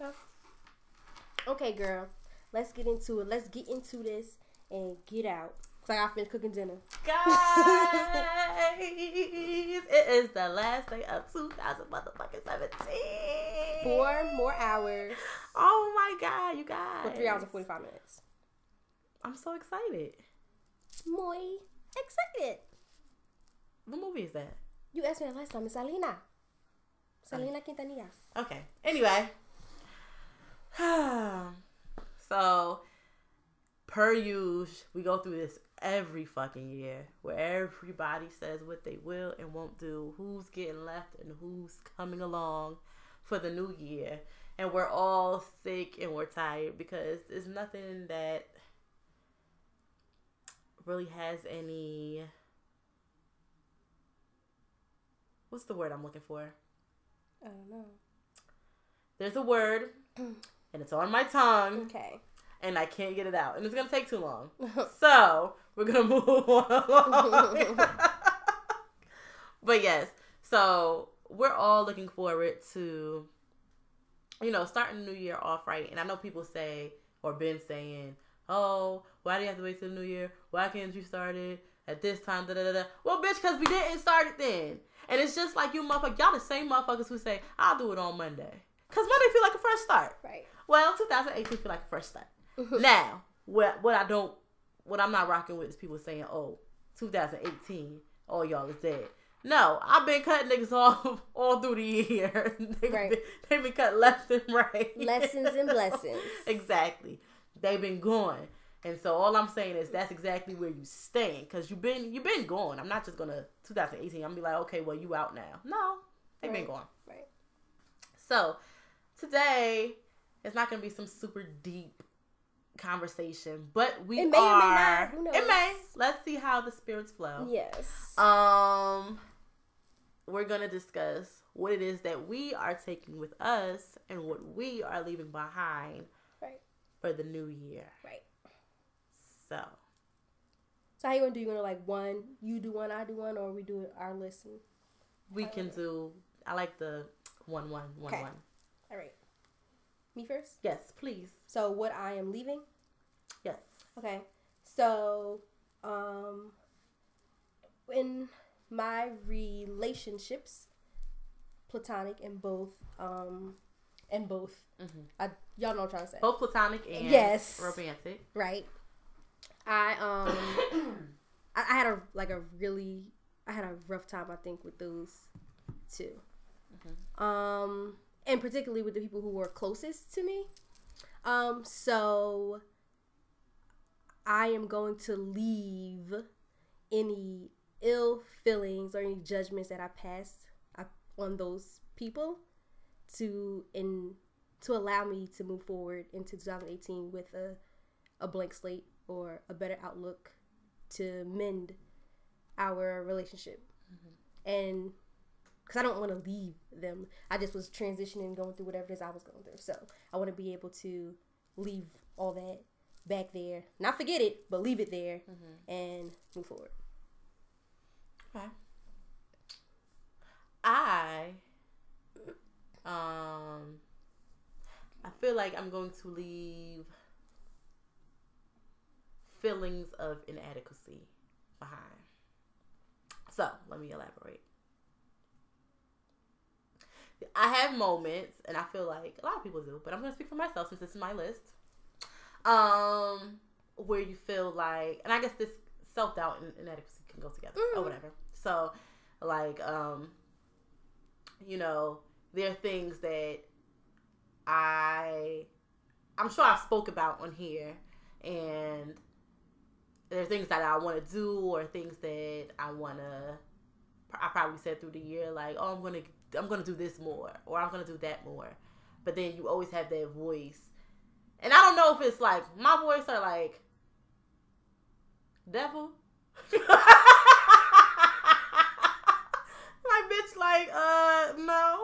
Okay. 0.00 0.16
Okay, 1.46 1.72
girl. 1.72 2.08
Let's 2.52 2.72
get 2.72 2.86
into 2.86 3.20
it. 3.20 3.28
Let's 3.28 3.48
get 3.48 3.68
into 3.68 4.02
this 4.02 4.36
and 4.70 4.96
get 5.06 5.26
out. 5.26 5.54
Cause 5.90 5.98
I 5.98 6.14
finished 6.14 6.30
cooking 6.30 6.52
dinner. 6.52 6.74
Guys, 7.04 7.26
it 8.78 10.08
is 10.08 10.30
the 10.30 10.48
last 10.48 10.88
day 10.88 11.02
of 11.10 11.32
2000 11.32 11.86
motherfucking 11.86 12.44
17. 12.44 12.70
Four 13.82 14.30
more 14.36 14.54
hours. 14.54 15.16
Oh 15.56 15.92
my 15.96 16.14
god, 16.20 16.56
you 16.58 16.64
guys. 16.64 17.02
For 17.02 17.10
three 17.10 17.26
hours 17.26 17.42
and 17.42 17.50
forty 17.50 17.66
five 17.66 17.80
minutes. 17.80 18.22
I'm 19.24 19.36
so 19.36 19.56
excited. 19.56 20.12
Muy 21.08 21.58
excited. 21.98 22.58
What 23.86 24.00
movie 24.00 24.22
is 24.22 24.32
that? 24.34 24.58
You 24.92 25.02
asked 25.02 25.22
me 25.22 25.26
that 25.26 25.34
last 25.34 25.50
time. 25.50 25.66
It's 25.66 25.74
Alina. 25.74 26.18
Selena. 27.24 27.50
Selena 27.50 27.60
Quintanillas. 27.62 28.14
Okay. 28.36 28.60
Anyway. 28.84 29.28
so, 32.28 32.80
per 33.88 34.12
usual, 34.12 34.68
we 34.94 35.02
go 35.02 35.18
through 35.18 35.38
this 35.38 35.58
every 35.82 36.24
fucking 36.24 36.70
year 36.70 37.08
where 37.22 37.38
everybody 37.38 38.26
says 38.38 38.60
what 38.64 38.84
they 38.84 38.98
will 39.02 39.34
and 39.38 39.54
won't 39.54 39.78
do, 39.78 40.14
who's 40.16 40.48
getting 40.48 40.84
left 40.84 41.14
and 41.20 41.32
who's 41.40 41.76
coming 41.96 42.20
along 42.20 42.76
for 43.22 43.38
the 43.38 43.50
new 43.50 43.74
year. 43.78 44.20
And 44.58 44.72
we're 44.72 44.88
all 44.88 45.44
sick 45.64 45.96
and 46.00 46.12
we're 46.12 46.26
tired 46.26 46.76
because 46.76 47.20
there's 47.28 47.46
nothing 47.46 48.06
that 48.08 48.46
really 50.84 51.08
has 51.16 51.38
any. 51.48 52.22
What's 55.48 55.64
the 55.64 55.74
word 55.74 55.92
I'm 55.92 56.02
looking 56.02 56.20
for? 56.26 56.52
I 57.42 57.48
don't 57.48 57.70
know. 57.70 57.86
There's 59.18 59.36
a 59.36 59.42
word, 59.42 59.90
and 60.16 60.36
it's 60.74 60.92
on 60.92 61.10
my 61.10 61.24
tongue, 61.24 61.82
Okay. 61.82 62.20
And 62.62 62.78
I 62.78 62.86
can't 62.86 63.16
get 63.16 63.26
it 63.26 63.34
out, 63.34 63.56
and 63.56 63.64
it's 63.64 63.74
gonna 63.74 63.88
take 63.88 64.08
too 64.08 64.18
long. 64.18 64.50
So 65.00 65.54
we're 65.76 65.84
gonna 65.84 66.04
move 66.08 66.24
on 66.26 67.76
but 69.62 69.82
yes, 69.82 70.08
so 70.42 71.08
we're 71.28 71.52
all 71.52 71.84
looking 71.84 72.08
forward 72.08 72.58
to, 72.72 73.26
you 74.42 74.50
know, 74.50 74.64
starting 74.64 75.04
the 75.04 75.12
new 75.12 75.16
year 75.18 75.38
off 75.40 75.66
right. 75.66 75.90
And 75.90 75.98
I 75.98 76.04
know 76.04 76.16
people 76.16 76.44
say 76.44 76.92
or 77.22 77.32
been 77.32 77.60
saying, 77.66 78.16
"Oh, 78.48 79.04
why 79.22 79.36
do 79.36 79.42
you 79.42 79.48
have 79.48 79.56
to 79.58 79.62
wait 79.62 79.80
till 79.80 79.88
the 79.88 79.94
new 79.94 80.02
year? 80.02 80.32
Why 80.50 80.68
can't 80.68 80.94
you 80.94 81.02
start 81.02 81.36
it 81.36 81.64
at 81.88 82.02
this 82.02 82.20
time?" 82.20 82.46
Da 82.46 82.54
da 82.54 82.64
da. 82.64 82.72
da. 82.72 82.82
Well, 83.04 83.22
bitch, 83.22 83.40
because 83.40 83.58
we 83.58 83.66
didn't 83.66 84.00
start 84.00 84.26
it 84.26 84.38
then. 84.38 84.80
And 85.08 85.20
it's 85.20 85.34
just 85.34 85.56
like 85.56 85.74
you 85.74 85.82
motherfuckers, 85.88 86.18
y'all 86.18 86.32
the 86.32 86.40
same 86.40 86.70
motherfuckers 86.70 87.08
who 87.08 87.18
say, 87.18 87.40
"I'll 87.58 87.78
do 87.78 87.92
it 87.92 87.98
on 87.98 88.16
Monday," 88.16 88.52
because 88.88 89.06
Monday 89.08 89.32
feel 89.32 89.42
like 89.42 89.54
a 89.54 89.58
fresh 89.58 89.78
start. 89.80 90.18
Right. 90.22 90.46
Well, 90.66 90.94
2018 90.96 91.58
feel 91.58 91.70
like 91.70 91.82
a 91.82 91.88
fresh 91.88 92.06
start. 92.06 92.26
now, 92.80 93.22
what 93.46 93.82
what 93.82 93.94
I 93.94 94.04
don't, 94.06 94.32
what 94.84 95.00
I'm 95.00 95.12
not 95.12 95.28
rocking 95.28 95.56
with 95.56 95.68
is 95.70 95.76
people 95.76 95.98
saying, 95.98 96.24
"Oh, 96.24 96.58
2018, 96.98 97.98
all 98.28 98.44
y'all 98.44 98.68
is 98.68 98.76
dead." 98.76 99.04
No, 99.42 99.78
I've 99.82 100.06
been 100.06 100.22
cutting 100.22 100.50
niggas 100.50 100.72
off 100.76 101.22
all 101.34 101.60
through 101.60 101.76
the 101.76 101.82
year. 101.82 102.56
they've, 102.80 102.92
Right. 102.92 103.10
been, 103.10 103.18
they've 103.48 103.62
been 103.62 103.72
cut 103.72 103.96
left 103.96 104.30
and 104.30 104.42
right. 104.52 104.90
Lessons 104.98 105.48
and 105.56 105.68
blessings. 105.68 106.18
exactly. 106.46 107.20
They've 107.60 107.80
been 107.80 108.00
going. 108.00 108.48
And 108.84 108.98
so 109.00 109.14
all 109.14 109.36
I'm 109.36 109.48
saying 109.48 109.76
is 109.76 109.88
that's 109.90 110.10
exactly 110.10 110.54
where 110.54 110.68
you 110.70 110.84
stand 110.84 111.40
because 111.48 111.70
you've 111.70 111.82
been 111.82 112.12
you've 112.12 112.24
been 112.24 112.46
going. 112.46 112.78
I'm 112.78 112.88
not 112.88 113.04
just 113.04 113.16
gonna 113.18 113.44
2018. 113.66 114.16
I'm 114.22 114.30
gonna 114.30 114.34
be 114.36 114.40
like, 114.42 114.56
okay, 114.62 114.80
well 114.82 114.96
you 114.96 115.14
out 115.14 115.34
now. 115.34 115.60
No, 115.64 115.96
They've 116.40 116.50
been 116.52 116.62
Right. 116.62 116.68
gone. 116.68 116.86
Right. 117.08 117.26
So 118.28 118.56
today 119.18 119.92
it's 120.44 120.54
not 120.54 120.70
gonna 120.70 120.80
be 120.82 120.88
some 120.88 121.06
super 121.06 121.44
deep 121.62 121.99
conversation, 122.80 123.68
but 123.74 124.06
we 124.06 124.20
It 124.20 124.30
may 124.30 124.38
or 124.38 124.40
may 124.58 124.64
are. 124.64 125.00
not. 125.00 125.08
Who 125.10 125.26
It 125.28 125.46
may. 125.46 125.74
Let's 125.96 126.24
see 126.24 126.36
how 126.36 126.60
the 126.60 126.72
spirits 126.72 127.12
flow. 127.12 127.46
Yes. 127.50 128.14
Um, 128.18 129.18
we're 130.26 130.44
gonna 130.44 130.68
discuss 130.68 131.26
what 131.52 131.72
it 131.72 131.82
is 131.82 132.00
that 132.02 132.26
we 132.28 132.54
are 132.54 132.74
taking 132.74 133.18
with 133.18 133.34
us 133.40 133.98
and 134.08 134.22
what 134.24 134.44
we 134.54 134.82
are 134.82 135.02
leaving 135.02 135.30
behind 135.30 136.04
right. 136.40 136.60
for 137.00 137.12
the 137.12 137.24
new 137.24 137.46
year. 137.46 137.86
Right. 138.04 138.22
So 139.48 139.60
So 140.98 141.08
how 141.08 141.14
you 141.14 141.20
gonna 141.20 141.34
do? 141.34 141.40
You 141.40 141.46
gonna 141.46 141.62
like 141.62 141.86
one? 141.86 142.22
You 142.40 142.60
do 142.60 142.72
one, 142.72 142.90
I 142.90 143.04
do 143.04 143.14
one, 143.16 143.36
or 143.36 143.52
we 143.52 143.62
do 143.62 143.86
our 143.98 144.14
list? 144.14 144.44
and- 144.44 144.60
we 145.32 145.44
can 145.46 145.68
do. 145.68 146.12
I 146.46 146.54
like 146.54 146.78
the 146.78 147.06
one, 147.46 147.70
one, 147.70 147.88
one, 147.96 148.12
Okay. 148.14 148.22
one. 148.22 148.42
All 148.90 148.96
right. 148.96 149.14
Me 150.16 150.24
first. 150.26 150.58
Yes, 150.62 150.92
please. 150.96 151.28
So 151.46 151.70
what 151.70 151.92
I 151.94 152.14
am 152.14 152.32
leaving? 152.32 152.60
Okay. 154.00 154.20
So, 154.64 155.40
um, 155.84 156.52
in 157.92 158.28
my 158.70 159.08
relationships, 159.26 160.66
platonic 161.68 162.16
and 162.24 162.40
both, 162.40 162.70
um, 162.98 163.54
and 164.10 164.26
both, 164.28 164.64
Mhm. 164.80 165.06
I, 165.18 165.30
y'all 165.58 165.74
know 165.74 165.82
what 165.82 165.84
I'm 165.84 165.90
trying 165.90 166.04
to 166.06 166.10
say, 166.12 166.18
Both 166.20 166.38
platonic 166.38 166.86
and 166.86 167.10
Yes. 167.10 167.60
romantic. 167.60 168.24
right? 168.34 168.66
I 169.66 169.94
um, 170.00 171.08
I, 171.54 171.60
I 171.60 171.74
had 171.74 171.86
a 171.86 172.02
like 172.14 172.30
a 172.30 172.40
really, 172.58 173.04
I 173.46 173.52
had 173.52 173.64
a 173.64 173.74
rough 173.86 174.06
time 174.06 174.30
I 174.30 174.36
think 174.36 174.64
with 174.64 174.78
those 174.78 175.26
2 175.94 176.20
Um, 177.22 177.98
and 178.26 178.40
particularly 178.40 178.82
with 178.82 178.94
the 178.94 179.00
people 179.00 179.20
who 179.20 179.28
were 179.30 179.48
closest 179.48 180.12
to 180.14 180.22
me. 180.24 180.46
Um, 181.24 181.64
so 181.64 182.62
I 184.26 184.48
am 184.48 184.66
going 184.66 184.96
to 185.00 185.16
leave 185.16 186.14
any 186.92 187.50
ill 187.82 188.22
feelings 188.44 188.94
or 188.94 189.00
any 189.00 189.16
judgments 189.16 189.68
that 189.70 189.80
I 189.80 189.88
passed 189.88 190.44
uh, 190.78 190.84
on 191.18 191.36
those 191.36 191.80
people 191.96 192.38
to 193.16 193.64
in 193.74 194.14
to 194.62 194.72
allow 194.72 195.04
me 195.04 195.28
to 195.36 195.44
move 195.44 195.62
forward 195.64 196.06
into 196.12 196.36
2018 196.36 197.10
with 197.10 197.32
a 197.34 197.56
a 198.20 198.28
blank 198.28 198.52
slate 198.52 198.84
or 199.08 199.40
a 199.48 199.54
better 199.54 199.78
outlook 199.82 200.32
to 200.90 201.24
mend 201.24 201.72
our 202.58 203.02
relationship. 203.02 203.62
And 204.44 204.90
because 205.64 205.80
I 205.80 205.82
don't 205.82 206.00
want 206.00 206.10
to 206.10 206.30
leave 206.30 206.54
them, 206.72 207.06
I 207.30 207.38
just 207.38 207.54
was 207.54 207.70
transitioning, 207.70 208.36
going 208.36 208.54
through 208.54 208.66
whatever 208.66 208.86
it 208.88 208.92
is 208.92 209.02
I 209.02 209.10
was 209.10 209.22
going 209.22 209.42
through. 209.42 209.56
So 209.56 209.74
I 210.12 210.16
want 210.16 210.28
to 210.28 210.34
be 210.34 210.52
able 210.52 210.70
to 210.70 211.14
leave 211.56 211.86
all 212.16 212.32
that 212.32 212.60
back 213.06 213.32
there, 213.32 213.64
not 213.78 213.96
forget 213.96 214.20
it, 214.20 214.50
but 214.50 214.62
leave 214.62 214.80
it 214.80 214.90
there 214.90 215.20
and 215.68 216.12
move 216.34 216.46
forward. 216.46 216.70
Okay. 218.34 218.46
I 220.62 221.32
um 222.84 223.80
I 225.04 225.08
feel 225.20 225.34
like 225.34 225.58
I'm 225.58 225.70
going 225.70 225.90
to 226.02 226.08
leave 226.08 226.84
feelings 229.40 229.92
of 229.94 230.18
inadequacy 230.28 231.08
behind. 231.58 231.80
So, 233.30 233.48
let 233.68 233.80
me 233.80 233.90
elaborate. 233.90 234.42
I 237.34 237.48
have 237.48 237.76
moments 237.76 238.40
and 238.46 238.56
I 238.56 238.64
feel 238.72 238.86
like 238.86 239.16
a 239.22 239.26
lot 239.26 239.36
of 239.36 239.42
people 239.42 239.62
do, 239.62 239.80
but 239.84 239.92
I'm 239.92 240.00
going 240.00 240.12
to 240.12 240.16
speak 240.16 240.28
for 240.28 240.34
myself 240.34 240.68
since 240.68 240.80
this 240.80 240.90
is 240.90 240.96
my 240.96 241.12
list. 241.12 241.52
Um 242.44 243.38
where 243.76 244.00
you 244.00 244.14
feel 244.14 244.50
like 244.52 245.00
and 245.04 245.12
I 245.12 245.20
guess 245.20 245.32
this 245.38 245.50
self-doubt 245.94 246.40
and 246.42 246.52
inadequacy 246.60 247.02
can 247.08 247.20
go 247.20 247.28
together 247.28 247.60
or 247.74 247.80
Mhm. 247.80 247.84
whatever. 247.84 248.10
So, 248.32 248.72
like 249.22 249.60
um 249.60 250.10
you 251.46 251.56
know 251.58 252.00
there 252.34 252.50
are 252.50 252.54
things 252.54 252.98
that 253.00 253.38
i 254.46 255.46
i'm 256.18 256.28
sure 256.30 256.44
i've 256.44 256.60
spoke 256.60 256.88
about 256.88 257.20
on 257.20 257.32
here 257.32 257.74
and 258.24 258.94
there 260.08 260.20
are 260.22 260.26
things 260.26 260.48
that 260.48 260.62
i 260.62 260.76
want 260.76 261.04
to 261.06 261.12
do 261.12 261.40
or 261.40 261.64
things 261.64 261.96
that 261.98 262.46
i 262.58 262.70
want 262.70 262.98
to 262.98 263.38
i 264.14 264.28
probably 264.28 264.58
said 264.58 264.80
through 264.80 264.90
the 264.90 264.98
year 264.98 265.30
like 265.30 265.56
oh 265.58 265.74
i'm 265.74 265.82
gonna 265.82 266.00
i'm 266.38 266.48
gonna 266.48 266.64
do 266.64 266.74
this 266.74 266.98
more 266.98 267.30
or 267.46 267.58
i'm 267.58 267.70
gonna 267.70 267.84
do 267.84 267.98
that 267.98 268.24
more 268.24 268.48
but 269.04 269.14
then 269.14 269.34
you 269.36 269.48
always 269.48 269.70
have 269.70 269.88
that 269.90 270.08
voice 270.08 270.60
and 271.42 271.52
i 271.52 271.56
don't 271.56 271.76
know 271.76 271.94
if 271.94 272.00
it's 272.06 272.20
like 272.20 272.44
my 272.58 272.76
voice 272.80 273.04
or 273.08 273.20
like 273.20 273.60
devil. 275.50 275.90
Like 279.92 280.10
bitch 280.10 280.36
like 280.38 280.70
uh 280.72 281.32
no 281.38 281.80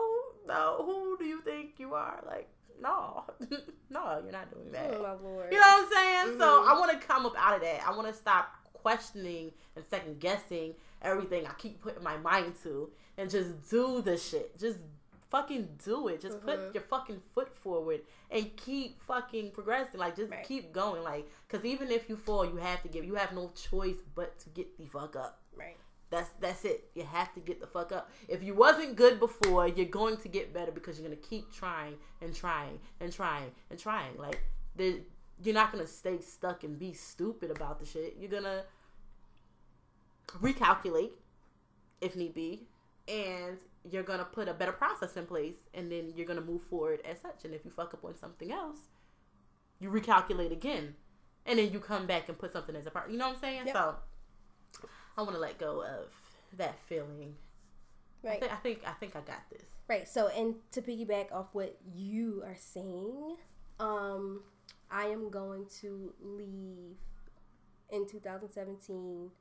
no 0.47 0.83
who 0.85 1.17
do 1.17 1.25
you 1.25 1.41
think 1.41 1.71
you 1.77 1.93
are? 1.93 2.23
Like 2.25 2.47
no 2.81 3.23
no 3.89 4.21
you're 4.23 4.31
not 4.31 4.49
doing 4.53 4.71
that. 4.71 4.93
Oh 4.93 5.03
my 5.03 5.11
lord. 5.29 5.51
you 5.51 5.59
know 5.59 5.65
what 5.67 5.85
i'm 5.87 5.91
saying? 5.91 6.39
So 6.39 6.45
Mhm. 6.63 6.67
i 6.69 6.79
want 6.79 6.91
to 6.91 7.05
come 7.05 7.25
up 7.25 7.33
out 7.37 7.55
of 7.55 7.61
that. 7.63 7.85
I 7.85 7.91
want 7.95 8.07
to 8.07 8.13
stop 8.13 8.49
questioning 8.73 9.51
and 9.75 9.83
second 9.89 10.19
guessing 10.19 10.73
everything 11.01 11.45
i 11.45 11.51
keep 11.57 11.81
putting 11.81 12.01
my 12.03 12.17
mind 12.17 12.53
to 12.63 12.89
and 13.17 13.29
just 13.29 13.69
do 13.69 14.01
the 14.01 14.15
shit. 14.17 14.57
Just 14.57 14.77
fucking 15.29 15.67
do 15.83 16.07
it 16.07 16.21
just 16.21 16.39
put 16.41 16.57
Mhm. 16.57 16.73
your 16.73 16.83
fucking 16.83 17.21
foot 17.33 17.53
forward 17.57 18.01
and 18.31 18.55
keep 18.55 19.01
fucking 19.01 19.51
progressing 19.51 19.99
like 19.99 20.15
just 20.15 20.31
Right. 20.31 20.45
keep 20.45 20.71
going 20.71 21.03
like 21.03 21.29
because 21.47 21.65
even 21.65 21.91
if 21.91 22.07
you 22.09 22.15
fall 22.15 22.45
you 22.45 22.55
have 22.57 22.81
to 22.83 22.87
give 22.87 23.03
you 23.03 23.15
have 23.15 23.33
no 23.33 23.49
choice 23.49 23.97
but 24.15 24.39
to 24.39 24.49
get 24.49 24.77
the 24.77 24.85
fuck 24.85 25.15
up 25.15 25.41
Right. 25.55 25.75
that's 26.09 26.29
that's 26.39 26.63
it. 26.63 26.89
You 26.95 27.03
have 27.03 27.33
to 27.33 27.41
get 27.41 27.59
the 27.59 27.67
fuck 27.67 27.91
up. 27.91 28.09
If 28.29 28.41
you 28.41 28.53
wasn't 28.53 28.95
good 28.95 29.19
before, 29.19 29.67
you're 29.67 29.85
going 30.01 30.15
to 30.17 30.29
get 30.29 30.53
better 30.53 30.71
because 30.71 30.97
you're 30.97 31.07
gonna 31.09 31.21
keep 31.21 31.51
trying 31.51 31.97
and 32.21 32.33
trying 32.33 32.79
and 33.01 33.11
trying 33.11 33.51
and 33.69 33.77
trying. 33.77 34.15
Like 34.17 34.39
the, 34.77 35.03
you're 35.43 35.53
not 35.53 35.71
gonna 35.73 35.85
stay 35.87 36.21
stuck 36.21 36.63
and 36.63 36.79
be 36.79 36.93
stupid 36.93 37.51
about 37.51 37.79
the 37.79 37.85
shit. 37.85 38.15
You're 38.17 38.29
gonna 38.31 38.63
recalculate 40.39 41.11
if 42.01 42.15
need 42.15 42.33
be, 42.33 42.67
and 43.07 43.57
you're 43.89 44.03
gonna 44.03 44.25
put 44.25 44.47
a 44.47 44.53
better 44.53 44.71
process 44.71 45.15
in 45.17 45.25
place, 45.25 45.55
and 45.73 45.91
then 45.91 46.13
you're 46.15 46.27
gonna 46.27 46.41
move 46.41 46.63
forward 46.63 47.01
as 47.05 47.21
such. 47.21 47.45
And 47.45 47.53
if 47.53 47.63
you 47.65 47.71
fuck 47.71 47.93
up 47.93 48.03
on 48.03 48.17
something 48.17 48.51
else, 48.51 48.79
you 49.79 49.89
recalculate 49.89 50.51
again, 50.51 50.95
and 51.45 51.59
then 51.59 51.71
you 51.71 51.79
come 51.79 52.05
back 52.07 52.27
and 52.29 52.37
put 52.37 52.51
something 52.51 52.75
as 52.75 52.85
a 52.85 52.91
part. 52.91 53.09
You 53.09 53.17
know 53.17 53.27
what 53.27 53.35
I'm 53.35 53.41
saying? 53.41 53.67
Yep. 53.67 53.75
So. 53.75 53.95
I 55.17 55.21
want 55.21 55.33
to 55.33 55.39
let 55.39 55.57
go 55.57 55.81
of 55.81 56.11
that 56.57 56.79
feeling. 56.87 57.35
I, 58.23 58.27
Right. 58.27 58.43
I 58.43 58.55
think 58.55 58.81
I 58.85 58.91
think 58.93 59.15
I 59.15 59.21
got 59.21 59.49
this. 59.49 59.63
Right. 59.87 60.07
So, 60.07 60.27
and 60.27 60.55
to 60.71 60.81
piggyback 60.81 61.31
off 61.31 61.47
what 61.53 61.77
you 61.95 62.43
are 62.45 62.57
saying, 62.57 63.37
um, 63.79 64.41
I 64.91 65.05
am 65.05 65.29
going 65.29 65.65
to 65.81 66.13
leave 66.21 66.97
in 67.89 68.07
2017. 68.07 69.31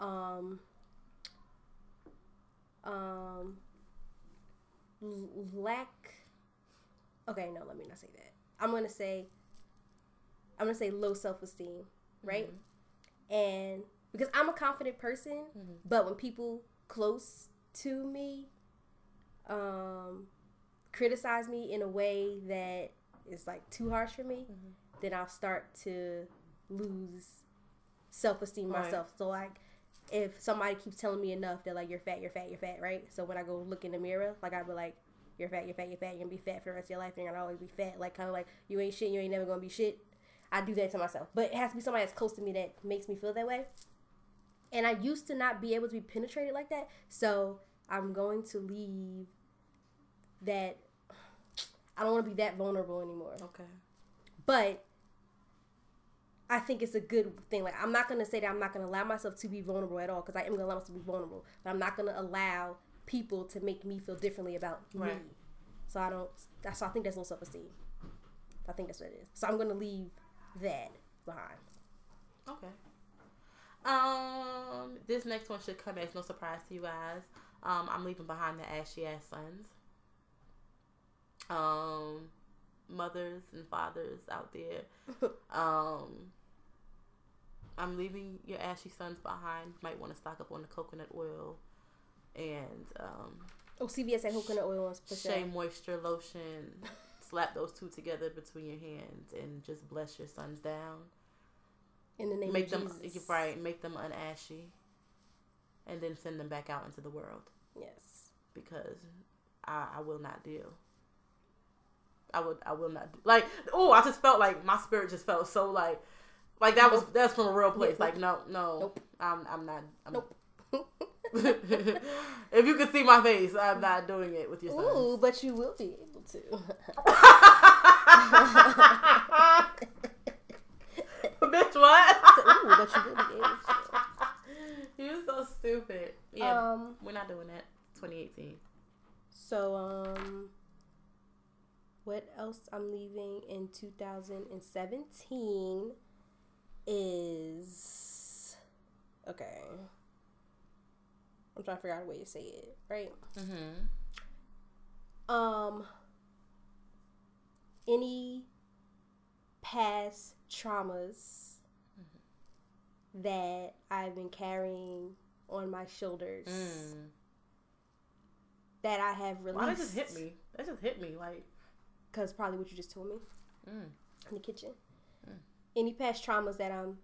Um, 0.00 0.60
um, 2.84 3.56
lack. 5.52 6.14
Okay, 7.28 7.50
no, 7.54 7.64
let 7.66 7.76
me 7.76 7.84
not 7.88 7.98
say 7.98 8.08
that. 8.14 8.32
I'm 8.58 8.70
gonna 8.70 8.88
say. 8.88 9.26
I'm 10.58 10.66
gonna 10.66 10.74
say 10.76 10.90
low 10.90 11.14
self 11.14 11.42
esteem, 11.42 11.84
right? 12.22 12.50
And 13.30 13.82
because 14.12 14.28
I'm 14.34 14.48
a 14.48 14.52
confident 14.52 14.98
person, 14.98 15.44
Mhm. 15.56 15.78
but 15.84 16.04
when 16.04 16.14
people 16.14 16.62
close 16.88 17.48
to 17.72 18.04
me 18.04 18.48
um 19.46 20.26
criticize 20.92 21.48
me 21.48 21.72
in 21.72 21.82
a 21.82 21.88
way 21.88 22.40
that 22.40 22.90
is 23.26 23.46
like 23.46 23.68
too 23.70 23.90
harsh 23.90 24.12
for 24.12 24.24
me, 24.24 24.46
Mhm. 24.50 25.00
then 25.00 25.14
I'll 25.14 25.28
start 25.28 25.72
to 25.82 26.26
lose 26.68 27.42
self 28.10 28.42
esteem 28.42 28.70
Right. 28.70 28.82
myself. 28.84 29.14
So 29.16 29.28
like 29.28 29.60
if 30.12 30.40
somebody 30.40 30.74
keeps 30.74 30.96
telling 30.96 31.20
me 31.20 31.32
enough 31.32 31.64
that 31.64 31.74
like 31.74 31.88
you're 31.88 32.00
fat, 32.00 32.20
you're 32.20 32.30
fat, 32.30 32.48
you're 32.48 32.58
fat, 32.58 32.78
right? 32.80 33.04
So 33.10 33.24
when 33.24 33.36
I 33.36 33.42
go 33.42 33.64
look 33.68 33.84
in 33.84 33.92
the 33.92 33.98
mirror, 33.98 34.36
like 34.42 34.52
I'll 34.52 34.64
be 34.64 34.72
like, 34.72 34.96
You're 35.38 35.48
fat, 35.48 35.66
you're 35.66 35.74
fat, 35.74 35.88
you're 35.88 35.98
fat, 35.98 36.10
you're 36.10 36.24
gonna 36.24 36.30
be 36.30 36.36
fat 36.36 36.62
for 36.62 36.70
the 36.70 36.76
rest 36.76 36.86
of 36.86 36.90
your 36.90 36.98
life, 36.98 37.12
and 37.16 37.24
you're 37.24 37.32
gonna 37.32 37.44
always 37.44 37.58
be 37.58 37.68
fat. 37.76 37.98
Like 37.98 38.16
kinda 38.16 38.32
like 38.32 38.46
you 38.68 38.80
ain't 38.80 38.94
shit, 38.94 39.10
you 39.10 39.20
ain't 39.20 39.30
never 39.30 39.44
gonna 39.44 39.60
be 39.60 39.68
shit. 39.68 39.98
I 40.52 40.60
do 40.62 40.74
that 40.74 40.90
to 40.92 40.98
myself. 40.98 41.28
But 41.34 41.46
it 41.46 41.54
has 41.54 41.70
to 41.70 41.76
be 41.76 41.82
somebody 41.82 42.04
that's 42.04 42.16
close 42.16 42.32
to 42.32 42.42
me 42.42 42.52
that 42.52 42.74
makes 42.84 43.08
me 43.08 43.14
feel 43.14 43.32
that 43.32 43.46
way. 43.46 43.66
And 44.72 44.86
I 44.86 44.92
used 44.92 45.26
to 45.28 45.34
not 45.34 45.60
be 45.60 45.74
able 45.74 45.88
to 45.88 45.94
be 45.94 46.00
penetrated 46.00 46.54
like 46.54 46.70
that. 46.70 46.88
So 47.08 47.60
I'm 47.88 48.12
going 48.12 48.42
to 48.44 48.58
leave 48.58 49.26
that 50.42 50.78
I 51.96 52.04
don't 52.04 52.12
want 52.12 52.24
to 52.24 52.30
be 52.30 52.36
that 52.36 52.56
vulnerable 52.56 53.00
anymore. 53.00 53.36
Okay. 53.42 53.64
But 54.46 54.84
I 56.52 56.58
think 56.58 56.82
it's 56.82 56.94
a 56.96 57.00
good 57.00 57.32
thing. 57.48 57.62
Like 57.64 57.74
I'm 57.80 57.92
not 57.92 58.08
gonna 58.08 58.24
say 58.26 58.40
that 58.40 58.50
I'm 58.50 58.58
not 58.58 58.72
gonna 58.72 58.86
allow 58.86 59.04
myself 59.04 59.36
to 59.36 59.48
be 59.48 59.60
vulnerable 59.62 59.98
at 60.00 60.10
all 60.10 60.20
because 60.20 60.34
I 60.36 60.44
am 60.44 60.50
gonna 60.52 60.64
allow 60.64 60.74
myself 60.74 60.86
to 60.88 60.92
be 60.92 61.00
vulnerable. 61.00 61.44
But 61.62 61.70
I'm 61.70 61.78
not 61.78 61.96
gonna 61.96 62.14
allow 62.16 62.76
people 63.06 63.44
to 63.44 63.60
make 63.60 63.84
me 63.84 63.98
feel 63.98 64.16
differently 64.16 64.56
about 64.56 64.82
Right. 64.92 65.14
me. 65.24 65.30
So 65.86 66.00
I 66.00 66.10
don't. 66.10 66.28
That's 66.62 66.80
so 66.80 66.86
I 66.86 66.88
think 66.90 67.04
that's 67.04 67.16
low 67.16 67.22
self 67.22 67.40
esteem. 67.42 67.70
I 68.68 68.72
think 68.72 68.88
that's 68.88 69.00
what 69.00 69.10
it 69.10 69.20
is. 69.22 69.28
So 69.32 69.46
I'm 69.48 69.56
gonna 69.58 69.74
leave 69.74 70.10
that 70.60 70.90
behind. 71.24 71.58
Okay. 72.48 72.68
Um, 73.84 74.98
this 75.06 75.24
next 75.24 75.48
one 75.48 75.60
should 75.60 75.78
come 75.78 75.98
as 75.98 76.14
no 76.14 76.20
surprise 76.22 76.60
to 76.68 76.74
you 76.74 76.82
guys. 76.82 77.22
Um, 77.62 77.88
I'm 77.90 78.04
leaving 78.04 78.26
behind 78.26 78.58
the 78.58 78.68
ashy 78.70 79.06
ass 79.06 79.24
sons. 79.30 79.68
Um, 81.48 82.28
mothers 82.88 83.42
and 83.52 83.66
fathers 83.68 84.20
out 84.30 84.52
there. 84.52 84.82
Um, 85.52 86.32
I'm 87.80 87.96
leaving 87.96 88.38
your 88.46 88.60
ashy 88.60 88.90
sons 88.90 89.18
behind. 89.20 89.72
Might 89.82 89.98
want 89.98 90.12
to 90.12 90.18
stock 90.18 90.40
up 90.40 90.52
on 90.52 90.62
the 90.62 90.68
coconut 90.68 91.08
oil 91.16 91.56
and 92.36 92.86
um, 92.98 93.38
Oh, 93.80 93.86
CVS 93.86 94.22
had 94.24 94.32
coconut 94.32 94.64
oil 94.64 94.86
on 94.88 94.94
for 95.06 95.14
Shea. 95.16 95.44
Moisture 95.44 95.98
lotion. 96.02 96.72
Slap 97.28 97.54
those 97.54 97.72
two 97.72 97.88
together 97.88 98.28
between 98.30 98.66
your 98.66 98.78
hands 98.78 99.32
and 99.40 99.62
just 99.64 99.88
bless 99.88 100.18
your 100.18 100.28
sons 100.28 100.60
down. 100.60 100.98
In 102.18 102.28
the 102.28 102.36
name 102.36 102.52
make 102.52 102.64
of 102.66 102.70
them 102.72 102.90
Jesus. 103.02 103.24
right, 103.28 103.60
make 103.60 103.80
them 103.80 103.94
unashy, 103.94 104.64
and 105.86 106.00
then 106.02 106.16
send 106.16 106.38
them 106.38 106.48
back 106.48 106.68
out 106.68 106.84
into 106.84 107.00
the 107.00 107.08
world 107.08 107.42
Yes. 107.78 108.30
because 108.52 108.98
I, 109.64 109.86
I 109.96 110.00
will 110.02 110.18
not 110.18 110.44
deal. 110.44 110.72
I 112.34 112.40
would 112.40 112.58
I 112.66 112.72
will 112.74 112.90
not 112.90 113.12
do, 113.12 113.18
like 113.24 113.44
oh 113.72 113.90
I 113.92 114.02
just 114.02 114.20
felt 114.22 114.38
like 114.38 114.64
my 114.64 114.76
spirit 114.78 115.10
just 115.10 115.24
felt 115.26 115.48
so 115.48 115.70
like 115.70 116.00
like 116.60 116.76
that 116.76 116.90
was 116.92 117.04
that's 117.12 117.34
from 117.34 117.48
a 117.48 117.52
real 117.52 117.72
place 117.72 117.96
Yeah, 117.98 118.04
like 118.04 118.16
no 118.16 118.38
no 118.48 118.78
Nope. 118.80 119.00
I'm 119.18 119.44
I'm 119.50 119.66
not 119.66 119.82
I'm, 120.06 120.12
Nope. 120.12 120.36
if 121.32 122.66
you 122.66 122.74
could 122.76 122.92
see 122.92 123.02
my 123.02 123.20
face 123.22 123.54
I'm 123.60 123.80
not 123.80 124.06
doing 124.08 124.34
it 124.34 124.48
with 124.50 124.62
your 124.62 124.74
son. 124.74 124.84
Ooh, 124.96 125.16
but 125.16 125.42
you 125.42 125.54
will 125.54 125.74
be 125.78 125.94
able 125.94 126.20
to. 126.32 126.40
Bitch, 131.42 131.74
what? 131.74 132.16
Ooh, 132.38 132.76
but 132.76 132.88
you 132.94 133.02
will 133.04 133.16
be 133.16 133.34
able 133.34 133.56
to. 133.66 133.74
You're 134.98 135.24
so 135.26 135.44
stupid. 135.44 136.12
Yeah, 136.32 136.58
Um. 136.72 136.96
we're 137.02 137.12
not 137.12 137.28
doing 137.28 137.48
that. 137.48 137.64
2018. 137.96 138.56
So 139.30 139.74
um. 139.74 140.48
What 142.04 142.26
else 142.38 142.60
I'm 142.72 142.90
leaving 142.90 143.42
in 143.48 143.68
2017 143.78 145.92
is 146.92 148.56
okay. 149.28 149.60
I'm 151.56 151.62
trying 151.62 151.76
to 151.76 151.82
figure 151.82 151.94
out 151.94 152.02
a 152.02 152.06
way 152.06 152.18
to 152.18 152.26
say 152.26 152.40
it, 152.40 152.76
right? 152.88 153.12
Mm-hmm. 153.38 155.34
um 155.34 155.84
any 157.86 158.44
past 159.62 160.34
traumas 160.50 161.54
that 163.14 163.74
I've 163.90 164.14
been 164.14 164.28
carrying 164.28 165.10
on 165.48 165.70
my 165.70 165.86
shoulders 165.86 166.94
that 168.82 169.00
I 169.00 169.12
have 169.12 169.38
released. 169.44 169.56
Why 169.56 169.66
that 169.66 169.76
just 169.76 169.94
hit 169.94 170.14
me? 170.14 170.34
That 170.56 170.66
just 170.66 170.80
hit 170.80 171.00
me. 171.00 171.14
Like, 171.18 171.44
Because 172.10 172.32
probably 172.32 172.58
what 172.58 172.70
you 172.70 172.76
just 172.76 172.92
told 172.92 173.08
me 173.08 173.16
mm. 173.68 173.84
in 174.28 174.34
the 174.34 174.40
kitchen. 174.40 174.70
Any 175.76 175.94
past 175.94 176.26
traumas 176.26 176.58
that 176.58 176.72
I'm 176.72 176.98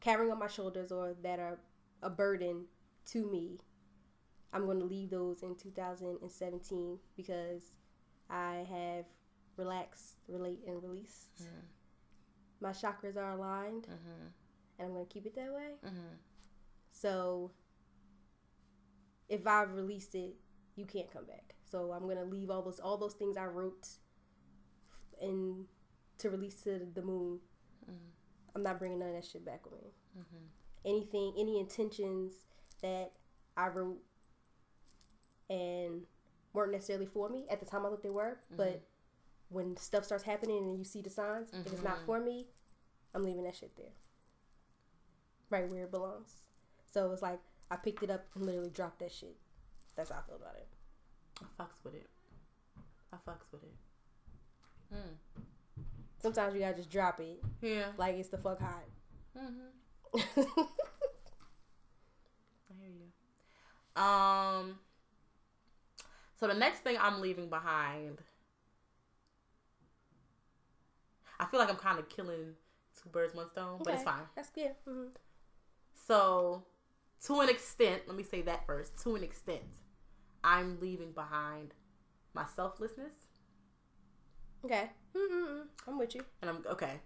carrying 0.00 0.32
on 0.32 0.38
my 0.38 0.46
shoulders 0.46 0.90
or 0.90 1.14
that 1.22 1.38
are 1.38 1.58
a 2.02 2.10
burden 2.10 2.64
to 3.10 3.30
me, 3.30 3.58
I'm 4.52 4.64
going 4.64 4.78
to 4.78 4.84
leave 4.84 5.10
those 5.10 5.42
in 5.42 5.54
2017 5.54 6.98
because 7.16 7.62
I 8.28 8.66
have 8.68 9.04
relaxed, 9.56 10.16
relate, 10.28 10.60
and 10.66 10.82
released. 10.82 11.42
Mm-hmm. 11.42 11.66
My 12.62 12.70
chakras 12.70 13.16
are 13.16 13.32
aligned, 13.32 13.84
mm-hmm. 13.84 14.26
and 14.78 14.88
I'm 14.88 14.94
going 14.94 15.06
to 15.06 15.12
keep 15.12 15.26
it 15.26 15.34
that 15.36 15.52
way. 15.52 15.74
Mm-hmm. 15.84 16.14
So 16.90 17.52
if 19.28 19.46
I've 19.46 19.72
released 19.74 20.14
it, 20.14 20.34
you 20.76 20.84
can't 20.84 21.10
come 21.10 21.24
back. 21.24 21.54
So 21.70 21.92
I'm 21.92 22.08
gonna 22.08 22.24
leave 22.24 22.50
all 22.50 22.62
those 22.62 22.80
all 22.80 22.98
those 22.98 23.14
things 23.14 23.36
I 23.36 23.46
wrote 23.46 23.88
and 25.20 25.66
to 26.18 26.30
release 26.30 26.62
to 26.62 26.86
the 26.92 27.02
moon. 27.02 27.38
Mm-hmm. 27.90 28.56
I'm 28.56 28.62
not 28.62 28.78
bringing 28.78 28.98
none 28.98 29.08
of 29.10 29.14
that 29.14 29.24
shit 29.24 29.44
back 29.44 29.64
with 29.64 29.80
me. 29.80 29.88
Mm-hmm. 30.18 30.44
Anything, 30.84 31.34
any 31.38 31.60
intentions 31.60 32.32
that 32.82 33.12
I 33.56 33.68
wrote 33.68 34.00
and 35.48 36.02
weren't 36.52 36.72
necessarily 36.72 37.06
for 37.06 37.28
me 37.28 37.46
at 37.50 37.60
the 37.60 37.66
time. 37.66 37.84
I 37.84 37.90
thought 37.90 38.02
they 38.02 38.10
were, 38.10 38.38
mm-hmm. 38.46 38.56
but 38.56 38.82
when 39.48 39.76
stuff 39.76 40.04
starts 40.04 40.24
happening 40.24 40.58
and 40.58 40.78
you 40.78 40.84
see 40.84 41.02
the 41.02 41.10
signs, 41.10 41.50
if 41.52 41.72
it's 41.72 41.82
not 41.82 41.98
for 42.06 42.20
me, 42.20 42.46
I'm 43.14 43.24
leaving 43.24 43.42
that 43.44 43.56
shit 43.56 43.76
there, 43.76 43.92
right 45.50 45.68
where 45.68 45.84
it 45.84 45.90
belongs. 45.90 46.42
So 46.92 47.10
it's 47.12 47.22
like 47.22 47.40
I 47.70 47.76
picked 47.76 48.02
it 48.02 48.10
up 48.10 48.24
and 48.34 48.46
literally 48.46 48.70
dropped 48.70 49.00
that 49.00 49.12
shit. 49.12 49.36
That's 49.96 50.10
how 50.10 50.18
I 50.18 50.22
feel 50.26 50.36
about 50.36 50.56
it. 50.56 50.68
I 51.42 51.62
fucks 51.62 51.84
with 51.84 51.94
it. 51.94 52.08
I 53.12 53.16
fucks 53.28 53.50
with 53.52 53.64
it. 53.64 53.74
Mm. 54.94 55.42
Sometimes 56.22 56.54
you 56.54 56.60
gotta 56.60 56.76
just 56.76 56.90
drop 56.90 57.18
it, 57.20 57.42
Yeah. 57.62 57.86
like 57.96 58.16
it's 58.16 58.28
the 58.28 58.38
fuck 58.38 58.60
hot. 58.60 58.84
Mm-hmm. 59.38 60.20
I 62.70 62.74
hear 62.78 62.90
you. 62.90 64.02
Um. 64.02 64.78
So 66.38 66.46
the 66.46 66.54
next 66.54 66.80
thing 66.80 66.96
I'm 67.00 67.20
leaving 67.20 67.48
behind, 67.50 68.18
I 71.38 71.44
feel 71.46 71.60
like 71.60 71.68
I'm 71.70 71.76
kind 71.76 71.98
of 71.98 72.08
killing 72.08 72.54
two 73.02 73.08
birds, 73.10 73.34
one 73.34 73.48
stone, 73.48 73.80
but 73.84 73.94
it's 73.94 74.02
fine. 74.04 74.22
That's 74.34 74.50
good. 74.50 74.72
hmm 74.86 75.06
So, 76.06 76.64
to 77.26 77.40
an 77.40 77.48
extent, 77.50 78.02
let 78.06 78.16
me 78.16 78.22
say 78.22 78.40
that 78.42 78.66
first. 78.66 78.98
To 79.02 79.16
an 79.16 79.22
extent, 79.22 79.62
I'm 80.42 80.78
leaving 80.80 81.12
behind 81.12 81.74
my 82.32 82.46
selflessness, 82.56 83.12
Okay. 84.64 84.90
Mm-mm-mm. 85.16 85.62
I'm 85.86 85.98
with 85.98 86.14
you. 86.14 86.22
and 86.40 86.50
I'm 86.50 86.64
okay, 86.70 87.00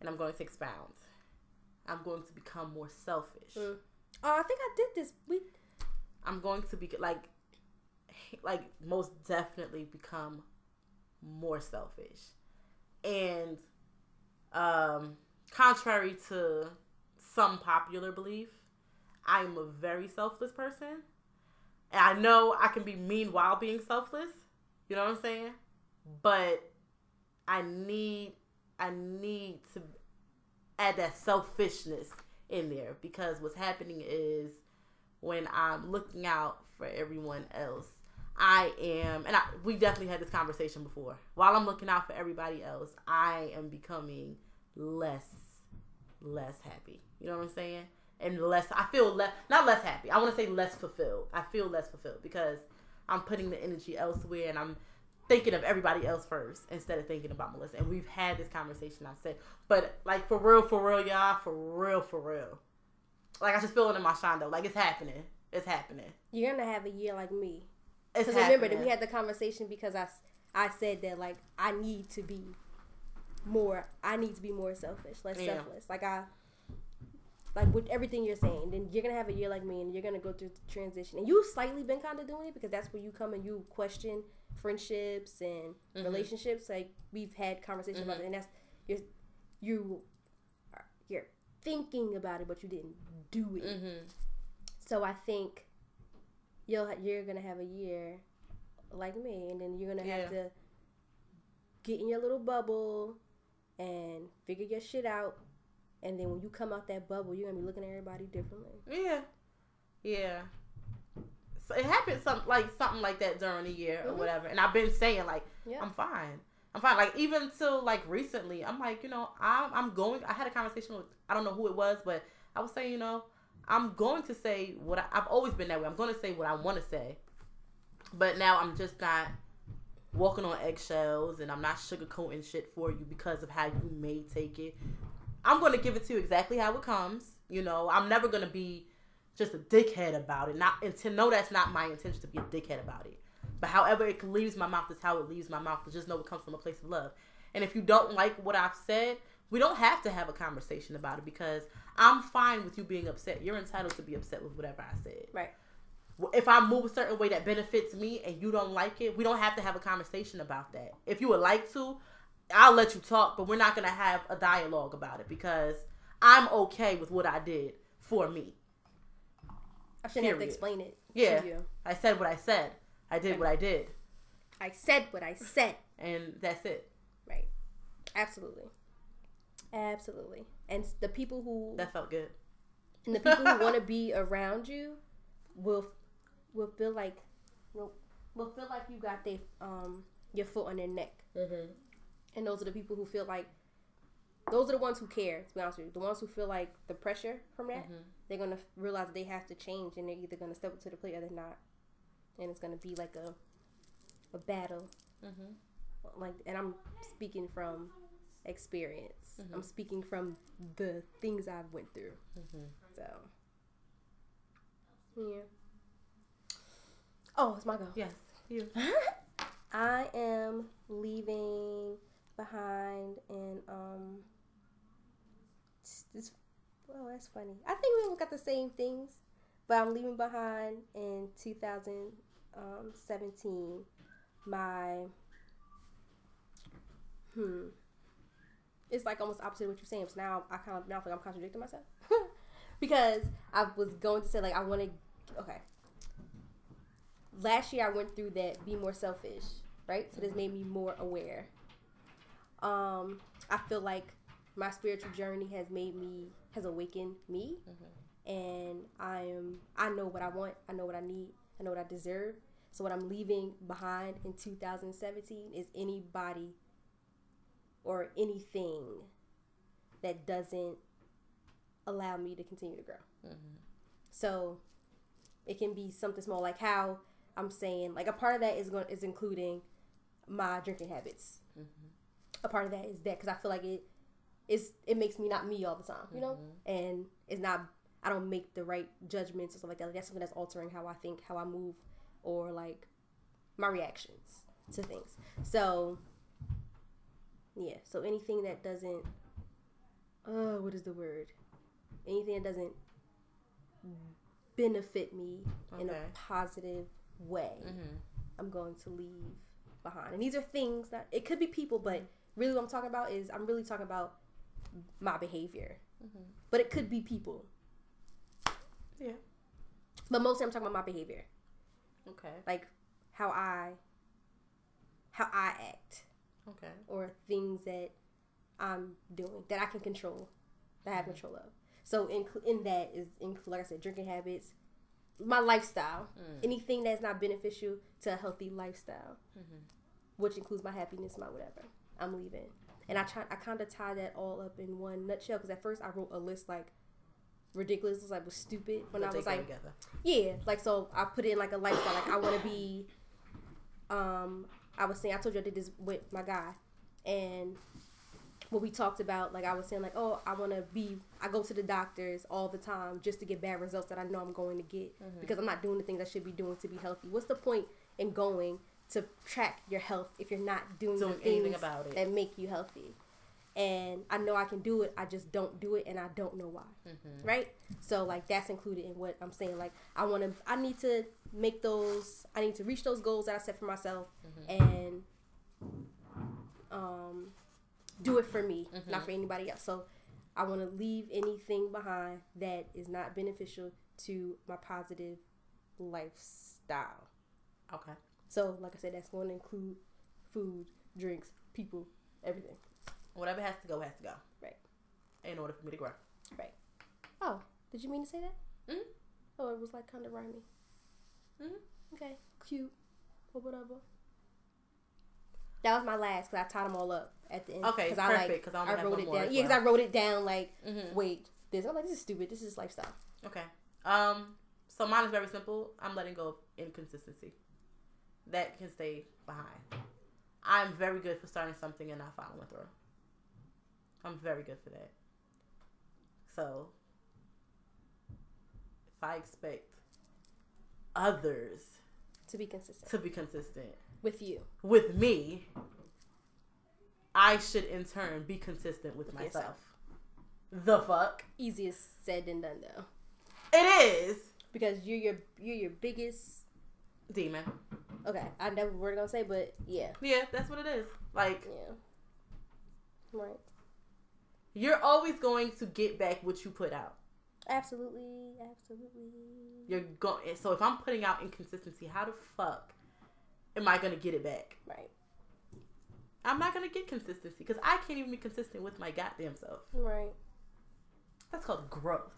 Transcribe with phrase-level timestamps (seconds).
[0.00, 0.94] and I'm going to expound.
[1.86, 3.54] I'm going to become more selfish.
[3.56, 3.76] Mm.
[4.22, 5.12] Oh, I think I did this.
[5.28, 5.40] We
[6.24, 7.24] I'm going to be like,
[8.42, 10.42] like most definitely become
[11.22, 12.20] more selfish,
[13.02, 13.58] and
[14.52, 15.16] um,
[15.50, 16.68] contrary to
[17.34, 18.48] some popular belief,
[19.26, 21.02] I'm a very selfless person,
[21.92, 24.30] and I know I can be mean while being selfless.
[24.88, 25.52] You know what I'm saying?
[26.22, 26.62] But
[27.46, 28.32] I need,
[28.78, 29.82] I need to
[30.78, 32.08] add that selfishness
[32.48, 34.52] in there because what's happening is
[35.20, 37.86] when I'm looking out for everyone else,
[38.36, 41.16] I am, and I, we definitely had this conversation before.
[41.34, 44.36] While I'm looking out for everybody else, I am becoming
[44.76, 45.24] less,
[46.20, 47.00] less happy.
[47.20, 47.84] You know what I'm saying?
[48.20, 50.10] And less, I feel less, not less happy.
[50.10, 51.28] I want to say less fulfilled.
[51.32, 52.58] I feel less fulfilled because
[53.08, 54.76] I'm putting the energy elsewhere and I'm
[55.28, 57.78] thinking of everybody else first instead of thinking about Melissa.
[57.78, 59.06] And we've had this conversation.
[59.06, 59.36] I've said,
[59.68, 62.58] but like for real, for real, y'all, for real, for real.
[63.40, 64.50] Like I just feel it in my shondo.
[64.50, 65.24] Like it's happening.
[65.52, 66.12] It's happening.
[66.32, 67.62] you're gonna have a year like me.
[68.14, 70.08] It's Because remember that we had the conversation because I
[70.54, 72.44] I said that like I need to be
[73.44, 73.86] more.
[74.02, 75.56] I need to be more selfish, less Yeah.
[75.56, 75.88] selfless.
[75.88, 76.24] Like I,
[77.54, 80.02] like with everything you're saying, then you're gonna have a year like me, and you're
[80.02, 81.18] gonna go through the transition.
[81.18, 83.64] And you've slightly been kind of doing it because that's where you come and you
[83.70, 84.22] question
[84.60, 86.04] friendships and Mm-hmm.
[86.04, 86.68] relationships.
[86.68, 88.48] Like we've had conversations about it, and that's
[88.88, 88.98] you're
[89.60, 90.00] you
[90.74, 91.26] are, you're
[91.62, 92.94] thinking about it, but you didn't
[93.30, 93.64] do it.
[93.64, 94.06] Mm-hmm.
[94.86, 95.64] So I think
[96.66, 98.16] you'll you're gonna have a year
[98.92, 100.50] like me, and then you're gonna have to
[101.84, 103.16] get in your little bubble
[103.78, 105.36] and figure your shit out.
[106.04, 108.72] And then when you come out that bubble, you're gonna be looking at everybody differently.
[108.90, 109.20] Yeah,
[110.02, 110.40] yeah.
[111.66, 114.16] So it happened some like something like that during the year or Mhm.
[114.18, 115.80] whatever, and I've been saying like Yeah.
[115.80, 116.40] I'm fine.
[116.74, 116.96] I'm fine.
[116.96, 120.22] Like even till like recently, I'm like you know I'm I'm going.
[120.24, 122.22] I had a conversation with I don't know who it was, but
[122.54, 123.24] I was saying you know
[123.66, 125.86] I'm going to say what I, I've always been that way.
[125.86, 127.16] I'm going to say what I want to say,
[128.12, 129.28] but now I'm just not
[130.12, 134.22] walking on eggshells and I'm not sugarcoating shit for you because of how you may
[134.34, 134.76] take it.
[135.44, 137.24] I'm going to give it to you exactly how it comes.
[137.48, 138.86] You know, I'm never going to be
[139.36, 140.56] just a dickhead about it.
[140.56, 143.18] Not and to know that's not my intention to be a dickhead about it.
[143.60, 145.80] But however it leaves my mouth is how it leaves my mouth.
[145.84, 147.12] But just know it comes from a place of love.
[147.54, 149.18] And if you don't like what I've said,
[149.50, 151.62] we don't have to have a conversation about it because
[151.96, 153.44] I'm fine with you being upset.
[153.44, 155.26] You're entitled to be upset with whatever I said.
[155.32, 155.50] Right.
[156.32, 159.24] If I move a certain way that benefits me and you don't like it, we
[159.24, 160.94] don't have to have a conversation about that.
[161.06, 161.96] If you would like to,
[162.54, 165.76] I'll let you talk, but we're not going to have a dialogue about it because
[166.22, 168.54] I'm okay with what I did for me.
[170.04, 171.40] I shouldn't have to explain it Yeah.
[171.40, 171.64] to you.
[171.84, 172.72] I said what I said.
[173.10, 173.88] I did what I did.
[174.60, 175.76] I said what I said.
[175.98, 176.88] And that's it.
[177.28, 177.48] Right.
[178.14, 178.64] Absolutely.
[179.72, 180.44] Absolutely.
[180.68, 182.30] And the people who That felt good.
[183.06, 184.94] and the people who want to be around you
[185.56, 185.90] will
[186.54, 187.16] will feel like
[187.74, 187.92] will,
[188.34, 191.12] will feel like you got their um your foot on their neck.
[191.36, 191.72] Mm-hmm.
[192.36, 193.46] And those are the people who feel like
[194.50, 195.42] those are the ones who care.
[195.48, 198.02] To be honest with you, the ones who feel like the pressure from that, Mhm.
[198.28, 200.96] they're gonna realize they have to change, and they're either gonna step up to the
[200.96, 201.56] plate or they're not.
[202.38, 203.34] And it's gonna be like a
[204.32, 204.88] a battle.
[205.24, 206.20] Mm-hmm.
[206.20, 207.92] Like, and I'm speaking from
[208.44, 209.38] experience.
[209.40, 209.54] Mhm.
[209.54, 210.36] I'm speaking from
[210.76, 212.16] the things I've went through.
[212.36, 212.64] Mm-hmm.
[212.96, 213.30] So,
[215.16, 215.42] yeah.
[217.36, 217.86] Oh, it's my go.
[217.94, 218.12] Yes.
[218.48, 218.68] You.
[219.72, 221.96] I am leaving
[222.36, 224.18] behind and um
[226.14, 226.30] this
[226.88, 227.54] well that's funny.
[227.66, 229.10] I think we got the same things,
[229.68, 233.84] but I'm leaving behind in 2017
[234.46, 234.96] my
[237.34, 237.68] hmm
[238.90, 240.06] it's like almost opposite of what you're saying.
[240.08, 241.82] So now I kind of now feel like I'm contradicting myself
[242.80, 243.22] because
[243.52, 245.58] I was going to say like I want to okay.
[247.40, 249.42] Last year I went through that be more selfish,
[249.86, 250.12] right?
[250.14, 251.48] So this made me more aware.
[252.64, 254.14] Um, I feel like
[254.56, 257.58] my spiritual journey has made me has awakened me,
[258.26, 261.28] and I am I know what I want, I know what I need,
[261.60, 262.36] I know what I deserve.
[262.72, 266.48] So what I'm leaving behind in 2017 is anybody
[267.84, 268.82] or anything
[270.02, 270.76] that doesn't
[271.86, 272.94] allow me to continue to grow.
[273.24, 273.56] Mm-hmm.
[274.10, 274.58] So
[275.46, 276.98] it can be something small, like how
[277.36, 279.60] I'm saying, like a part of that is going is including
[280.26, 281.38] my drinking habits.
[281.58, 281.86] Mm-hmm.
[282.44, 283.82] A part of that is that because I feel like it
[284.46, 286.72] is it makes me not me all the time, you know, mm-hmm.
[286.72, 287.66] and it's not.
[288.02, 289.86] I don't make the right judgments or stuff like that.
[289.86, 291.74] Like that's something that's altering how I think, how I move,
[292.22, 292.86] or like
[293.56, 295.16] my reactions to things.
[295.42, 295.98] So
[297.56, 299.04] yeah, so anything that doesn't,
[300.26, 301.28] oh, what is the word?
[302.06, 302.72] Anything that doesn't
[304.56, 305.38] benefit me
[305.80, 306.86] in a positive
[307.18, 307.96] way, Mm-hmm.
[308.38, 309.32] I'm going to leave
[309.84, 310.12] behind.
[310.14, 312.04] And these are things that it could be people, but mm-hmm.
[312.36, 314.14] Really what I'm talking about is I'm really talking about
[315.00, 315.78] my behavior.
[316.02, 316.24] Mhm.
[316.50, 317.46] But it could be people.
[318.98, 319.12] Yeah.
[320.10, 321.24] But mostly I'm talking about my behavior.
[322.08, 322.42] Okay.
[322.46, 322.66] Like
[323.12, 323.72] how I
[325.12, 326.04] how I act
[326.48, 326.72] Okay.
[326.88, 327.92] or things that
[328.58, 330.28] I'm doing that I can control,
[330.84, 331.12] that I have mm-hmm.
[331.12, 331.50] control of.
[331.84, 334.52] So in in that is include like I said, drinking habits,
[335.24, 336.42] my lifestyle, mm.
[336.42, 339.58] anything that's not beneficial to a healthy lifestyle, mm-hmm.
[340.16, 341.66] which includes my happiness, my whatever.
[342.00, 342.46] I'm leaving,
[342.88, 345.62] and I try I kind of tie that all up in one nutshell because at
[345.62, 346.66] first I wrote a list like
[347.54, 349.72] ridiculous, was like was stupid when But I was like together.
[350.02, 351.94] yeah, like so I put it in like a lifestyle.
[351.94, 352.86] Like I want to be.
[353.90, 356.50] Um, I was saying I told you I did this with my guy,
[357.06, 357.54] and
[358.50, 360.98] what we talked about, like I was saying, like oh I want to be.
[361.22, 364.04] I go to the doctors all the time just to get bad results that I
[364.04, 366.56] know I'm going to get because I'm not doing the things I should be doing
[366.56, 367.08] to be healthy.
[367.08, 367.66] What's the point
[367.98, 368.58] in going
[368.94, 371.94] to track your health if you're not doing, Doing anything about it.
[371.94, 372.94] that make you healthy?
[373.56, 374.92] And I know I can do it.
[374.96, 377.26] I just don't do it, and I don't know why Mm-hmm.
[377.26, 377.48] right
[377.80, 381.02] so like that's included in what i'm saying like i want to i need to
[381.32, 384.06] make those i need to reach those goals that i set for myself
[384.50, 385.02] and
[386.70, 387.28] um
[388.02, 389.84] do it for me not for anybody else so
[390.36, 395.16] i want to leave anything behind that is not beneficial to my positive
[395.78, 397.08] lifestyle.
[397.72, 397.92] Okay.
[398.34, 399.76] So, like I said, that's going to include
[400.32, 400.66] food,
[400.98, 401.86] drinks, people,
[402.24, 402.56] everything.
[403.12, 404.12] Whatever has to go has to go.
[404.42, 404.56] Right.
[405.22, 405.90] In order for me to grow.
[406.36, 406.50] Right.
[407.22, 408.34] Oh, did you mean to say that?
[408.74, 408.80] Mhm.
[409.38, 410.42] Oh, it was like kind of rhyming.
[411.40, 411.58] Mhm.
[411.94, 412.72] Okay, cute
[413.32, 413.74] or whatever.
[415.62, 417.64] That was my last because I tied them all up at the end.
[417.66, 419.24] Okay, I like perfect, 'cause I only I have wrote it down.
[419.28, 419.56] as Yeah, because.
[419.56, 420.92] I wrote it down like Mhm.
[420.94, 421.64] wait this.
[421.66, 422.30] I'm like this is stupid.
[422.30, 422.92] This is lifestyle.
[423.24, 423.44] Okay.
[423.84, 424.36] Um.
[424.66, 425.72] So mine is very simple.
[425.78, 427.32] I'm letting go of inconsistency.
[428.30, 429.84] That can stay behind.
[430.42, 432.66] I'm very good for starting something and not following through.
[434.04, 434.90] I'm very good for that.
[436.34, 436.66] So,
[438.08, 439.68] if I expect
[440.96, 441.60] others
[442.28, 444.40] To be consistent to be consistent with you.
[444.62, 445.46] with me,
[447.14, 449.34] I should in turn be consistent with With myself.
[449.34, 449.56] yourself.
[450.52, 451.24] The fuck?
[451.38, 452.84] Easiest said than done though,
[453.52, 454.16] It is.
[454.52, 456.43] because you're your you're your biggest.
[457.12, 457.44] Demon.
[458.06, 460.86] Okay, I never were gonna say, but yeah, Yeah, that's what it is.
[461.14, 461.72] Like, yeah.
[463.12, 463.38] Right.
[464.54, 466.94] you're always going to get back what you put out.
[467.48, 469.10] Absolutely, absolutely.
[469.68, 470.34] You're going.
[470.36, 472.72] So if I'm putting out inconsistency, how the fuck
[473.56, 474.56] am I gonna get it back?
[474.66, 474.90] Right.
[476.24, 479.60] I'm not gonna get consistency because I can't even be consistent with my goddamn self.
[479.72, 480.12] Right.
[481.30, 482.10] That's called growth.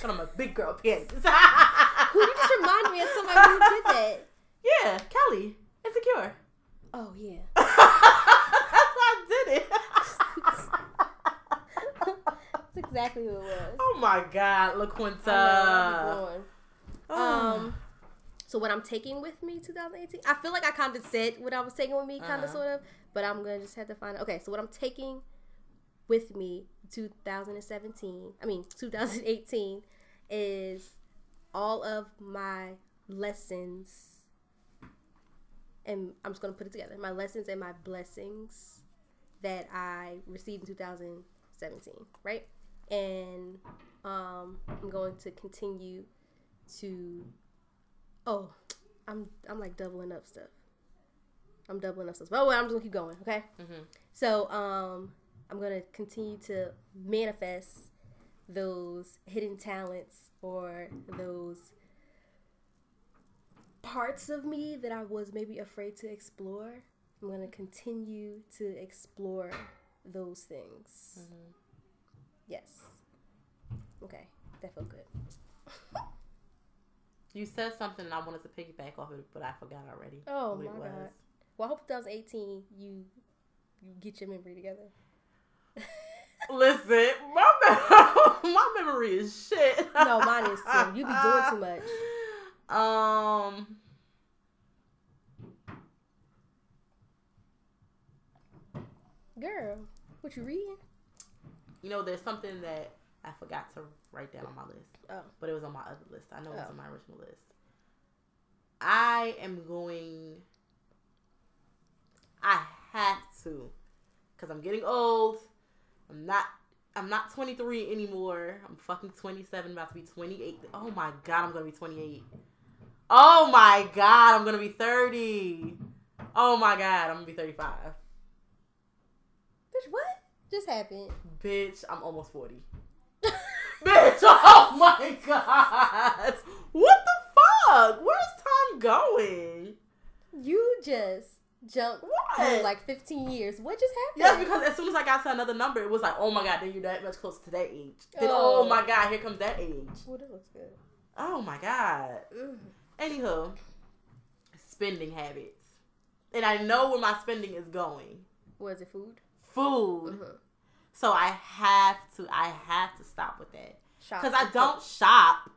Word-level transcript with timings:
But 0.00 0.10
I'm 0.10 0.20
a 0.20 0.26
big 0.26 0.54
girl 0.54 0.74
panties. 0.84 1.08
Just 2.50 2.60
reminded 2.60 2.92
me 2.92 3.00
of 3.02 3.08
somebody 3.14 3.40
who 3.40 3.58
did 3.58 3.84
that. 3.94 4.26
yeah, 4.64 4.98
Kelly, 5.08 5.56
insecure. 5.84 6.32
Oh 6.92 7.12
yeah. 7.16 7.38
That's 7.56 7.76
why 7.76 9.14
I 9.14 9.24
did 9.28 9.56
it. 9.58 9.66
That's 12.52 12.76
exactly 12.76 13.24
who 13.24 13.36
it 13.36 13.42
was. 13.42 13.76
oh 13.78 13.98
my 14.00 14.24
god, 14.32 14.72
I 14.72 14.74
know, 14.74 14.86
LaQuinta. 14.86 15.28
I'll. 15.28 16.42
Um, 17.10 17.18
Um, 17.18 17.74
so 18.46 18.58
what 18.58 18.70
I'm 18.70 18.82
taking 18.82 19.20
with 19.20 19.42
me 19.42 19.58
2018, 19.60 20.20
I 20.26 20.34
feel 20.34 20.52
like 20.52 20.64
I 20.64 20.70
kind 20.72 20.94
of 20.96 21.04
said 21.04 21.34
what 21.38 21.52
I 21.52 21.60
was 21.60 21.74
taking 21.74 21.96
with 21.96 22.06
me, 22.06 22.18
kind 22.20 22.42
of 22.42 22.50
Uh-huh. 22.50 22.52
sort 22.52 22.66
of, 22.68 22.80
but 23.14 23.24
I'm 23.24 23.38
gonna 23.42 23.58
just 23.60 23.74
have 23.76 23.86
to 23.88 23.94
find. 23.94 24.16
Okay, 24.18 24.40
so 24.44 24.50
what 24.50 24.60
I'm 24.60 24.68
taking 24.68 25.20
with 26.08 26.34
me 26.36 26.66
2017, 26.90 28.32
I 28.42 28.46
mean 28.46 28.64
2018, 28.78 29.82
is 30.30 30.90
all 31.54 31.82
of 31.82 32.06
my 32.20 32.70
lessons, 33.08 34.06
and 35.86 36.12
I'm 36.24 36.32
just 36.32 36.40
gonna 36.42 36.54
put 36.54 36.66
it 36.66 36.72
together. 36.72 36.96
My 36.98 37.10
lessons 37.10 37.48
and 37.48 37.58
my 37.60 37.72
blessings 37.84 38.80
that 39.42 39.68
I 39.72 40.16
received 40.26 40.62
in 40.68 40.74
2017, 40.76 41.94
right? 42.22 42.46
And 42.90 43.58
um, 44.04 44.58
I'm 44.68 44.90
going 44.90 45.16
to 45.16 45.30
continue 45.32 46.04
to 46.78 47.24
oh 48.28 48.48
i'm 49.08 49.28
i'm 49.48 49.58
like 49.58 49.76
doubling 49.76 50.12
up 50.12 50.24
stuff 50.28 50.44
i'm 51.68 51.80
doubling 51.80 52.08
up 52.08 52.14
stuff 52.14 52.28
oh 52.30 52.46
well 52.46 52.56
i'm 52.56 52.66
just 52.66 52.74
gonna 52.74 52.82
keep 52.82 52.92
going 52.92 53.16
okay 53.22 53.42
Mhm. 53.60 53.84
so 54.12 54.48
um 54.50 55.10
i'm 55.50 55.58
gonna 55.60 55.80
continue 55.92 56.36
to 56.46 56.70
manifest 56.94 57.89
those 58.52 59.18
hidden 59.26 59.56
talents 59.56 60.16
or 60.42 60.88
those 61.16 61.58
parts 63.82 64.28
of 64.28 64.44
me 64.44 64.76
that 64.76 64.92
i 64.92 65.02
was 65.02 65.32
maybe 65.32 65.58
afraid 65.58 65.96
to 65.96 66.10
explore 66.10 66.82
i'm 67.22 67.30
gonna 67.30 67.46
continue 67.48 68.40
to 68.56 68.64
explore 68.80 69.50
those 70.04 70.40
things 70.42 71.18
Mhm. 71.20 71.52
yes 72.48 72.82
okay 74.02 74.26
that 74.60 74.74
felt 74.74 74.88
good 74.88 75.04
You 77.32 77.46
said 77.46 77.74
something 77.78 78.04
and 78.04 78.12
I 78.12 78.18
wanted 78.26 78.42
to 78.42 78.48
piggyback 78.48 78.98
off 78.98 79.12
it, 79.12 79.24
but 79.32 79.44
I 79.44 79.52
forgot 79.60 79.82
already. 79.94 80.20
Oh, 80.26 80.56
my 80.56 80.64
it 80.64 80.72
was. 80.74 80.80
God. 80.90 81.10
Well, 81.56 81.66
I 81.66 81.68
hope 81.68 81.86
2018 81.86 82.64
you 82.76 83.04
you 83.86 83.94
get 84.00 84.20
your 84.20 84.30
memory 84.30 84.56
together. 84.56 84.88
Listen, 86.50 87.10
my 87.32 87.52
my 88.44 88.74
memory 88.76 89.18
is 89.18 89.48
shit. 89.48 89.88
No, 89.94 90.20
mine 90.20 90.44
is 90.50 90.60
too. 90.60 90.98
You 90.98 91.06
be 91.06 91.12
doing 91.22 91.44
too 91.50 91.56
much. 91.60 91.82
Um. 92.70 93.66
Girl, 99.40 99.78
what 100.20 100.36
you 100.36 100.42
reading? 100.42 100.76
You 101.82 101.90
know, 101.90 102.02
there's 102.02 102.20
something 102.20 102.60
that 102.60 102.90
I 103.24 103.30
forgot 103.38 103.72
to 103.74 103.80
write 104.12 104.32
down 104.32 104.46
on 104.46 104.54
my 104.54 104.64
list, 104.66 104.98
Oh, 105.08 105.22
but 105.40 105.48
it 105.48 105.54
was 105.54 105.64
on 105.64 105.72
my 105.72 105.80
other 105.80 105.96
list. 106.10 106.26
I 106.32 106.40
know 106.40 106.50
it 106.50 106.56
was 106.56 106.64
Oh. 106.66 106.70
on 106.70 106.76
my 106.76 106.86
original 106.88 107.18
list. 107.18 107.54
I 108.80 109.34
am 109.40 109.64
going. 109.66 110.36
I 112.42 112.62
have 112.92 113.18
to, 113.44 113.70
cause 114.38 114.50
I'm 114.50 114.60
getting 114.60 114.82
old. 114.84 115.38
I'm 116.08 116.24
not. 116.26 116.46
I'm 116.96 117.08
not 117.08 117.32
23 117.32 117.92
anymore. 117.92 118.60
I'm 118.68 118.76
fucking 118.76 119.10
27, 119.10 119.72
about 119.72 119.88
to 119.88 119.94
be 119.94 120.02
28. 120.02 120.58
Oh 120.74 120.90
my 120.90 121.12
god, 121.24 121.44
I'm 121.44 121.52
gonna 121.52 121.64
be 121.64 121.70
28. 121.70 122.22
Oh 123.08 123.50
my 123.50 123.88
god, 123.94 124.34
I'm 124.34 124.44
gonna 124.44 124.58
be 124.58 124.68
30. 124.68 125.74
Oh 126.34 126.56
my 126.56 126.76
god, 126.76 127.10
I'm 127.10 127.16
gonna 127.16 127.26
be 127.26 127.32
35. 127.32 127.72
bitch, 129.72 129.90
what 129.90 130.02
just 130.50 130.68
happened? 130.68 131.10
Bitch, 131.42 131.84
I'm 131.88 132.02
almost 132.02 132.32
40. 132.32 132.56
Bitch, 133.84 134.18
oh 134.22 134.76
my 134.78 135.16
god. 135.26 136.34
What 136.72 136.98
the 137.04 137.40
fuck? 137.68 138.00
Where's 138.04 138.34
time 138.36 138.78
going? 138.78 139.74
You 140.32 140.76
just 140.84 141.39
jumped 141.66 142.02
What? 142.04 142.48
through 142.48 142.62
like 142.62 142.84
15 142.86 143.30
years. 143.30 143.60
What 143.60 143.78
just 143.78 143.92
happened? 143.94 144.16
Yes, 144.16 144.38
because 144.44 144.62
as 144.68 144.76
soon 144.76 144.88
as 144.88 144.94
I 144.94 145.04
got 145.04 145.22
to 145.24 145.30
another 145.32 145.54
number, 145.54 145.80
it 145.82 145.90
was 145.90 146.02
like, 146.02 146.14
oh 146.18 146.30
my 146.30 146.42
god, 146.44 146.60
then 146.62 146.72
you're 146.72 146.82
that 146.82 147.02
much 147.04 147.16
closer 147.16 147.42
to 147.44 147.50
that 147.50 147.68
age. 147.70 147.94
Then, 148.18 148.28
oh, 148.32 148.62
Oh. 148.64 148.68
my 148.68 148.86
god, 148.86 149.08
here 149.10 149.18
comes 149.18 149.38
that 149.38 149.58
age. 149.60 149.74
Oh, 150.08 150.16
that 150.16 150.30
looks 150.30 150.48
good. 150.52 150.70
Oh 151.18 151.42
my 151.42 151.58
god. 151.58 152.20
Mm. 152.34 152.56
Anywho, 152.98 153.52
spending 154.68 155.12
habits. 155.12 155.64
And 156.32 156.44
I 156.44 156.58
know 156.58 156.90
where 156.90 157.00
my 157.00 157.16
spending 157.20 157.54
is 157.54 157.66
going. 157.68 158.24
Was 158.58 158.80
it 158.80 158.88
food? 158.92 159.16
Food. 159.48 160.20
Mhm. 160.20 160.36
So 160.92 161.12
I 161.12 161.26
have 161.28 161.96
to, 162.16 162.26
I 162.30 162.48
have 162.66 162.96
to 162.98 163.04
stop 163.04 163.38
with 163.38 163.50
that. 163.52 163.78
Shop 164.00 164.22
Because 164.22 164.34
I 164.38 164.50
don't 164.50 164.82
shop. 164.82 165.50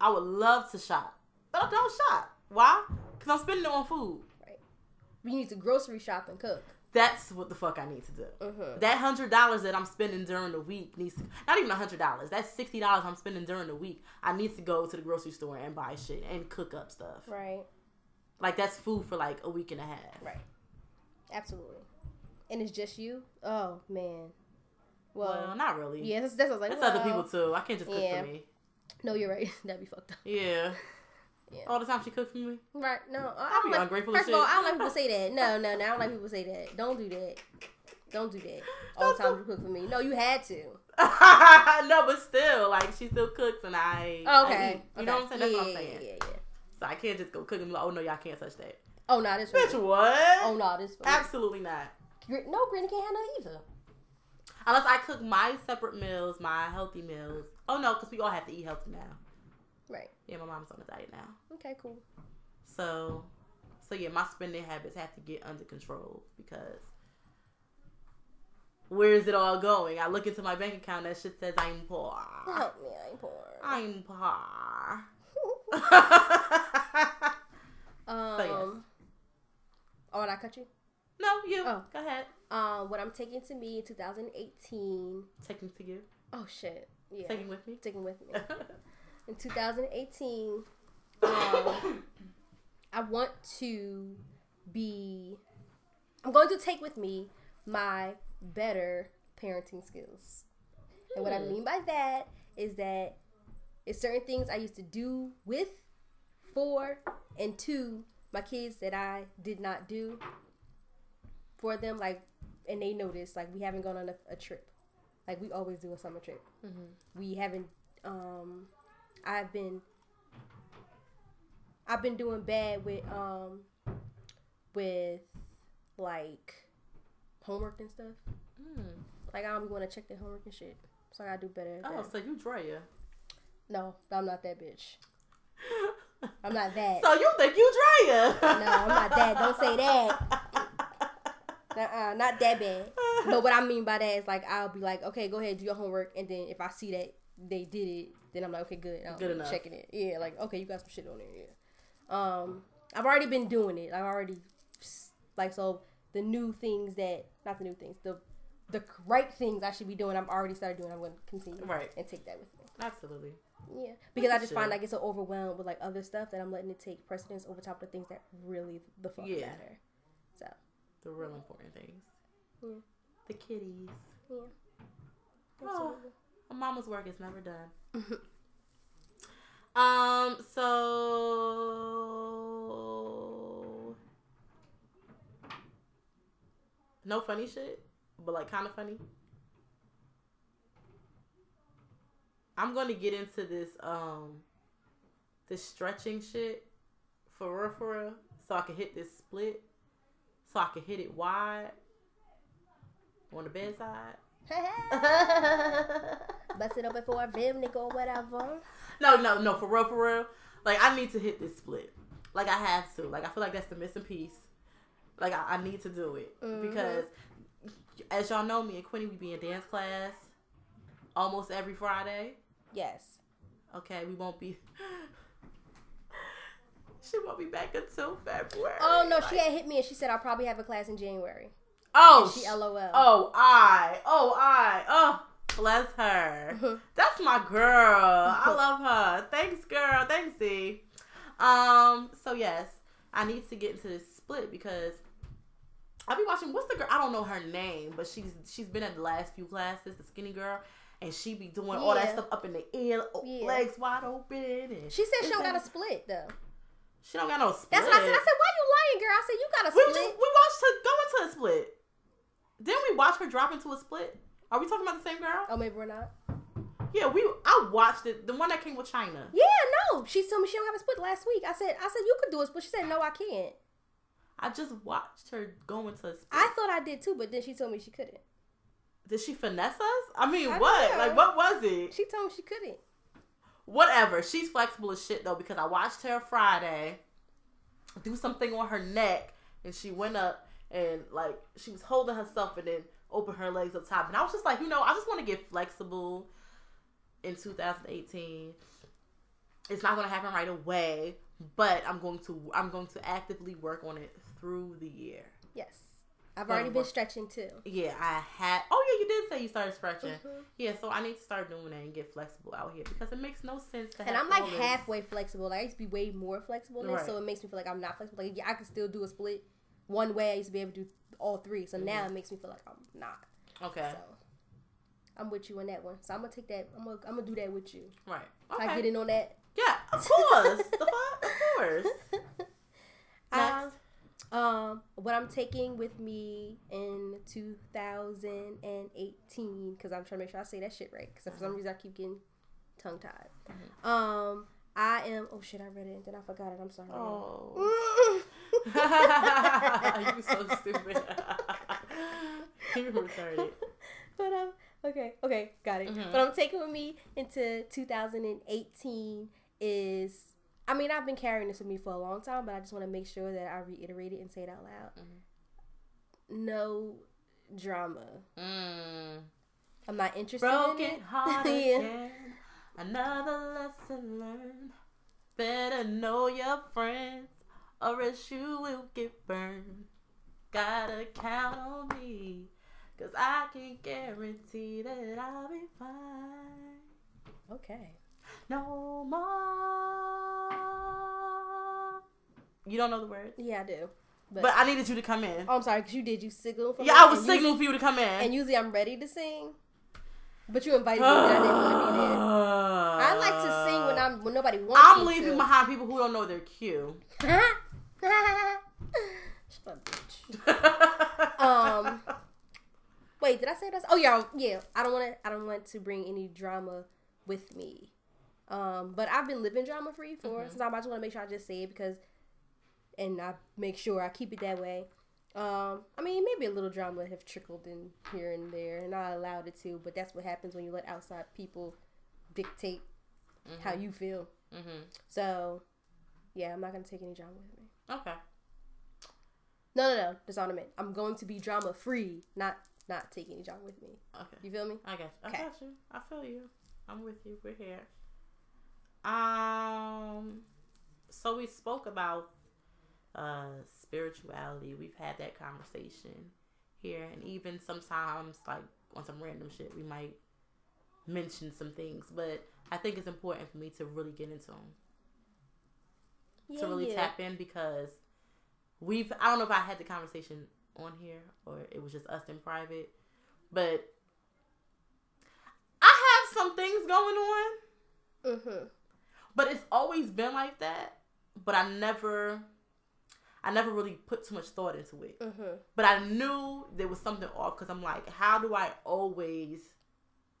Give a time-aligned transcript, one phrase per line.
[0.00, 1.16] I would love to shop,
[1.52, 2.30] but I don't shop.
[2.48, 2.84] Why?
[3.18, 4.20] Because I'm spending it on food.
[5.24, 6.62] You need to grocery shop and cook.
[6.92, 8.26] That's what the fuck I need to do.
[8.40, 8.80] Mhm.
[8.80, 11.98] That hundred dollars that I'm spending during the week needs to not even a hundred
[11.98, 12.28] dollars.
[12.30, 14.04] That's sixty dollars I'm spending during the week.
[14.22, 17.26] I need to go to the grocery store and buy shit and cook up stuff.
[17.26, 17.60] Right.
[18.40, 20.22] Like that's food for like a week and a half.
[20.22, 20.40] Right.
[21.32, 21.80] Absolutely.
[22.50, 23.22] And it's just you?
[23.42, 24.28] Oh man.
[25.14, 26.02] Well, Well, not really.
[26.02, 26.80] yeah, that's, that's what I was like.
[26.80, 27.54] That's other people too.
[27.54, 28.20] I can't just cook yeah.
[28.20, 28.42] for me.
[29.02, 29.50] No, you're right.
[29.64, 30.18] That'd be fucked up.
[30.24, 30.72] Yeah.
[31.52, 31.64] Yeah.
[31.66, 32.58] All the time she cooked for me.
[32.74, 32.98] Right?
[33.10, 34.42] No, I I'll don't like, ungrateful First of all.
[34.42, 35.32] I don't like people say that.
[35.34, 35.84] No, no, no.
[35.84, 36.76] I don't like people say that.
[36.76, 37.34] Don't do that.
[38.12, 38.60] Don't do that.
[38.96, 39.82] All the time you cook for me.
[39.82, 40.54] No, you had to.
[40.98, 44.22] no, but still, like she still cooks and I.
[44.26, 44.70] I Okay.
[44.74, 45.00] eat.
[45.00, 45.40] You know what I'm saying?
[45.40, 45.98] That's yeah, what I'm yeah, saying.
[46.02, 46.36] Yeah, yeah.
[46.80, 48.78] So I can't just go cook and be like, oh no, y'all can't touch that.
[49.08, 50.16] Oh no, this Bitch, what?
[50.42, 51.10] Oh no, this for me.
[51.10, 51.92] Absolutely not.
[52.28, 53.60] No, Granny can't have none either.
[54.66, 57.46] Unless I cook my separate meals, my healthy meals.
[57.68, 59.16] Oh no, because we all have to eat healthy now.
[59.92, 60.10] Right.
[60.26, 61.28] Yeah, my mom's on a diet now.
[61.54, 61.98] Okay, cool.
[62.64, 63.24] So,
[63.86, 66.80] so yeah, my spending habits have to get under control because
[68.88, 69.98] where is it all going?
[69.98, 72.16] I look into my bank account, that shit says I'm poor.
[72.46, 73.44] Help me, I'm poor.
[73.62, 74.36] I'm poor.
[78.08, 78.36] um.
[78.38, 78.82] So, yes.
[80.12, 80.66] Oh, did I cut you?
[81.20, 81.62] no, you.
[81.66, 81.82] Oh.
[81.92, 82.26] Go ahead.
[82.50, 85.22] Um, what I'm taking to me in 2018.
[85.46, 86.00] Taking to you.
[86.32, 86.88] Oh shit.
[87.10, 87.28] Yeah.
[87.28, 87.76] Taking with me.
[87.80, 88.34] Taking with me.
[89.28, 90.62] in 2018,
[91.22, 91.32] um,
[92.92, 94.16] I want to
[94.72, 95.36] be.
[96.24, 97.28] I'm going to take with me
[97.66, 98.10] my
[98.40, 99.10] better
[99.40, 100.44] parenting skills.
[101.16, 101.48] And what I Hmm.
[101.48, 103.16] mean by that is that
[103.86, 105.68] it's certain things I used to do with,
[106.54, 106.98] for,
[107.38, 110.18] and to my kids that I did not do
[111.58, 111.98] for them.
[111.98, 112.22] Like,
[112.68, 114.66] and they noticed, like, we haven't gone on a, a trip.
[115.26, 116.40] Like, we always do a summer trip
[117.14, 117.66] we haven't
[118.04, 118.66] um
[119.26, 119.80] i've been
[121.88, 123.60] i've been doing bad with um
[124.74, 125.20] with
[125.98, 126.54] like
[127.42, 128.14] homework and stuff
[128.62, 128.82] Hmm.
[129.34, 130.76] like i don't want to check their homework and shit
[131.10, 132.12] so i gotta do better Oh, that.
[132.12, 132.78] so you Drea.
[133.68, 134.96] no i'm not that bitch
[136.44, 137.72] i'm not that So you think you
[138.04, 138.36] Drea?
[138.40, 140.18] no i'm not that don't say that
[141.76, 142.92] uh not that bad
[143.26, 145.64] but what i mean by that is like i'll be like okay go ahead do
[145.64, 147.12] your homework and then if i see that
[147.48, 149.50] they did it then i'm like okay good I'm Good enough.
[149.50, 151.44] checking it yeah like okay you got some shit on there yeah
[152.10, 152.62] um
[152.94, 154.36] i've already been doing it i've already
[155.36, 155.80] like so
[156.12, 158.18] the new things that not the new things the
[158.70, 161.64] the right things i should be doing i'm already started doing i'm going to continue
[161.64, 161.90] Right.
[161.96, 163.32] and take that with me Absolutely.
[163.74, 166.50] yeah because i just find like it's so overwhelmed with like other stuff that i'm
[166.52, 169.46] letting it take precedence over top of the things that really the fuck Yeah.
[169.46, 169.78] matter
[170.38, 170.46] so
[171.04, 172.02] The real important things.
[172.62, 172.78] Yeah.
[173.28, 173.88] The kitties.
[174.30, 174.36] yeah
[175.64, 176.08] Oh, Absolutely.
[176.08, 176.12] a
[176.52, 177.70] mama's work is never done.
[179.76, 180.36] um.
[180.54, 180.82] So.
[187.04, 187.84] No funny shit,
[188.24, 188.98] but like kind of funny.
[192.56, 194.42] I'm gonna get into this um
[195.48, 196.64] this stretching shit
[197.36, 198.12] for real for real,
[198.46, 199.62] so I can hit this split,
[200.52, 201.72] so I can hit it wide
[203.32, 204.16] on the bedside.
[206.58, 208.58] Bust it open for a vim, nigga, or whatever.
[209.00, 210.26] No, no, no, for real, for real.
[210.64, 211.92] Like I need to hit this split.
[212.34, 213.02] Like I have to.
[213.04, 214.34] Like I feel like that's the missing piece.
[215.20, 216.62] Like I, I need to do it Mhm.
[216.62, 217.04] because,
[218.10, 220.12] as y'all know, me and Quinny we be in dance class
[221.14, 222.34] almost every Friday.
[222.74, 223.18] Yes.
[223.74, 224.56] Okay, we won't be.
[227.02, 228.76] she won't be back until February.
[228.80, 230.96] Oh no, she had hit me and she said I'll probably have a class in
[230.96, 231.48] January.
[231.94, 232.90] Oh, She sh- LOL.
[232.94, 233.98] Oh, I.
[234.06, 234.82] Oh, I.
[234.88, 235.26] Oh,
[235.56, 236.78] bless her.
[236.94, 238.34] That's my girl.
[238.36, 239.26] I love her.
[239.30, 240.04] Thanks, girl.
[240.08, 240.80] Thanks, Z.
[241.40, 242.10] Um.
[242.24, 242.68] So yes,
[243.12, 244.92] I need to get into this split because
[246.08, 246.52] I'll be watching.
[246.52, 246.88] What's the girl?
[246.90, 249.96] I don't know her name, but she's she's been at the last few classes.
[249.96, 250.60] The skinny girl.
[251.00, 253.44] And she be doing all that stuff up in the air, Yeah.
[253.44, 254.38] legs wide open.
[254.70, 256.28] And She said she don't got a split though.
[257.02, 257.72] She don't got no split.
[257.72, 258.08] That's what I said.
[258.14, 259.10] I said, why you lying, girl?
[259.10, 259.96] I said you got a We split.
[259.96, 261.76] just we watched her go into a split.
[262.62, 264.16] Didn't we watch her drop into a split?
[264.52, 265.46] Are we talking about the same girl?
[265.48, 266.10] Oh, maybe we're not.
[266.92, 267.26] Yeah, we.
[267.46, 268.26] I watched it.
[268.26, 269.26] The one that came with China.
[269.32, 269.44] Yeah,
[269.92, 270.04] no.
[270.04, 271.42] She told me she don't have a split last week.
[271.48, 272.64] I said, I said you could do a split.
[272.64, 273.54] She said, no, I can't.
[274.38, 276.26] I just watched her going into a split.
[276.30, 278.18] I thought I did too, but then she told me she couldn't.
[279.08, 280.12] Did she finesse us?
[280.16, 280.92] I mean, I what?
[280.92, 280.98] know.
[280.98, 281.94] Like, what was it?
[281.94, 282.76] She told me she couldn't.
[283.64, 284.22] Whatever.
[284.22, 286.98] She's flexible as shit though because I watched her Friday
[288.02, 289.32] do something on her neck
[289.64, 292.82] and she went up and like she was holding herself and then
[293.12, 295.20] opened her legs up top and I was just like, you know, I just want
[295.20, 296.28] to get flexible
[297.22, 298.52] in 2018.
[299.70, 301.16] It's not going to happen right away,
[301.56, 305.24] but I'm going to I'm going to actively work on it through the year.
[305.54, 305.78] Yes.
[306.34, 307.50] I've already been stretching too.
[307.66, 308.62] Yeah, I had.
[308.70, 310.12] Oh yeah, you did say you started stretching.
[310.12, 310.44] Mhm.
[310.56, 313.18] Yeah, so I need to start doing that and get flexible out here because it
[313.18, 314.08] makes no sense to.
[314.08, 315.50] And I'm like halfway flexible.
[315.50, 317.58] Like, I used to be way more flexible than this, so it makes me feel
[317.58, 318.24] like I'm not flexible.
[318.24, 319.44] Like yeah, I can still do a split
[319.88, 320.32] one way.
[320.32, 320.86] I used to be able to do
[321.22, 321.64] all three.
[321.66, 323.24] So now it makes me feel like I'm not.
[323.62, 323.88] Okay.
[323.92, 323.98] So
[325.16, 325.94] I'm with you on that one.
[326.02, 326.68] So I'm gonna take that.
[326.76, 327.82] I'm gonna I'm gonna do that with you.
[328.06, 328.20] Right.
[328.52, 328.66] Okay.
[328.66, 329.36] I get in on that.
[329.56, 330.62] Yeah, of course.
[330.70, 331.24] the fuck?
[331.24, 331.86] Of course.
[333.34, 333.76] Um, Next.
[334.30, 340.44] um, what I'm taking with me in 2018, because I'm trying to make sure I
[340.44, 342.16] say that shit right, because for some reason I keep getting
[342.76, 343.30] tongue tied.
[343.82, 345.28] Um, I am.
[345.32, 345.62] Oh shit!
[345.62, 346.58] I read it and then I forgot it.
[346.60, 346.90] I'm sorry.
[346.92, 348.20] Oh.
[350.16, 351.02] you so stupid.
[352.76, 353.50] You're retarded.
[354.16, 354.52] but um,
[354.84, 355.88] okay, okay, got it.
[355.88, 356.12] Mhm.
[356.12, 359.28] But I'm taking with me into 2018
[359.60, 360.20] is.
[360.68, 362.72] I mean, I've been carrying this with me for a long time, but I just
[362.72, 365.04] want to make sure that I reiterate it and say it out loud.
[366.30, 366.94] No
[367.60, 368.06] drama.
[368.38, 369.18] Mm.
[369.88, 371.02] I'm not interested in Broken it.
[371.02, 371.52] heart Yeah.
[371.78, 372.10] again.
[372.78, 374.70] Another lesson learned.
[375.36, 377.28] Better know your friends,
[377.82, 379.84] or else you will get burned.
[380.52, 382.44] Gotta count on me,
[382.98, 386.80] cause I can guarantee that I'll be fine.
[387.50, 387.90] Okay.
[388.48, 389.18] No more.
[392.66, 393.88] You don't know the words, Yeah, I do.
[394.30, 395.44] But, but I needed you to come in.
[395.48, 396.22] oh, I'm sorry, because you did.
[396.22, 398.04] You signal for Yeah, me, Yeah, I was signaling for you to come in.
[398.08, 399.50] And usually I'm ready to sing.
[400.48, 402.18] But you invited me, and I didn't want to be there.
[402.18, 405.36] I like to sing when I'm when nobody wants I'm leaving to.
[405.36, 406.96] behind people who don't know their cue.
[408.02, 411.38] Shut up, bitch.
[411.42, 412.00] Um,
[413.20, 413.84] wait, did I say that?
[413.90, 414.60] Oh yeah, yeah.
[414.76, 415.26] I don't want to.
[415.26, 416.84] I don't want to bring any drama
[417.26, 417.90] with me.
[418.48, 420.50] Um, but I've been living drama free for Mm-hmm.
[420.50, 421.96] since I just want to make sure I just say it because,
[422.98, 424.84] and I make sure I keep it that way.
[425.34, 429.12] Um, I mean, maybe a little drama have trickled in here and there, and I
[429.12, 429.80] allowed it to.
[429.82, 431.74] But that's what happens when you let outside people
[432.34, 432.82] dictate
[433.64, 434.28] how you feel.
[434.52, 435.62] hmm So,
[436.34, 437.61] yeah, I'm not gonna take any drama with me.
[437.90, 438.12] Okay.
[439.74, 440.16] No, no, no.
[440.26, 440.68] That's not what I meant.
[440.78, 442.56] I'm going to be drama free, not
[442.88, 443.90] not take any drama with me.
[444.14, 444.36] Okay.
[444.42, 444.76] You feel me?
[444.84, 445.08] I got you.
[445.24, 445.42] I Okay.
[445.44, 445.68] got you.
[445.92, 446.40] I feel you.
[446.88, 447.38] I'm with you.
[447.42, 447.80] We're here.
[449.04, 450.40] Um
[451.10, 452.30] so we spoke about
[453.14, 453.46] uh
[453.80, 454.74] spirituality.
[454.74, 456.30] We've had that conversation
[456.80, 458.62] here and even sometimes like
[458.96, 460.16] on some random shit we might
[461.06, 464.74] mention some things, but I think it's important for me to really get into them.
[466.60, 467.88] To really tap in because
[468.80, 470.46] we've I don't know if I had the conversation
[470.76, 472.90] on here or it was just us in private,
[473.52, 473.84] but
[475.80, 477.46] I have some things going on,
[478.24, 478.64] Mm-hmm.
[479.34, 480.98] but it's always been like that.
[481.44, 482.40] But I never,
[483.42, 485.18] I never really put too much thought into it.
[485.18, 485.56] Mm-hmm.
[485.74, 489.60] But I knew there was something off because I'm like, how do I always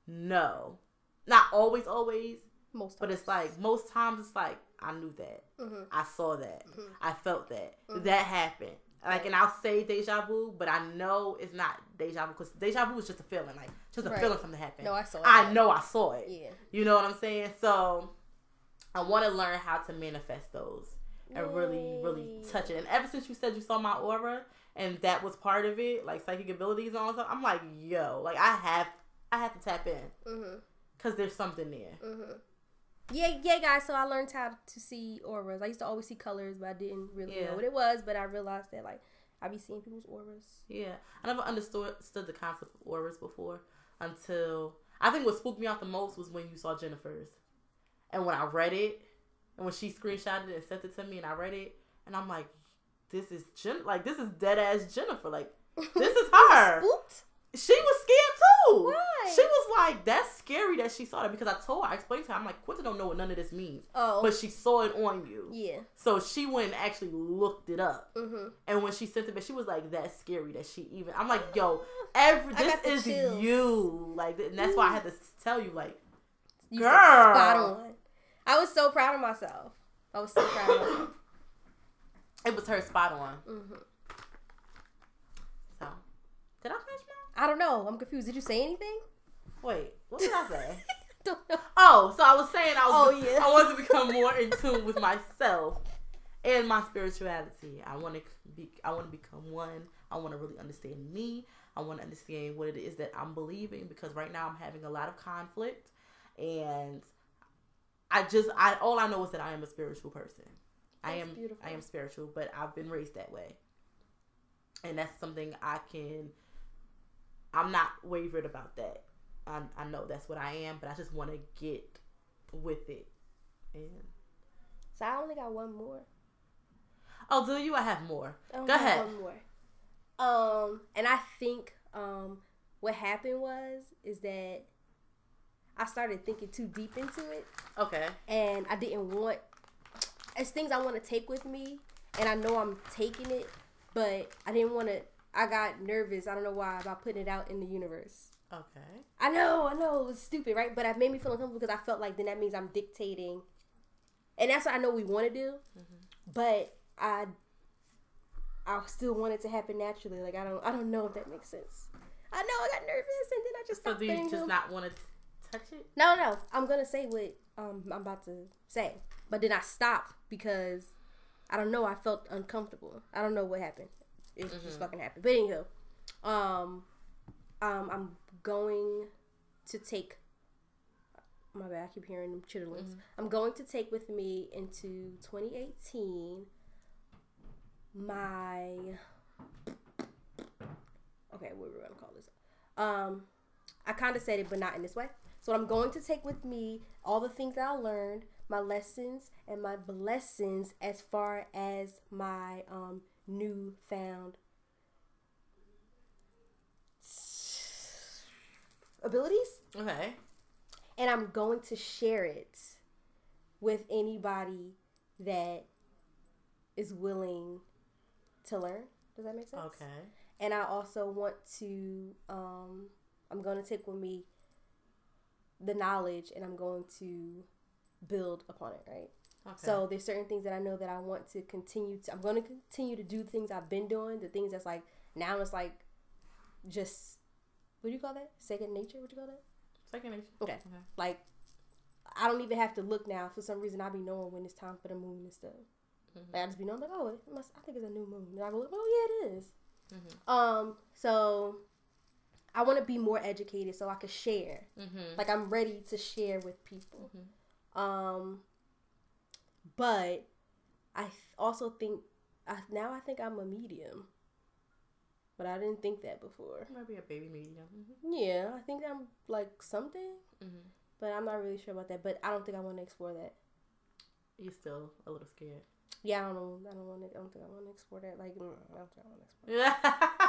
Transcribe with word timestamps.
know? 0.06 0.78
Not 1.26 1.44
always, 1.52 1.86
always, 1.86 2.38
Most. 2.72 3.00
but 3.00 3.10
it's 3.10 3.26
like 3.26 3.58
most 3.58 3.88
times 3.92 4.26
it's 4.26 4.36
like 4.36 4.58
I 4.82 4.92
knew 4.92 5.12
that. 5.18 5.44
Mm-hmm. 5.60 5.82
I 5.92 6.04
saw 6.04 6.36
that. 6.36 6.66
Mhm. 6.66 6.88
I 7.00 7.12
felt 7.12 7.48
that. 7.48 7.74
Mhm. 7.88 8.02
That 8.04 8.24
happened. 8.24 8.76
Like, 9.04 9.26
and 9.26 9.34
I'll 9.34 9.52
say 9.62 9.82
deja 9.82 10.24
vu, 10.26 10.54
but 10.56 10.68
I 10.68 10.86
know 10.92 11.36
it's 11.40 11.52
not 11.54 11.80
deja 11.98 12.26
vu 12.26 12.32
because 12.34 12.50
deja 12.52 12.84
vu 12.86 12.98
is 12.98 13.06
just 13.06 13.18
a 13.20 13.24
feeling, 13.24 13.56
like 13.56 13.70
just 13.92 14.06
a 14.06 14.10
Right. 14.10 14.20
feeling 14.20 14.38
something 14.38 14.58
happened. 14.60 14.84
No, 14.84 14.94
I 14.94 15.02
saw. 15.04 15.18
it. 15.18 15.24
I 15.26 15.52
know 15.52 15.70
I 15.70 15.80
saw 15.80 16.12
it. 16.12 16.28
Yeah. 16.28 16.50
You 16.70 16.84
know 16.84 16.94
what 16.96 17.04
I'm 17.06 17.14
saying? 17.18 17.52
So 17.60 18.10
I 18.94 19.02
want 19.02 19.24
to 19.26 19.30
learn 19.32 19.58
how 19.58 19.78
to 19.78 19.92
manifest 19.92 20.52
those 20.52 20.86
and 21.34 21.52
really, 21.54 21.98
really 22.02 22.42
touch 22.50 22.70
it. 22.70 22.76
And 22.76 22.86
ever 22.88 23.08
since 23.08 23.28
you 23.28 23.34
said 23.34 23.54
you 23.54 23.60
saw 23.60 23.78
my 23.78 23.94
aura 23.94 24.42
and 24.76 24.98
that 24.98 25.22
was 25.24 25.34
part 25.34 25.64
of 25.64 25.80
it, 25.80 26.04
like 26.06 26.24
psychic 26.24 26.48
abilities 26.50 26.88
and 26.88 26.98
all 26.98 27.12
that, 27.14 27.26
I'm 27.28 27.42
like, 27.42 27.60
yo, 27.80 28.20
like 28.22 28.36
I 28.36 28.54
have, 28.56 28.86
I 29.32 29.38
have 29.38 29.52
to 29.54 29.58
tap 29.58 29.86
in 29.88 30.10
Mm-hmm. 30.26 30.56
because 30.96 31.16
there's 31.16 31.34
something 31.34 31.70
there. 31.70 31.98
Mm-hmm. 32.04 32.32
Yeah, 33.10 33.36
yeah, 33.42 33.58
guys. 33.58 33.84
So 33.86 33.94
I 33.94 34.04
learned 34.04 34.30
how 34.30 34.50
to 34.66 34.80
see 34.80 35.20
auras. 35.24 35.60
I 35.62 35.66
used 35.66 35.80
to 35.80 35.86
always 35.86 36.06
see 36.06 36.14
colors, 36.14 36.56
but 36.58 36.68
I 36.68 36.72
didn't 36.74 37.10
really 37.14 37.36
Yeah. 37.38 37.46
know 37.50 37.56
what 37.56 37.64
it 37.64 37.72
was. 37.72 38.02
But 38.04 38.16
I 38.16 38.24
realized 38.24 38.66
that 38.72 38.84
like 38.84 39.00
I 39.40 39.48
be 39.48 39.58
seeing 39.58 39.80
people's 39.82 40.06
auras. 40.08 40.44
Yeah, 40.68 40.94
I 41.22 41.26
never 41.26 41.40
understood 41.42 41.96
the 42.14 42.32
concept 42.32 42.74
of 42.74 42.80
auras 42.86 43.16
before 43.16 43.62
until 44.00 44.76
I 45.00 45.10
think 45.10 45.26
what 45.26 45.36
spooked 45.36 45.58
me 45.60 45.66
out 45.66 45.80
the 45.80 45.86
most 45.86 46.16
was 46.16 46.28
when 46.30 46.44
you 46.50 46.56
saw 46.56 46.78
Jennifer's, 46.78 47.30
and 48.10 48.24
when 48.24 48.34
I 48.36 48.44
read 48.44 48.72
it, 48.72 49.00
and 49.56 49.64
when 49.64 49.74
she 49.74 49.90
screenshotted 49.90 50.48
it 50.48 50.54
and 50.56 50.64
sent 50.64 50.84
it 50.84 50.94
to 50.96 51.04
me, 51.04 51.16
and 51.18 51.26
I 51.26 51.32
read 51.34 51.54
it, 51.54 51.74
and 52.06 52.14
I'm 52.14 52.28
like, 52.28 52.46
this 53.10 53.32
is 53.32 53.44
Jen, 53.60 53.84
like 53.84 54.04
this 54.04 54.18
is 54.18 54.28
dead 54.30 54.58
ass 54.58 54.94
Jennifer, 54.94 55.28
like 55.28 55.52
this 55.76 56.16
is 56.16 56.28
her. 56.32 56.80
Spooked? 56.82 57.22
She 57.54 57.74
was 57.74 58.02
scared 58.02 58.31
Why? 58.70 58.94
She 59.34 59.42
was 59.42 59.68
like, 59.78 60.04
that's 60.04 60.36
scary 60.38 60.76
that 60.78 60.92
she 60.92 61.04
saw 61.04 61.22
that 61.22 61.32
because 61.32 61.48
I 61.48 61.54
told 61.64 61.84
her, 61.84 61.90
I 61.90 61.94
explained 61.94 62.26
to 62.26 62.32
her, 62.32 62.38
I'm 62.38 62.44
like, 62.44 62.62
Quinta 62.64 62.82
don't 62.82 62.98
know 62.98 63.08
what 63.08 63.16
none 63.16 63.30
of 63.30 63.36
this 63.36 63.52
means, 63.52 63.84
Oh. 63.94 64.20
but 64.22 64.34
she 64.34 64.48
saw 64.48 64.82
it 64.82 64.94
on 64.96 65.26
you, 65.26 65.48
yeah. 65.52 65.78
so 65.96 66.20
she 66.20 66.46
went 66.46 66.66
and 66.66 66.74
actually 66.76 67.10
looked 67.12 67.68
it 67.68 67.80
up. 67.80 68.10
Mm-hmm. 68.14 68.48
And 68.66 68.82
when 68.82 68.92
she 68.92 69.06
sent 69.06 69.28
it 69.28 69.34
back, 69.34 69.44
she 69.44 69.52
was 69.52 69.66
like, 69.66 69.90
"That's 69.90 70.18
scary." 70.18 70.52
That 70.52 70.66
she 70.66 70.82
even. 70.92 71.12
I'm 71.16 71.28
like, 71.28 71.42
"Yo, 71.54 71.82
every 72.14 72.54
this 72.54 72.74
is 72.84 73.04
chills. 73.04 73.42
you." 73.42 74.12
Like, 74.16 74.38
and 74.38 74.58
that's 74.58 74.76
why 74.76 74.88
I 74.88 74.92
had 74.94 75.04
to 75.04 75.12
tell 75.42 75.60
you, 75.62 75.70
like, 75.74 75.98
You 76.70 76.80
Girl. 76.80 76.90
spot 76.90 77.56
on. 77.56 77.94
I 78.46 78.58
was 78.58 78.72
so 78.72 78.90
proud 78.90 79.14
of 79.14 79.20
myself. 79.20 79.72
I 80.14 80.20
was 80.20 80.32
so 80.32 80.42
proud 80.46 80.70
of 80.70 80.80
myself. 80.80 81.08
it 82.46 82.56
was 82.56 82.66
her 82.66 82.80
spot 82.82 83.12
on. 83.12 83.34
hmm 83.46 83.74
So, 85.78 85.86
did 86.62 86.72
I 86.72 86.74
finish? 86.74 87.02
I 87.36 87.46
don't 87.46 87.58
know. 87.58 87.86
I'm 87.88 87.98
confused. 87.98 88.26
Did 88.26 88.36
you 88.36 88.40
say 88.40 88.62
anything? 88.62 88.98
Wait, 89.62 89.92
what 90.08 90.20
did 90.20 90.30
I 90.32 90.48
say? 90.48 90.84
oh, 91.76 92.14
so 92.16 92.24
I 92.24 92.34
was 92.34 92.50
saying 92.50 92.74
I 92.76 92.88
was. 92.88 93.14
Oh, 93.14 93.26
yeah. 93.26 93.44
I 93.44 93.50
wanted 93.50 93.76
to 93.76 93.82
become 93.82 94.12
more 94.12 94.34
in 94.36 94.50
tune 94.50 94.84
with 94.84 95.00
myself 95.00 95.78
and 96.44 96.66
my 96.66 96.82
spirituality. 96.82 97.82
I 97.86 97.96
want 97.96 98.14
to 98.14 98.22
be. 98.56 98.70
I 98.84 98.92
want 98.92 99.10
to 99.10 99.16
become 99.16 99.50
one. 99.50 99.88
I 100.10 100.16
want 100.16 100.32
to 100.32 100.36
really 100.36 100.58
understand 100.58 101.12
me. 101.12 101.46
I 101.76 101.80
want 101.80 102.00
to 102.00 102.04
understand 102.04 102.56
what 102.56 102.68
it 102.68 102.76
is 102.76 102.96
that 102.96 103.12
I'm 103.16 103.32
believing 103.32 103.86
because 103.86 104.14
right 104.14 104.32
now 104.32 104.48
I'm 104.48 104.56
having 104.56 104.84
a 104.84 104.90
lot 104.90 105.08
of 105.08 105.16
conflict, 105.16 105.90
and 106.38 107.02
I 108.10 108.24
just 108.24 108.50
I 108.56 108.76
all 108.80 108.98
I 108.98 109.06
know 109.06 109.24
is 109.24 109.30
that 109.30 109.40
I 109.40 109.52
am 109.52 109.62
a 109.62 109.66
spiritual 109.66 110.10
person. 110.10 110.44
I 111.04 111.14
am 111.14 111.30
beautiful. 111.34 111.64
I 111.64 111.70
am 111.70 111.80
spiritual, 111.80 112.28
but 112.32 112.52
I've 112.56 112.74
been 112.74 112.90
raised 112.90 113.14
that 113.14 113.32
way, 113.32 113.56
and 114.84 114.98
that's 114.98 115.18
something 115.18 115.54
I 115.62 115.78
can. 115.90 116.30
I'm 117.54 117.70
not 117.72 117.88
wavered 118.02 118.46
about 118.46 118.76
that. 118.76 119.02
I, 119.46 119.60
I 119.76 119.84
know 119.84 120.06
that's 120.06 120.28
what 120.28 120.38
I 120.38 120.52
am, 120.52 120.78
but 120.80 120.88
I 120.90 120.94
just 120.94 121.12
want 121.12 121.30
to 121.30 121.38
get 121.62 121.98
with 122.52 122.88
it. 122.88 123.08
And 123.74 123.90
So 124.94 125.04
I 125.04 125.16
only 125.22 125.34
got 125.34 125.52
one 125.52 125.74
more. 125.74 126.00
oh, 127.30 127.44
do 127.46 127.56
you? 127.62 127.74
I 127.74 127.82
have 127.82 128.02
more. 128.02 128.36
I 128.54 128.58
Go 128.66 128.74
ahead. 128.74 129.04
One 129.06 129.20
more. 129.20 129.34
Um, 130.18 130.80
and 130.94 131.06
I 131.08 131.18
think 131.40 131.74
um, 131.94 132.38
what 132.80 132.94
happened 132.94 133.40
was 133.40 133.82
is 134.04 134.20
that 134.20 134.62
I 135.76 135.86
started 135.86 136.24
thinking 136.24 136.48
too 136.48 136.66
deep 136.66 136.96
into 136.96 137.20
it, 137.32 137.46
Okay. 137.78 138.06
and 138.28 138.66
I 138.70 138.76
didn't 138.76 139.10
want. 139.10 139.38
It's 140.36 140.50
things 140.50 140.70
I 140.70 140.80
want 140.80 141.02
to 141.02 141.06
take 141.08 141.28
with 141.28 141.44
me, 141.44 141.78
and 142.20 142.28
I 142.28 142.34
know 142.34 142.58
I'm 142.58 142.76
taking 142.94 143.30
it, 143.30 143.48
but 143.94 144.30
I 144.46 144.52
didn't 144.52 144.74
want 144.74 144.88
to. 144.88 145.00
I 145.34 145.46
got 145.46 145.80
nervous. 145.80 146.26
I 146.26 146.34
don't 146.34 146.44
know 146.44 146.52
why 146.52 146.80
about 146.80 147.02
putting 147.02 147.22
it 147.22 147.28
out 147.28 147.50
in 147.50 147.60
the 147.60 147.66
universe. 147.66 148.28
Okay. 148.52 148.80
I 149.18 149.30
know, 149.30 149.66
I 149.66 149.74
know, 149.74 150.00
it 150.02 150.06
was 150.06 150.20
stupid, 150.20 150.54
right? 150.54 150.74
But 150.74 150.84
it 150.84 150.98
made 150.98 151.10
me 151.10 151.18
feel 151.18 151.32
uncomfortable 151.32 151.58
because 151.58 151.74
I 151.74 151.82
felt 151.84 152.00
like 152.00 152.16
then 152.18 152.26
that 152.26 152.38
means 152.38 152.52
I'm 152.54 152.68
dictating, 152.74 153.40
and 154.36 154.50
that's 154.50 154.66
what 154.66 154.74
I 154.74 154.78
know 154.78 154.90
we 154.90 155.04
want 155.04 155.26
to 155.26 155.32
do. 155.32 155.54
But 156.34 156.76
I, 156.98 157.26
I 158.66 158.80
still 158.86 159.14
want 159.14 159.32
it 159.32 159.40
to 159.42 159.48
happen 159.48 159.78
naturally. 159.78 160.20
Like 160.20 160.34
I 160.34 160.44
don't, 160.44 160.62
I 160.64 160.70
don't 160.70 160.90
know 160.90 161.06
if 161.06 161.14
that 161.14 161.30
makes 161.30 161.48
sense. 161.48 161.86
I 162.30 162.42
know 162.42 162.64
I 162.64 162.68
got 162.72 162.86
nervous, 162.86 163.28
and 163.32 163.42
then 163.44 163.52
I 163.56 163.62
just 163.66 163.84
So 163.84 163.94
do 163.94 164.04
you 164.04 164.30
just 164.30 164.42
him- 164.42 164.48
not 164.48 164.70
want 164.70 164.84
to 164.86 165.50
touch 165.50 165.72
it? 165.72 165.86
No, 165.96 166.14
no, 166.14 166.36
I'm 166.52 166.66
gonna 166.66 166.86
say 166.86 167.06
what 167.06 167.34
um 167.56 167.84
I'm 167.90 168.02
about 168.02 168.24
to 168.24 168.48
say, 168.68 168.96
but 169.30 169.40
then 169.40 169.52
I 169.52 169.60
stopped 169.60 170.12
because 170.28 170.84
I 171.48 171.56
don't 171.56 171.70
know. 171.70 171.84
I 171.86 171.94
felt 171.94 172.26
uncomfortable. 172.30 173.02
I 173.14 173.22
don't 173.22 173.34
know 173.34 173.44
what 173.46 173.60
happened. 173.60 173.88
It 174.36 174.50
just 174.64 174.78
fucking 174.78 174.98
happened. 174.98 175.22
But 175.22 175.32
anywho, 175.32 175.64
um, 176.24 176.84
um, 177.60 177.90
I'm 177.90 178.16
going 178.42 179.06
to 179.68 179.78
take. 179.78 180.16
My 181.54 181.66
bad. 181.66 181.84
I 181.84 181.86
keep 181.94 182.06
hearing 182.06 182.30
them 182.30 182.42
chitterlings. 182.50 182.94
I'm 183.18 183.28
going 183.28 183.52
to 183.54 183.62
take 183.62 183.92
with 183.92 184.08
me 184.08 184.48
into 184.54 185.12
2018 185.22 186.46
my. 187.94 188.70
Okay, 191.34 191.50
what 191.56 191.70
we're 191.72 191.82
gonna 191.82 191.94
call 191.98 192.10
this? 192.14 192.26
Um, 192.76 193.22
I 193.86 193.92
kind 193.92 194.16
of 194.16 194.22
said 194.22 194.38
it, 194.38 194.48
but 194.48 194.58
not 194.58 194.74
in 194.76 194.82
this 194.82 194.94
way. 194.94 195.06
So 195.40 195.52
I'm 195.52 195.66
going 195.66 195.90
to 195.92 196.00
take 196.00 196.24
with 196.24 196.44
me 196.44 196.82
all 197.04 197.20
the 197.20 197.28
things 197.28 197.56
that 197.56 197.68
I 197.68 197.72
learned, 197.72 198.22
my 198.48 198.60
lessons 198.60 199.30
and 199.48 199.60
my 199.60 199.76
blessings, 199.76 200.74
as 200.80 201.00
far 201.00 201.48
as 201.52 202.00
my 202.10 202.62
um, 202.70 203.00
newfound 203.26 204.34
abilities, 209.02 209.60
Okay. 209.76 210.14
and 210.98 211.10
I'm 211.10 211.28
going 211.32 211.60
to 211.62 211.76
share 211.76 212.24
it 212.24 212.58
with 213.60 213.80
anybody 213.90 214.74
that 215.20 215.64
is 216.76 216.92
willing 216.94 217.60
to 218.48 218.58
learn. 218.58 218.82
Does 219.16 219.24
that 219.24 219.36
make 219.36 219.48
sense? 219.48 219.62
Okay. 219.66 220.00
and 220.40 220.52
I 220.54 220.64
also 220.64 221.08
want 221.10 221.34
to 221.58 222.14
um 222.28 222.86
I'm 223.30 223.42
going 223.42 223.62
to 223.62 223.68
take 223.68 223.86
with 223.86 223.96
me 223.96 224.24
the 225.64 225.74
knowledge 225.74 226.32
and 226.34 226.44
I'm 226.44 226.56
going 226.56 226.84
to 226.98 227.44
build 228.08 228.44
upon 228.48 228.72
it, 228.72 228.82
right? 228.88 229.10
Okay. 229.46 229.56
So 229.56 229.86
there's 229.88 230.04
certain 230.04 230.26
things 230.26 230.44
that 230.44 230.52
I 230.52 230.60
know 230.60 230.76
that 230.76 230.88
I 230.88 231.00
want 231.00 231.28
to 231.32 231.42
continue 231.42 231.98
to 232.04 232.12
I'm 232.12 232.20
going 232.20 232.40
to 232.40 232.48
continue 232.48 232.96
to 232.96 233.02
do 233.02 233.24
things 233.24 233.50
I've 233.50 233.68
been 233.68 233.88
doing, 233.88 234.20
the 234.20 234.28
things 234.28 234.52
that's 234.52 234.66
like 234.66 234.82
now 235.16 235.40
it's 235.40 235.52
like 235.52 235.72
just 236.68 237.18
what 237.80 237.90
do 237.90 237.94
you 237.94 237.98
call 237.98 238.14
that? 238.14 238.30
Second 238.38 238.72
nature, 238.72 238.98
what 239.00 239.10
do 239.10 239.16
you 239.16 239.22
call 239.22 239.26
that? 239.26 239.42
second 239.90 240.10
nature. 240.12 240.22
Okay. 240.40 240.52
Okay. 240.52 240.60
Like 240.96 241.18
I 242.16 242.28
don't 242.28 242.40
even 242.40 242.58
have 242.58 242.74
to 242.74 242.82
look 242.82 243.06
now. 243.06 243.30
For 243.34 243.42
some 243.42 243.60
reason 243.60 243.80
I'll 243.80 243.92
be 243.92 243.98
knowing 243.98 244.32
when 244.32 244.44
it's 244.44 244.54
time 244.54 244.76
for 244.80 244.88
the 244.88 244.94
moon 244.94 245.20
and 245.24 245.32
stuff. 245.32 245.50
Like 246.32 246.42
I 246.42 246.46
just 246.46 246.58
be 246.58 246.64
knowing 246.64 246.80
like, 246.80 246.90
oh, 246.92 247.08
it 247.08 247.34
must 247.34 247.50
I 247.56 247.60
think 247.60 247.78
it's 247.78 247.86
a 247.86 247.90
new 247.90 248.06
moon. 248.06 248.26
And 248.34 248.44
I 248.44 248.50
go, 248.50 248.58
look, 248.58 248.70
oh 248.72 249.18
yeah, 249.22 249.28
it 249.28 249.36
is. 249.38 249.50
Um, 250.26 250.76
so 250.94 251.56
I 252.54 252.62
want 252.62 252.78
to 252.78 252.84
be 252.84 252.98
more 252.98 253.20
educated 253.22 253.74
so 253.74 253.88
I 253.88 253.94
can 253.94 254.08
share. 254.08 254.66
Mm-hmm. 254.78 255.16
Like 255.16 255.28
I'm 255.28 255.48
ready 255.48 255.82
to 255.90 255.96
share 255.96 256.40
with 256.40 256.62
people. 256.64 257.10
Um, 257.74 258.40
but 259.76 260.24
I 260.94 261.06
also 261.38 261.70
think 261.70 262.00
I, 262.46 262.56
now 262.70 262.92
I 262.92 263.00
think 263.00 263.20
I'm 263.20 263.38
a 263.38 263.44
medium, 263.44 264.06
but 265.38 265.46
I 265.46 265.58
didn't 265.58 265.80
think 265.82 266.02
that 266.02 266.20
before. 266.20 266.66
Maybe 266.74 266.98
a 266.98 267.02
baby 267.02 267.28
medium. 267.28 267.66
Mm-hmm. 267.76 268.12
Yeah, 268.12 268.50
I 268.56 268.60
think 268.60 268.82
I'm 268.88 269.06
like 269.28 269.62
something, 269.62 270.10
Mm-hmm. 270.42 270.66
but 271.00 271.12
I'm 271.12 271.24
not 271.24 271.42
really 271.42 271.58
sure 271.58 271.72
about 271.72 271.88
that. 271.88 272.02
But 272.02 272.18
I 272.22 272.30
don't 272.30 272.44
think 272.44 272.56
I 272.56 272.60
want 272.60 272.76
to 272.78 272.82
explore 272.82 273.14
that. 273.14 273.34
You're 274.38 274.52
still 274.52 274.90
a 275.06 275.10
little 275.10 275.26
scared. 275.28 275.62
Yeah, 276.02 276.22
I 276.22 276.32
don't 276.32 276.34
know. 276.34 276.58
I 276.68 276.74
don't 276.74 276.88
want 276.88 277.00
to. 277.02 277.16
I 277.16 277.20
don't 277.20 277.32
think 277.32 277.44
I 277.44 277.48
want 277.48 277.64
to 277.66 277.70
explore 277.70 278.00
that. 278.00 278.18
Like, 278.18 278.34
mm, 278.34 278.52
I 278.74 278.78
don't 278.78 278.90
think 278.92 279.06
I 279.06 279.10
want 279.10 279.22
to 279.22 279.28
explore. 279.28 280.18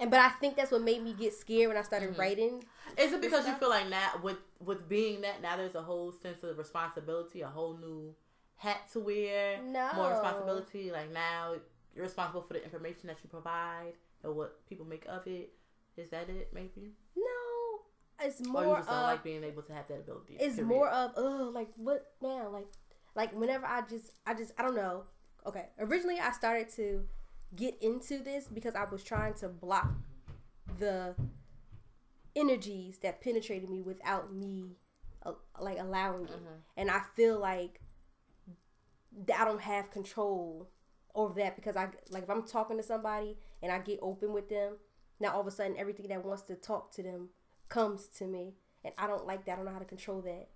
And 0.00 0.10
but 0.10 0.20
I 0.20 0.28
think 0.30 0.56
that's 0.56 0.70
what 0.70 0.82
made 0.82 1.02
me 1.02 1.12
get 1.14 1.34
scared 1.34 1.68
when 1.68 1.76
I 1.76 1.82
started 1.82 2.14
Mhm. 2.14 2.18
writing. 2.18 2.64
Is 2.96 3.12
it 3.12 3.20
because 3.20 3.46
you 3.46 3.54
feel 3.54 3.70
like 3.70 3.88
now 3.88 4.20
with 4.22 4.38
with 4.60 4.88
being 4.88 5.20
that 5.22 5.40
now 5.42 5.56
there's 5.56 5.74
a 5.74 5.82
whole 5.82 6.12
sense 6.12 6.42
of 6.42 6.56
responsibility, 6.58 7.40
a 7.42 7.48
whole 7.48 7.76
new 7.76 8.14
hat 8.56 8.88
to 8.92 9.00
wear, 9.00 9.60
No. 9.62 9.92
more 9.94 10.10
responsibility. 10.10 10.90
Like 10.92 11.10
now 11.10 11.54
you're 11.94 12.04
responsible 12.04 12.42
for 12.42 12.54
the 12.54 12.64
information 12.64 13.06
that 13.08 13.18
you 13.22 13.28
provide 13.30 13.94
and 14.22 14.34
what 14.34 14.64
people 14.66 14.84
make 14.86 15.04
of 15.06 15.26
it. 15.26 15.52
Is 15.96 16.10
that 16.10 16.28
it? 16.28 16.52
Maybe. 16.52 16.94
No, 17.16 17.82
it's 18.20 18.40
more. 18.46 18.64
or 18.64 18.68
you 18.68 18.76
just 18.76 18.88
don't 18.88 18.96
of 18.98 19.02
like 19.04 19.22
being 19.22 19.44
able 19.44 19.62
to 19.62 19.72
have 19.72 19.86
that 19.88 20.00
ability. 20.00 20.34
it's 20.40 20.56
period. 20.56 20.66
more 20.66 20.88
of 20.88 21.12
oh 21.16 21.50
like 21.54 21.68
what 21.76 22.14
now 22.20 22.48
like 22.48 22.66
like 23.14 23.32
whenever 23.32 23.66
I 23.66 23.82
just 23.82 24.10
I 24.26 24.34
just 24.34 24.52
I 24.58 24.62
don't 24.62 24.74
know. 24.76 25.04
Okay, 25.46 25.66
originally 25.78 26.18
I 26.20 26.32
started 26.32 26.68
to 26.70 27.06
get 27.56 27.80
into 27.82 28.18
this 28.18 28.46
because 28.46 28.74
I 28.74 28.84
was 28.84 29.02
trying 29.04 29.34
to 29.34 29.48
block 29.48 29.90
the 30.78 31.14
energies 32.36 32.98
that 32.98 33.20
penetrated 33.20 33.68
me 33.70 33.80
without 33.80 34.32
me 34.32 34.76
uh, 35.22 35.32
like 35.60 35.78
allowing 35.78 36.24
it, 36.24 36.30
Mhm. 36.32 36.60
and 36.76 36.90
I 36.90 37.00
feel 37.14 37.38
like 37.38 37.80
I 39.32 39.44
don't 39.44 39.60
have 39.62 39.90
control 39.90 40.68
over 41.14 41.34
that 41.40 41.56
because 41.56 41.76
I 41.76 41.88
like 42.10 42.24
if 42.24 42.30
I'm 42.30 42.42
talking 42.46 42.76
to 42.76 42.82
somebody 42.82 43.38
and 43.62 43.70
I 43.72 43.78
get 43.78 44.00
open 44.02 44.32
with 44.32 44.48
them, 44.48 44.76
now 45.20 45.32
all 45.32 45.40
of 45.40 45.46
a 45.46 45.50
sudden 45.50 45.76
everything 45.78 46.08
that 46.08 46.24
wants 46.24 46.42
to 46.44 46.56
talk 46.56 46.92
to 46.92 47.02
them 47.02 47.30
comes 47.68 48.08
to 48.18 48.26
me, 48.26 48.54
and 48.84 48.92
I 48.98 49.06
don't 49.06 49.26
like 49.26 49.44
that. 49.46 49.52
I 49.52 49.56
don't 49.56 49.64
know 49.64 49.72
how 49.72 49.78
to 49.78 49.84
control 49.86 50.20
that, 50.22 50.48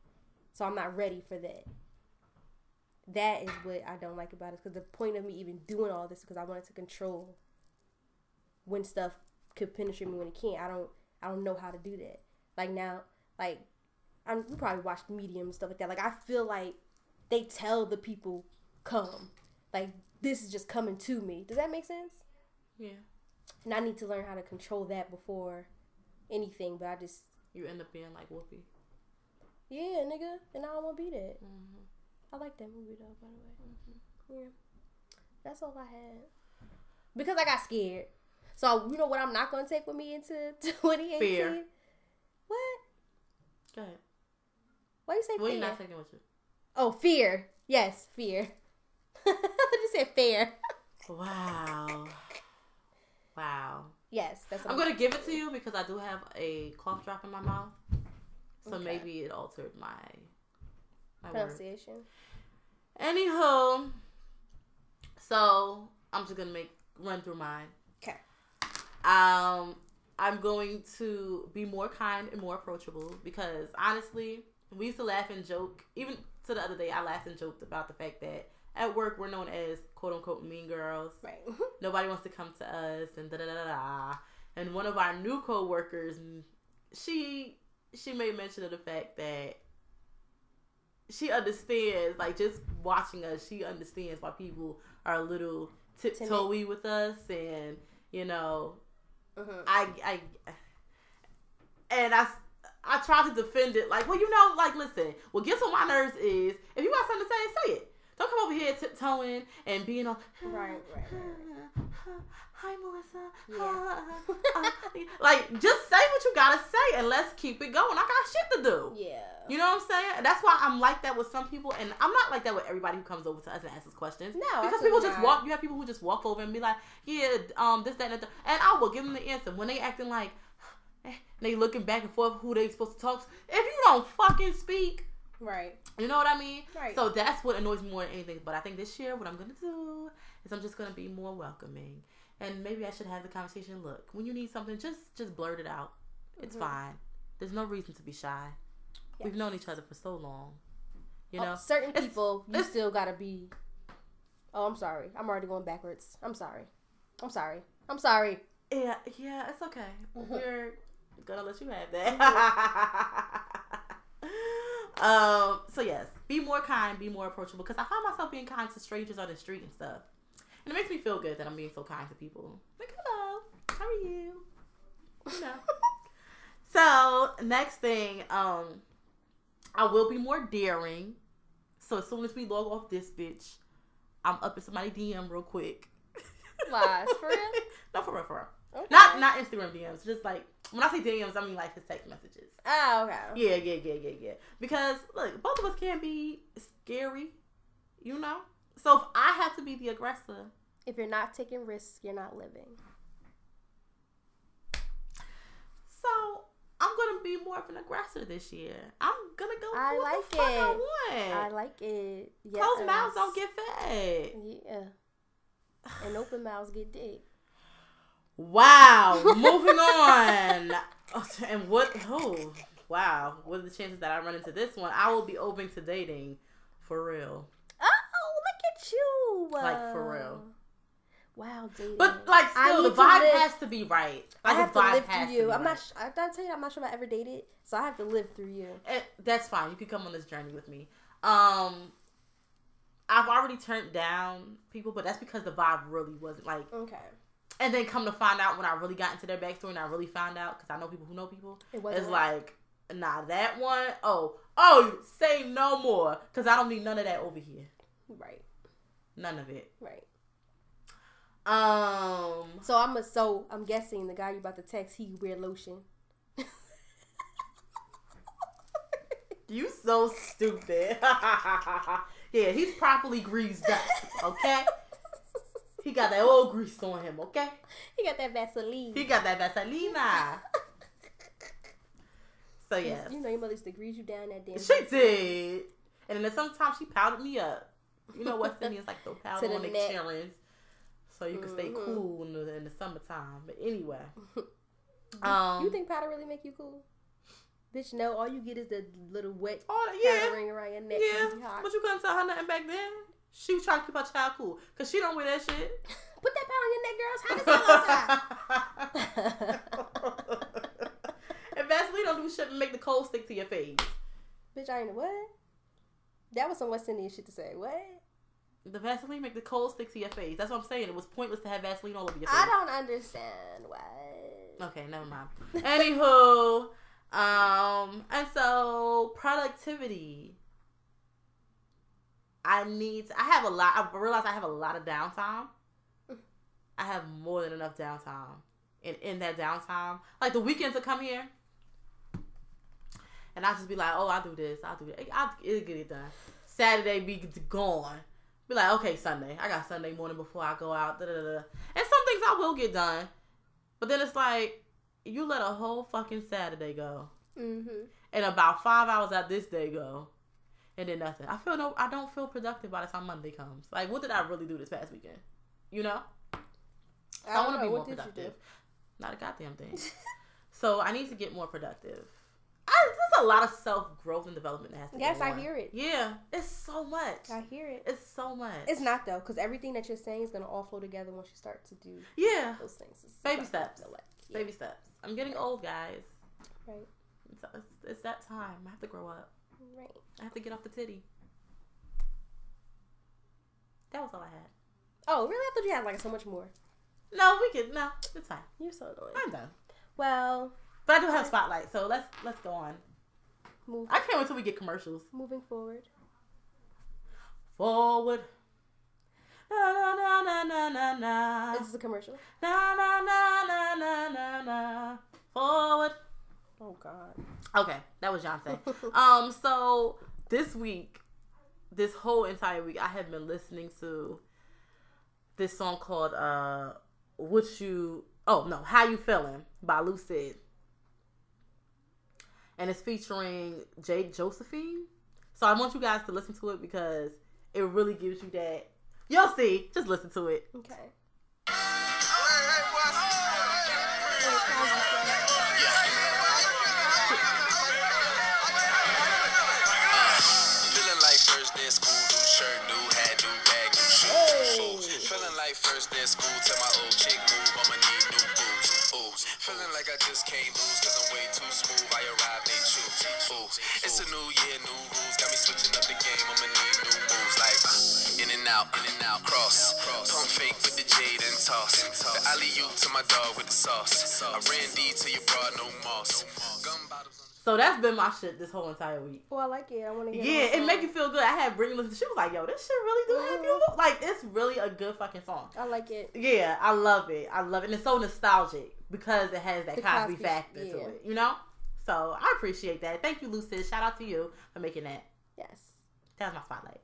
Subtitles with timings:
[0.52, 1.64] so I'm not ready for that.
[3.14, 4.60] That is what I don't like about it.
[4.62, 7.36] Because the point of me even doing all this because I wanted to control
[8.64, 9.12] when stuff
[9.56, 10.60] could penetrate me when it can't.
[10.60, 10.88] I don't.
[11.22, 12.20] I don't know how to do that.
[12.56, 13.02] Like now,
[13.38, 13.58] like
[14.26, 14.44] I'm.
[14.48, 15.88] You probably watched Medium and stuff like that.
[15.88, 16.74] Like I feel like
[17.30, 18.44] they tell the people
[18.84, 19.30] come.
[19.72, 19.88] Like
[20.20, 21.44] this is just coming to me.
[21.48, 22.12] Does that make sense?
[22.78, 22.90] Yeah.
[23.64, 25.66] And I need to learn how to control that before
[26.30, 26.76] anything.
[26.78, 27.22] But I just
[27.54, 28.60] You end up being like Whoopi.
[29.70, 31.42] yeah, nigga, and I don't want to be that.
[31.42, 31.82] Mm-hmm.
[32.32, 33.54] I like that movie though, by the way.
[33.62, 34.32] Mm-hmm.
[34.34, 34.48] Yeah,
[35.44, 36.18] that's all I had
[37.16, 38.06] because I got scared.
[38.54, 39.20] So you know what?
[39.20, 41.18] I'm not gonna take with me into 2018.
[41.20, 41.64] Fear.
[42.48, 42.58] What?
[43.74, 43.98] Go ahead.
[45.06, 45.40] Why you say fear?
[45.40, 45.54] What are fear?
[45.54, 46.18] you not taking with you?
[46.76, 47.46] oh, fear.
[47.66, 48.48] Yes, fear.
[49.26, 50.52] you said fear.
[51.08, 52.04] Wow.
[53.36, 53.84] Wow.
[54.10, 54.64] Yes, that's.
[54.64, 57.30] What I'm gonna give it to you because I do have a cough drop in
[57.30, 57.68] my mouth,
[58.64, 58.84] so Okay.
[58.84, 59.88] maybe it altered my.
[61.22, 61.94] Pronunciation.
[63.00, 63.90] Anywho,
[65.20, 67.66] so I'm just gonna make run through mine.
[68.02, 68.16] Okay.
[69.04, 69.76] Um,
[70.18, 74.40] I'm going to be more kind and more approachable because honestly,
[74.74, 75.84] we used to laugh and joke.
[75.96, 76.16] Even
[76.46, 79.30] to the other day, I laughed and joked about the fact that at work we're
[79.30, 81.12] known as quote unquote mean girls.
[81.22, 81.40] Right.
[81.82, 83.64] Nobody wants to come to us and da da da da.
[83.64, 84.14] da.
[84.56, 86.16] And one of our new coworkers,
[86.92, 87.58] she
[87.94, 89.56] she made mention of the fact that
[91.10, 95.70] she understands, like just watching us, she understands why people are a little
[96.02, 97.76] tiptoey with us, and
[98.12, 98.74] you know,
[99.36, 99.62] Mhm.
[99.66, 100.20] I I
[101.90, 102.26] and I
[102.84, 105.84] I try to defend it, like, well, you know, like, listen, what gets on my
[105.84, 107.94] nerves is if you got something to say, say it.
[108.18, 112.16] Don't come over here tiptoeing and being all Right, right, right,
[112.60, 113.30] Hi, Melissa.
[113.48, 114.70] Yeah.
[115.20, 117.96] Like, just say what you gotta say and let's keep it going.
[117.96, 118.92] I got shit to do.
[118.96, 119.20] Yeah.
[119.48, 120.22] You know what I'm saying?
[120.22, 122.98] That's why I'm like that with some people, and I'm not like that with everybody
[122.98, 124.36] who comes over to us and asks us questions.
[124.36, 125.24] No, because people just not.
[125.24, 125.44] walk.
[125.44, 128.20] You have people who just walk over and be like, "Yeah, um, this, that, and
[128.20, 130.30] the," and I will give them the answer when they acting like
[131.40, 133.26] they looking back and forth who they supposed to talk to.
[133.48, 135.06] If you don't fucking speak,
[135.40, 135.76] Right.
[135.98, 136.62] you know what I mean?
[136.74, 136.94] Right.
[136.94, 138.40] So that's what annoys me more than anything.
[138.44, 140.10] But I think this year, what I'm gonna do
[140.44, 142.02] is I'm just gonna be more welcoming,
[142.40, 143.82] and maybe I should have the conversation.
[143.82, 145.92] Look, when you need something, just just blurt it out.
[146.40, 146.60] It's Mhm.
[146.60, 146.98] fine.
[147.38, 148.50] There's no reason to be shy.
[149.20, 150.58] We've known each other for so long.
[151.30, 153.50] You Oh, know, certain It's- people, you it's- still gotta be.
[154.54, 155.10] Oh, I'm sorry.
[155.16, 156.16] I'm already going backwards.
[156.22, 156.64] I'm sorry.
[157.22, 157.62] I'm sorry.
[157.88, 158.40] I'm sorry.
[158.72, 159.90] yeah, yeah, it's okay.
[160.16, 160.28] Mhm.
[160.30, 160.78] We're
[161.24, 162.18] gonna let you have that.
[165.00, 165.60] um.
[165.72, 167.64] So yes, be more kind, be more approachable.
[167.64, 170.02] Because I find myself being kind to strangers on the street and stuff,
[170.64, 172.60] and it makes me feel good that I'm being so kind to people.
[172.78, 173.40] Like, hello,
[173.70, 174.44] how are you?
[175.30, 175.52] You know.
[176.72, 178.80] so next thing, um,
[179.74, 181.14] I will be more daring.
[181.80, 183.54] So as soon as we log off this bitch,
[184.24, 185.88] I'm up in somebody DM real quick.
[186.70, 187.38] Lies, for real?
[187.94, 188.48] no, for real, for real.
[188.76, 188.86] Okay.
[188.90, 190.04] Not not Instagram DMs.
[190.04, 192.50] Just like when I say DMs, I mean like his text messages.
[192.66, 193.40] Oh, okay.
[193.40, 194.32] Yeah, yeah, yeah, yeah, yeah.
[194.60, 197.28] Because look, both of us can be scary,
[198.02, 198.38] you know.
[198.82, 200.46] So if I have to be the aggressor,
[200.86, 202.76] If you're not taking risks, you're not living.
[205.88, 206.08] so
[206.80, 208.76] I'm gonna be more of an aggressor this year.
[209.00, 209.72] I'm gonna go.
[209.74, 210.78] I like I it.
[210.78, 211.36] want.
[211.36, 212.32] I like it.
[212.44, 212.54] Yes.
[212.64, 214.32] Closed mouths don't get fed.
[214.66, 214.84] Yeah.
[216.06, 217.22] And open mouths get dick.
[218.38, 219.20] Wow.
[219.36, 220.72] Moving on.
[221.48, 221.94] And what?
[222.08, 222.52] Oh,
[222.88, 223.34] wow.
[223.44, 224.90] What are the chances that I run into this one?
[224.94, 226.38] I will be open to dating,
[226.80, 227.46] for real.
[227.80, 229.48] Oh, look at you.
[229.52, 230.42] Like, for real.
[231.34, 231.96] Wow, dating.
[231.98, 234.24] But like, still, the vibe live- has to be right.
[234.44, 235.42] I have the to live through you.
[235.52, 235.70] I'm right.
[235.70, 235.78] not.
[235.78, 237.96] sh- I gotta tell you, I'm not sure if I ever dated, so I have
[237.98, 238.68] to live through you.
[238.86, 239.70] And that's fine.
[239.70, 240.88] You can come on this journey with me.
[241.22, 241.92] Um,
[243.08, 246.72] I've already turned down people, but that's because the vibe really wasn't like.
[246.72, 246.96] Okay.
[247.60, 249.86] And then come to find out when I really got into their backstory and I
[249.86, 251.58] really found out because I know people who know people.
[251.72, 252.34] It wasn't It's right.
[252.34, 252.54] like,
[252.94, 253.86] nah, that one.
[254.02, 257.68] Oh, oh, say no more because I don't need none of that over here.
[258.08, 258.42] Right.
[259.16, 259.72] None of it.
[259.80, 260.04] Right.
[261.46, 263.02] Um, So I'm a.
[263.02, 265.78] So I'm guessing the guy you about to text, he wear lotion.
[269.48, 270.98] you so stupid.
[272.32, 273.80] yeah, he's properly greased up.
[274.22, 274.64] Okay,
[275.84, 277.18] he got that old grease on him.
[277.20, 277.48] Okay.
[277.96, 278.92] He got that Vaseline.
[278.94, 280.38] He got that Vaselina.
[282.68, 284.58] So yeah, You know your mother used to grease you down that damn.
[284.58, 285.62] she did.
[286.08, 287.70] And then sometimes she powdered me up.
[288.16, 289.90] You know West Indians like throw powder on the neck.
[291.18, 291.84] so you can stay Mhm.
[291.84, 293.42] cool in the, in the summertime.
[293.46, 293.98] But anyway,
[294.36, 296.82] You- um, you think powder really make you cool?
[297.74, 298.14] Bitch, no.
[298.14, 300.98] All you get is the little wet oh powder yeah, ring around your neck.
[301.00, 301.22] yeah.
[301.30, 301.42] you.
[301.62, 302.90] But you couldn't tell her nothing back then.
[303.32, 305.86] She was trying to keep her child cool because she don't wear that shit.
[306.22, 307.22] Put that powder on your neck, girls.
[307.24, 307.60] How does that
[310.02, 310.18] look?
[311.56, 313.76] and Vaseline don't do shit to make the cold stick to your face.
[314.56, 315.10] Bitch, I ain't what?
[316.32, 317.52] That was some West Indian shit to say.
[317.54, 317.72] What?
[318.66, 320.36] The Vaseline make the cold stick to your face.
[320.36, 320.88] That's what I'm saying.
[320.88, 322.38] It was pointless to have Vaseline all over your face.
[322.38, 323.80] I don't understand what.
[324.60, 325.28] Okay, never mind.
[325.54, 326.68] Anywho,
[327.12, 330.34] um, and so productivity.
[332.44, 333.08] I need.
[333.08, 333.72] To, I have a lot.
[333.76, 335.46] I realize I have a lot of downtime.
[336.78, 338.36] I have more than enough downtime,
[338.84, 341.24] and in that downtime, like the weekends will come here,
[343.36, 344.60] and I just be like, "Oh, I'll do this.
[344.64, 345.08] I'll do it.
[345.12, 346.10] I'll it'll get it done."
[346.44, 347.16] Saturday be
[347.48, 347.98] gone.
[348.48, 349.36] Be like, "Okay, Sunday.
[349.40, 351.36] I got Sunday morning before I go out." Da, da, da, da.
[351.76, 353.08] And some things I will get done,
[353.80, 354.62] but then it's like
[355.04, 357.08] you let a whole fucking Saturday go,
[357.38, 357.84] Mm-hmm.
[358.12, 360.08] and about five hours out this day go,
[360.78, 361.26] and then nothing.
[361.26, 361.74] I feel no.
[361.76, 363.66] I don't feel productive by the time Monday comes.
[363.72, 365.18] Like, what did I really do this past weekend?
[365.70, 366.00] You know,
[366.32, 366.38] I,
[367.28, 368.32] I, want to be more What you productive.
[369.00, 369.76] Not a goddamn thing.
[370.52, 372.04] so I need to get more productive.
[372.66, 374.98] I, there's a lot of self growth and development that has to.
[374.98, 375.38] Yes, I on.
[375.38, 375.70] hear it.
[375.72, 377.28] Yeah, it's so much.
[377.32, 377.82] I hear it.
[377.86, 378.54] It's so much.
[378.68, 381.36] It's not though, because everything that you're saying is gonna all flow together once you
[381.36, 382.98] start to do yeah, those things.
[383.04, 383.82] It's Baby steps.
[383.82, 384.84] yeah, baby steps.
[385.02, 386.02] I'm getting old, guys.
[386.66, 386.86] Right.
[387.32, 388.56] It's, it's, it's that time.
[388.66, 389.30] I have to grow up.
[389.76, 389.90] Right.
[390.20, 391.02] I have to get off the titty.
[393.90, 394.48] That was all I had.
[395.06, 395.36] Oh, really?
[395.36, 396.48] I thought you had like so much more.
[397.14, 397.72] No, we could.
[397.74, 398.38] No, it's fine.
[398.60, 399.14] You're so annoying.
[399.16, 399.48] I'm done.
[399.96, 400.52] Well,
[400.86, 402.74] But I do have spotlight, so let's let's go on.
[403.66, 405.02] move, I can't wait till we get commercials.
[405.12, 405.82] moving forward.
[407.56, 408.20] Forward,
[409.50, 411.54] Na na na na na na na.
[411.54, 412.14] Is this a commercial?
[412.42, 414.96] Na na na na na na na.
[415.32, 415.92] Forward.
[416.60, 417.14] Oh God.
[417.56, 418.58] Okay, that was Beyonce.
[418.94, 419.98] um, so
[420.28, 420.98] this week,
[421.72, 424.20] this whole entire week, I have been listening to
[425.36, 426.72] this song called uh
[427.16, 430.36] "What You." Oh no, "How You Feeling" by Lucid,
[432.58, 434.84] and it's featuring Jade Josephine.
[435.34, 437.12] So I want you guys to listen to it because
[437.54, 438.70] it really gives you that.
[439.08, 439.70] You'll see.
[439.72, 440.48] Just listen to it.
[440.54, 440.74] Okay.
[455.98, 458.78] Of school, tell my old chick move, I'ma need new boots.
[459.42, 461.88] Feeling like I just can't lose, cause I'm way too smooth.
[461.90, 462.04] I
[462.44, 463.58] they choose.
[463.82, 466.98] It's a new year, new rules, got me switching up the game, I'ma need new
[467.02, 467.36] moves.
[467.40, 467.62] Like,
[468.22, 469.74] in and out, in and out, cross.
[469.82, 471.82] Pump fake with the jade and toss.
[471.82, 474.22] The alley oop to my dog with the sauce.
[474.22, 476.22] I ran D to your broad, no moss.
[476.62, 479.24] Gun bottles So that's been my shit this whole entire week.
[479.30, 479.82] Well, I like it.
[479.82, 480.22] I want to hear.
[480.22, 481.22] Yeah, it make you feel good.
[481.22, 481.94] I had Brittany listen.
[481.94, 483.78] She was like, "Yo, this shit really do have you." Mm-hmm.
[483.78, 485.48] Like, it's really a good fucking song.
[485.58, 486.10] I like it.
[486.14, 487.26] Yeah, I love it.
[487.32, 487.68] I love it.
[487.68, 491.02] And it's so nostalgic because it has that The Cosby, Cosby, factor to it.
[491.06, 491.36] You know.
[491.86, 493.00] So I appreciate that.
[493.00, 493.64] Thank you, Lucid.
[493.64, 495.04] Shout out to you for making that.
[495.38, 495.58] Yes.
[496.18, 496.82] That's my spotlight.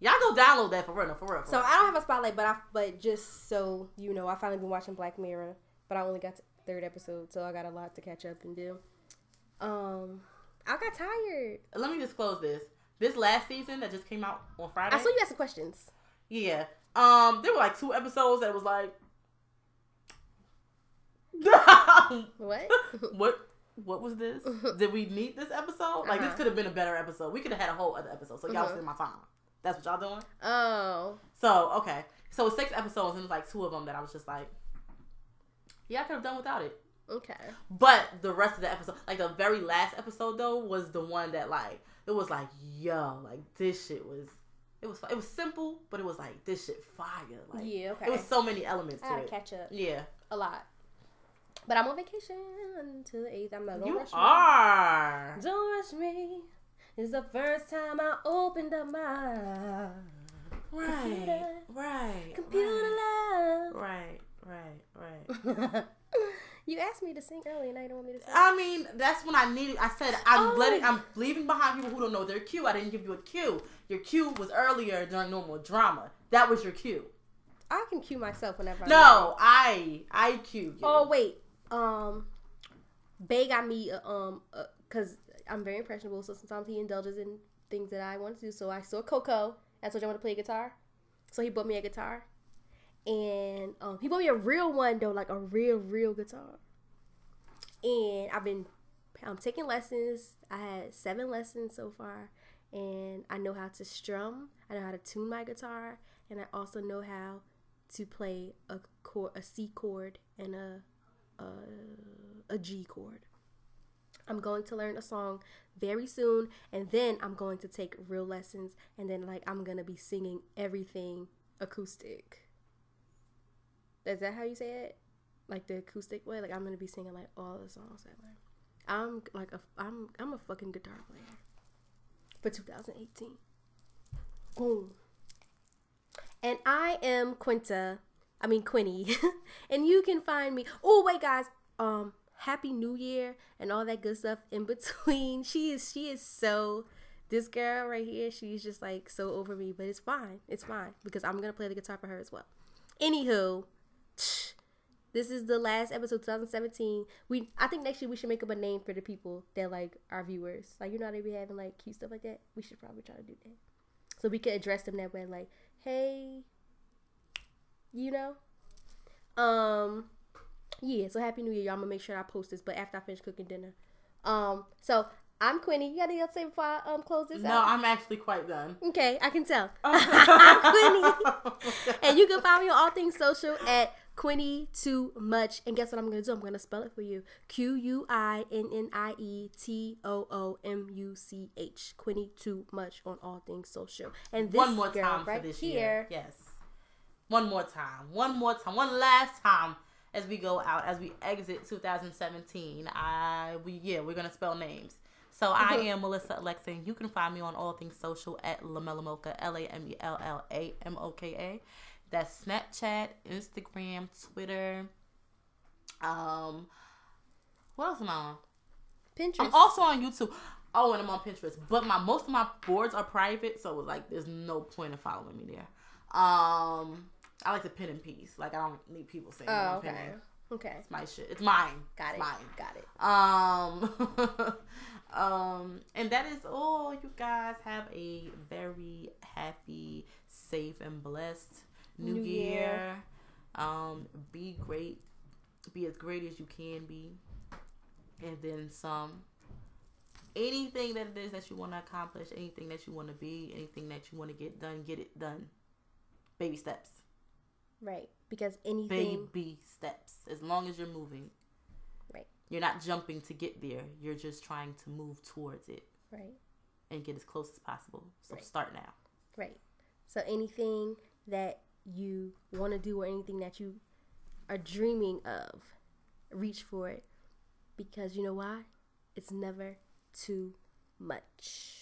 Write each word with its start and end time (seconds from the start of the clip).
Y'all 0.00 0.14
go 0.20 0.34
download 0.34 0.70
that 0.70 0.86
for 0.86 0.94
real, 0.94 1.08
no, 1.08 1.14
for 1.16 1.30
real. 1.30 1.42
For 1.42 1.50
So 1.50 1.58
real. 1.58 1.66
I 1.66 1.76
don't 1.76 1.92
have 1.92 1.96
a 1.96 2.00
spotlight, 2.00 2.34
but 2.34 2.46
I 2.46 2.56
but 2.72 2.98
just 2.98 3.46
so 3.46 3.90
you 3.98 4.14
know, 4.14 4.26
I 4.26 4.36
finally 4.36 4.58
been 4.58 4.70
watching 4.70 4.94
Black 4.94 5.18
Mirror, 5.18 5.58
but 5.86 5.98
I 5.98 6.00
only 6.00 6.18
got 6.18 6.36
to 6.36 6.42
third 6.66 6.82
episode, 6.82 7.30
so 7.30 7.42
I 7.42 7.52
got 7.52 7.66
a 7.66 7.70
lot 7.70 7.94
to 7.96 8.00
catch 8.00 8.24
up 8.24 8.42
and 8.44 8.56
do. 8.56 8.78
Um, 9.62 10.20
I 10.66 10.76
got 10.76 10.94
tired. 10.94 11.60
Let 11.74 11.90
me 11.90 11.98
disclose 11.98 12.40
this. 12.40 12.62
This 12.98 13.16
last 13.16 13.48
season 13.48 13.80
that 13.80 13.90
just 13.90 14.08
came 14.08 14.22
out 14.24 14.42
on 14.58 14.70
Friday. 14.72 14.94
I 14.94 14.98
saw 14.98 15.08
you 15.08 15.18
ask 15.20 15.28
some 15.28 15.36
questions. 15.36 15.90
Yeah. 16.28 16.64
Um, 16.94 17.40
there 17.42 17.52
were 17.52 17.58
like 17.58 17.78
two 17.78 17.94
episodes 17.94 18.42
that 18.42 18.52
was 18.54 18.62
like. 18.62 18.92
What? 22.36 22.70
what 23.16 23.48
what 23.84 24.02
was 24.02 24.16
this? 24.16 24.42
Did 24.78 24.92
we 24.92 25.06
need 25.06 25.34
this 25.36 25.50
episode? 25.50 26.04
Like 26.06 26.20
this 26.20 26.28
Uh-huh. 26.28 26.36
could 26.36 26.46
have 26.46 26.54
been 26.56 26.66
a 26.66 26.70
better 26.70 26.94
episode. 26.94 27.32
We 27.32 27.40
could 27.40 27.52
have 27.52 27.60
had 27.60 27.70
a 27.70 27.74
whole 27.74 27.96
other 27.96 28.10
episode. 28.10 28.40
So 28.40 28.52
y'all 28.52 28.66
wasting 28.66 28.84
my 28.84 28.94
time. 28.94 29.14
That's 29.62 29.76
what 29.78 30.00
y'all 30.00 30.10
doing. 30.10 30.22
oh, 30.42 31.18
So 31.40 31.70
okay, 31.78 32.04
so 32.30 32.48
six 32.50 32.70
episodes 32.74 33.14
and 33.16 33.24
it's 33.24 33.30
like 33.30 33.50
two 33.50 33.64
of 33.64 33.72
them 33.72 33.86
that 33.86 33.94
I 33.94 34.00
was 34.00 34.12
just 34.12 34.26
like, 34.28 34.48
yeah, 35.88 36.00
I 36.00 36.04
could 36.04 36.14
have 36.14 36.22
done 36.22 36.36
without 36.36 36.62
it. 36.62 36.76
Okay. 37.12 37.34
But 37.70 38.04
the 38.22 38.32
rest 38.32 38.56
of 38.56 38.60
the 38.62 38.70
episode, 38.70 38.96
like 39.06 39.18
the 39.18 39.28
very 39.28 39.60
last 39.60 39.94
episode 39.98 40.38
though, 40.38 40.58
was 40.58 40.90
the 40.90 41.04
one 41.04 41.32
that 41.32 41.50
like 41.50 41.80
it 42.06 42.10
was 42.12 42.30
like, 42.30 42.48
yo, 42.78 43.18
like 43.24 43.40
this 43.56 43.86
shit 43.86 44.04
was. 44.06 44.28
It 44.80 44.88
was 44.88 44.98
it 45.08 45.14
was 45.14 45.28
simple, 45.28 45.78
but 45.90 46.00
it 46.00 46.06
was 46.06 46.18
like 46.18 46.44
this 46.44 46.66
shit 46.66 46.82
fire. 46.96 47.06
Like 47.54 47.62
Yeah, 47.64 47.92
okay. 47.92 48.06
it 48.06 48.10
was 48.10 48.24
so 48.24 48.42
many 48.42 48.66
elements 48.66 49.02
I 49.04 49.16
to 49.18 49.22
it. 49.22 49.30
catch 49.30 49.52
up 49.52 49.68
Yeah, 49.70 50.00
a 50.32 50.36
lot. 50.36 50.66
But 51.68 51.76
I'm 51.76 51.86
on 51.86 51.94
vacation 51.94 52.34
until 52.80 53.22
the 53.22 53.32
eighth. 53.32 53.54
I'm 53.54 53.64
not. 53.64 53.78
Don't 53.78 53.86
you 53.86 53.96
rush 53.98 54.08
me. 54.08 54.12
are. 54.14 55.38
Don't 55.40 55.76
rush 55.76 55.92
me. 55.92 56.40
It's 56.96 57.12
the 57.12 57.22
first 57.32 57.70
time 57.70 58.00
I 58.00 58.16
opened 58.24 58.74
up 58.74 58.90
my 58.90 59.86
Right, 60.72 61.02
Computer. 61.02 61.46
right, 61.68 62.32
computer 62.34 62.88
love. 62.90 63.74
right, 63.74 64.18
right, 64.44 64.80
right. 64.96 65.84
you 66.66 66.78
asked 66.78 67.02
me 67.02 67.12
to 67.14 67.22
sing 67.22 67.42
earlier, 67.46 67.70
and 67.70 67.78
I 67.78 67.88
don't 67.88 67.96
want 67.96 68.08
me 68.08 68.12
to 68.14 68.20
sing. 68.20 68.32
I 68.34 68.56
mean, 68.56 68.88
that's 68.94 69.24
when 69.26 69.34
I 69.34 69.52
needed. 69.52 69.76
I 69.78 69.88
said 69.98 70.14
I'm 70.26 70.50
Oh. 70.52 70.54
letting. 70.56 70.84
I'm 70.84 71.02
leaving 71.16 71.46
behind 71.46 71.76
people 71.82 71.90
who 71.96 72.00
don't 72.02 72.12
know 72.12 72.24
their 72.24 72.40
cue. 72.40 72.66
I 72.66 72.72
didn't 72.72 72.90
give 72.90 73.04
you 73.04 73.12
a 73.14 73.18
cue. 73.18 73.62
Your 73.88 73.98
cue 74.00 74.30
was 74.30 74.50
earlier 74.52 75.04
during 75.06 75.30
normal 75.30 75.58
drama. 75.58 76.10
That 76.30 76.48
was 76.48 76.62
your 76.62 76.72
cue. 76.72 77.06
I 77.70 77.84
can 77.90 78.00
cue 78.00 78.18
myself 78.18 78.58
whenever. 78.58 78.86
No, 78.86 79.34
I 79.38 80.02
I 80.10 80.36
cued 80.38 80.74
you. 80.74 80.80
Oh 80.82 81.08
wait, 81.08 81.38
um, 81.70 82.26
Bay 83.26 83.48
got 83.48 83.66
me 83.66 83.90
uh, 83.90 84.06
um 84.08 84.42
because 84.88 85.16
I'm 85.48 85.64
very 85.64 85.78
impressionable, 85.78 86.22
so 86.22 86.34
sometimes 86.34 86.66
he 86.68 86.78
indulges 86.78 87.16
in 87.18 87.38
things 87.70 87.90
that 87.90 88.00
I 88.00 88.18
want 88.18 88.38
to 88.40 88.46
do. 88.46 88.52
So 88.52 88.70
I 88.70 88.82
saw 88.82 89.02
Coco. 89.02 89.56
That's 89.80 89.94
what 89.94 90.02
I 90.02 90.06
want 90.06 90.18
to 90.18 90.22
play 90.22 90.34
guitar. 90.34 90.74
So 91.30 91.42
he 91.42 91.48
bought 91.48 91.66
me 91.66 91.76
a 91.76 91.80
guitar, 91.82 92.26
and 93.06 93.74
um, 93.80 93.98
he 94.00 94.08
bought 94.08 94.20
me 94.20 94.28
a 94.28 94.34
real 94.34 94.72
one 94.72 94.98
though, 94.98 95.10
like 95.10 95.28
a 95.28 95.38
real 95.38 95.78
real 95.78 96.14
guitar. 96.14 96.58
And 97.82 98.30
I've 98.32 98.44
been 98.44 98.66
I'm 99.24 99.36
taking 99.36 99.66
lessons. 99.66 100.32
I 100.50 100.56
had 100.56 100.94
seven 100.94 101.30
lessons 101.30 101.74
so 101.74 101.92
far, 101.96 102.30
and 102.72 103.24
I 103.30 103.38
know 103.38 103.54
how 103.54 103.68
to 103.68 103.84
strum. 103.84 104.50
I 104.70 104.74
know 104.74 104.82
how 104.82 104.92
to 104.92 104.98
tune 104.98 105.28
my 105.28 105.44
guitar, 105.44 105.98
and 106.30 106.40
I 106.40 106.44
also 106.52 106.80
know 106.80 107.02
how 107.02 107.40
to 107.94 108.06
play 108.06 108.54
a 108.68 108.80
chord, 109.02 109.32
a 109.34 109.42
C 109.42 109.70
chord, 109.74 110.18
and 110.38 110.54
a 110.54 110.82
a, 111.38 112.54
a 112.54 112.58
G 112.58 112.84
chord. 112.84 113.26
I'm 114.28 114.40
going 114.40 114.62
to 114.64 114.76
learn 114.76 114.96
a 114.96 115.02
song 115.02 115.42
very 115.80 116.06
soon, 116.06 116.48
and 116.72 116.88
then 116.90 117.18
I'm 117.20 117.34
going 117.34 117.58
to 117.58 117.68
take 117.68 117.96
real 118.08 118.24
lessons, 118.24 118.72
and 118.96 119.10
then 119.10 119.26
like 119.26 119.42
I'm 119.46 119.64
gonna 119.64 119.84
be 119.84 119.96
singing 119.96 120.40
everything 120.56 121.28
acoustic. 121.60 122.42
Is 124.06 124.20
that 124.20 124.34
how 124.34 124.44
you 124.44 124.54
say 124.54 124.70
it? 124.70 124.96
Like 125.48 125.66
the 125.66 125.78
acoustic 125.78 126.26
way? 126.26 126.40
Like 126.40 126.52
I'm 126.52 126.64
gonna 126.64 126.76
be 126.76 126.86
singing 126.86 127.14
like 127.14 127.28
all 127.36 127.58
the 127.62 127.70
songs 127.70 128.04
that 128.04 128.18
way. 128.22 128.32
I'm 128.88 129.22
like 129.32 129.52
a 129.52 129.60
I'm 129.78 130.08
I'm 130.18 130.32
a 130.32 130.38
fucking 130.38 130.72
guitar 130.72 131.00
player 131.08 131.22
for 132.40 132.50
2018. 132.50 133.28
Boom. 134.56 134.90
And 136.42 136.58
I 136.66 136.98
am 137.02 137.34
Quinta. 137.34 137.98
I 138.40 138.46
mean 138.46 138.62
Quinnie. 138.62 139.14
and 139.70 139.86
you 139.86 140.02
can 140.02 140.20
find 140.20 140.54
me. 140.54 140.64
Oh 140.82 141.02
wait 141.06 141.20
guys, 141.20 141.46
um 141.78 142.12
happy 142.38 142.72
new 142.72 142.96
year 142.96 143.36
and 143.60 143.70
all 143.70 143.84
that 143.84 144.02
good 144.02 144.18
stuff 144.18 144.38
in 144.50 144.64
between. 144.64 145.44
She 145.52 145.70
is 145.70 145.92
she 145.92 146.08
is 146.08 146.24
so 146.24 146.86
this 147.32 147.48
girl 147.48 147.86
right 147.86 148.04
here, 148.04 148.30
she's 148.30 148.62
just 148.62 148.82
like 148.82 149.08
so 149.08 149.32
over 149.32 149.56
me, 149.56 149.72
but 149.74 149.86
it's 149.86 150.00
fine. 150.00 150.40
It's 150.48 150.64
fine 150.64 150.92
because 151.02 151.24
I'm 151.24 151.40
to 151.40 151.52
play 151.54 151.66
the 151.66 151.74
guitar 151.74 151.96
for 151.96 152.06
her 152.06 152.18
as 152.18 152.30
well. 152.30 152.44
Anywho, 153.00 153.64
this 155.12 155.30
is 155.30 155.46
the 155.46 155.58
last 155.58 155.92
episode 155.92 156.22
2017 156.22 157.04
we 157.28 157.50
i 157.58 157.66
think 157.66 157.82
next 157.82 158.00
year 158.00 158.08
we 158.08 158.16
should 158.16 158.28
make 158.28 158.42
up 158.42 158.50
a 158.50 158.54
name 158.54 158.80
for 158.80 158.92
the 158.92 159.00
people 159.00 159.44
that 159.54 159.70
like 159.70 159.96
our 160.10 160.22
viewers. 160.22 160.66
Like 160.80 160.92
you 160.92 160.98
know 160.98 161.06
how 161.06 161.12
they 161.12 161.20
be 161.20 161.32
having 161.32 161.56
like 161.56 161.78
cute 161.82 161.96
stuff 161.96 162.10
like 162.10 162.22
that? 162.22 162.40
We 162.54 162.62
should 162.62 162.80
probably 162.80 163.02
try 163.02 163.16
to 163.16 163.22
do 163.22 163.34
that. 163.44 163.52
So 164.20 164.28
we 164.28 164.38
could 164.38 164.52
address 164.52 164.82
them 164.82 164.96
that 164.98 165.12
way 165.12 165.26
like 165.26 165.50
hey 165.84 166.42
you 167.92 168.12
know? 168.12 168.34
Um 169.42 170.04
yeah 170.80 171.08
so 171.08 171.20
happy 171.20 171.42
new 171.42 171.52
year 171.52 171.64
y'all. 171.64 171.74
I'm 171.74 171.80
gonna 171.80 171.90
make 171.90 172.00
sure 172.00 172.16
i 172.16 172.22
post 172.22 172.50
this 172.50 172.60
but 172.60 172.76
after 172.76 172.98
i 172.98 173.00
finish 173.00 173.20
cooking 173.20 173.46
dinner. 173.46 173.72
Um 174.24 174.64
so 174.80 175.06
i'm 175.40 175.58
quinnie. 175.60 175.90
You 175.90 175.96
got 175.96 176.04
anything 176.04 176.20
else 176.20 176.34
to 176.34 176.40
say 176.40 176.44
before 176.44 176.64
i 176.64 176.80
um 176.86 177.02
close 177.02 177.28
this 177.28 177.42
no, 177.42 177.50
out? 177.50 177.66
No, 177.66 177.72
I'm 177.72 177.84
actually 177.84 178.18
quite 178.18 178.46
done. 178.46 178.76
okay 178.82 179.18
i 179.20 179.30
can 179.30 179.44
tell. 179.44 179.70
I'm 179.84 180.60
quinnie. 180.72 181.52
And 182.02 182.18
you 182.18 182.26
can 182.26 182.40
find 182.40 182.64
me 182.64 182.70
on 182.70 182.76
all 182.76 182.90
things 182.90 183.16
social 183.16 183.56
at 183.66 183.94
Quinnie 184.16 184.68
Too 184.74 185.12
Much. 185.16 185.62
And 185.66 185.74
guess 185.76 185.92
what 185.92 185.98
I'm 185.98 186.08
gonna 186.10 186.22
do? 186.22 186.32
I'm 186.32 186.40
gonna 186.40 186.58
spell 186.58 186.82
it 186.82 186.92
for 186.92 187.02
you. 187.02 187.22
Q 187.48 187.74
U 187.74 188.06
I 188.08 188.44
N 188.52 188.68
N 188.72 188.88
I 188.92 189.14
E 189.18 189.50
T 189.60 189.98
O 190.04 190.26
O 190.30 190.58
M 190.64 190.88
U 190.92 191.14
C 191.14 191.50
H. 191.56 191.94
Quinnie 191.96 192.30
Too 192.38 192.66
Much 192.72 193.00
on 193.06 193.18
all 193.22 193.42
things 193.46 193.68
social. 193.68 194.12
And 194.32 194.50
this 194.52 194.58
One 194.58 194.76
more 194.76 194.90
girl 194.90 195.02
time 195.02 195.24
right 195.24 195.40
for 195.40 195.46
this 195.48 195.60
here. 195.60 195.72
year. 195.72 196.06
Yes. 196.10 196.34
One 197.28 197.48
more 197.48 197.62
time. 197.62 198.12
One 198.12 198.38
more 198.38 198.54
time. 198.54 198.74
One 198.76 198.98
last 199.00 199.42
time 199.42 199.76
as 200.14 200.26
we 200.26 200.36
go 200.36 200.60
out, 200.60 200.84
as 200.86 200.98
we 200.98 201.12
exit 201.22 201.66
2017. 201.66 202.88
I 202.94 203.56
we 203.64 203.80
yeah, 203.82 204.00
we're 204.00 204.14
gonna 204.14 204.30
spell 204.32 204.54
names. 204.54 204.96
So 205.30 205.50
I 205.54 205.76
am 205.86 206.02
Melissa 206.02 206.36
Alexa, 206.38 206.70
and 206.70 206.86
you 206.86 206.92
can 206.92 207.08
find 207.08 207.32
me 207.32 207.40
on 207.40 207.54
all 207.54 207.72
things 207.72 207.94
social 207.98 208.38
at 208.44 208.62
Lamella 208.62 209.02
Moka, 209.02 209.34
L 209.38 209.56
A 209.56 209.60
M 209.62 209.86
E 209.88 209.96
L 210.00 210.18
L 210.22 210.44
A 210.52 210.74
M 210.84 210.98
O 211.00 211.10
K 211.12 211.34
A. 211.38 211.60
That's 212.12 212.44
Snapchat, 212.44 213.08
Instagram, 213.28 214.08
Twitter. 214.32 214.86
Um, 216.02 216.66
what 217.74 217.86
else 217.86 218.00
am 218.02 218.10
I 218.10 218.12
on? 218.12 218.36
Pinterest. 219.18 219.40
I'm 219.40 219.54
also 219.54 219.80
on 219.80 220.02
YouTube. 220.02 220.30
Oh, 220.74 220.92
and 220.92 221.02
I'm 221.02 221.08
on 221.08 221.20
Pinterest. 221.20 221.56
But 221.70 221.86
my 221.86 221.98
most 221.98 222.24
of 222.26 222.30
my 222.30 222.46
boards 222.66 222.94
are 222.94 223.02
private, 223.02 223.60
so 223.62 223.78
it's 223.80 223.88
like 223.88 224.10
there's 224.10 224.26
no 224.26 224.60
point 224.60 224.92
in 224.92 224.98
following 224.98 225.38
me 225.38 225.44
there. 225.46 225.66
Um, 226.12 227.06
I 227.46 227.52
like 227.52 227.62
to 227.62 227.70
pin 227.70 227.88
in 227.88 227.98
peace. 227.98 228.34
Like 228.38 228.54
I 228.54 228.58
don't 228.58 228.78
need 228.90 229.08
people 229.08 229.32
saying 229.32 229.48
oh, 229.50 229.76
okay. 229.78 230.12
Okay. 230.52 230.76
It's 230.80 230.90
my 230.90 231.06
shit. 231.06 231.28
It's 231.30 231.40
mine. 231.40 231.72
Got 231.96 232.14
It's 232.14 232.16
it. 232.16 232.20
Mine. 232.20 232.44
Got 232.58 232.76
it. 232.76 234.44
Um, 234.44 234.54
um, 235.14 235.80
and 235.94 236.10
that 236.10 236.26
is 236.26 236.44
all. 236.44 236.92
You 236.92 237.10
guys 237.16 237.54
have 237.64 237.84
a 237.90 238.24
very 238.50 239.08
happy, 239.34 240.04
safe, 240.28 240.78
and 240.82 241.02
blessed 241.02 241.62
New, 242.02 242.14
New 242.14 242.22
year. 242.22 242.50
Year. 242.50 242.96
Um, 243.54 244.08
be 244.32 244.56
great. 244.60 245.00
Be 245.72 245.86
as 245.86 245.96
great 245.96 246.24
as 246.28 246.40
you 246.40 246.46
can 246.46 246.84
be, 246.86 247.12
and 248.24 248.36
then 248.42 248.68
some. 248.70 249.22
Anything 250.34 250.94
that 250.94 251.08
it 251.14 251.18
is 251.18 251.30
that 251.32 251.50
you 251.50 251.56
want 251.56 251.72
to 251.72 251.78
accomplish, 251.78 252.28
anything 252.34 252.68
that 252.70 252.86
you 252.86 252.92
want 252.92 253.08
to 253.08 253.14
be, 253.14 253.52
anything 253.54 253.88
that 253.90 254.10
you 254.10 254.18
want 254.18 254.30
to 254.30 254.36
get 254.36 254.58
done, 254.58 254.82
get 254.82 254.98
it 254.98 255.16
done. 255.18 255.46
Baby 256.38 256.56
steps. 256.56 256.88
Right. 257.82 258.08
Because 258.30 258.58
anything. 258.64 259.28
Baby 259.32 259.58
steps. 259.62 260.14
As 260.30 260.42
long 260.42 260.68
as 260.68 260.78
you're 260.78 260.88
moving. 260.88 261.30
Right. 262.12 262.26
You're 262.48 262.62
not 262.62 262.80
jumping 262.82 263.20
to 263.22 263.34
get 263.34 263.60
there. 263.60 263.82
You're 264.00 264.14
just 264.14 264.42
trying 264.42 264.74
to 264.84 264.90
move 264.90 265.22
towards 265.22 265.68
it 265.68 265.84
Right. 266.10 266.32
and 266.90 267.04
get 267.04 267.14
as 267.14 267.24
close 267.24 267.50
as 267.50 267.58
possible. 267.58 268.04
So 268.22 268.34
Right. 268.34 268.44
start 268.44 268.72
now. 268.72 268.94
Right. 269.36 269.60
So 270.08 270.22
anything 270.26 270.96
that 271.26 271.60
you 271.84 272.32
want 272.52 272.72
to 272.72 272.78
do 272.78 273.02
or 273.02 273.06
anything 273.06 273.38
that 273.40 273.58
you 273.60 273.74
are 274.48 274.58
dreaming 274.58 275.20
of, 275.24 275.62
reach 276.32 276.62
for 276.62 276.88
it. 276.88 277.04
Because 277.76 278.16
you 278.16 278.22
know 278.22 278.34
why? 278.34 278.62
It's 279.16 279.30
never 279.30 279.78
too 280.14 280.54
much. 280.98 281.81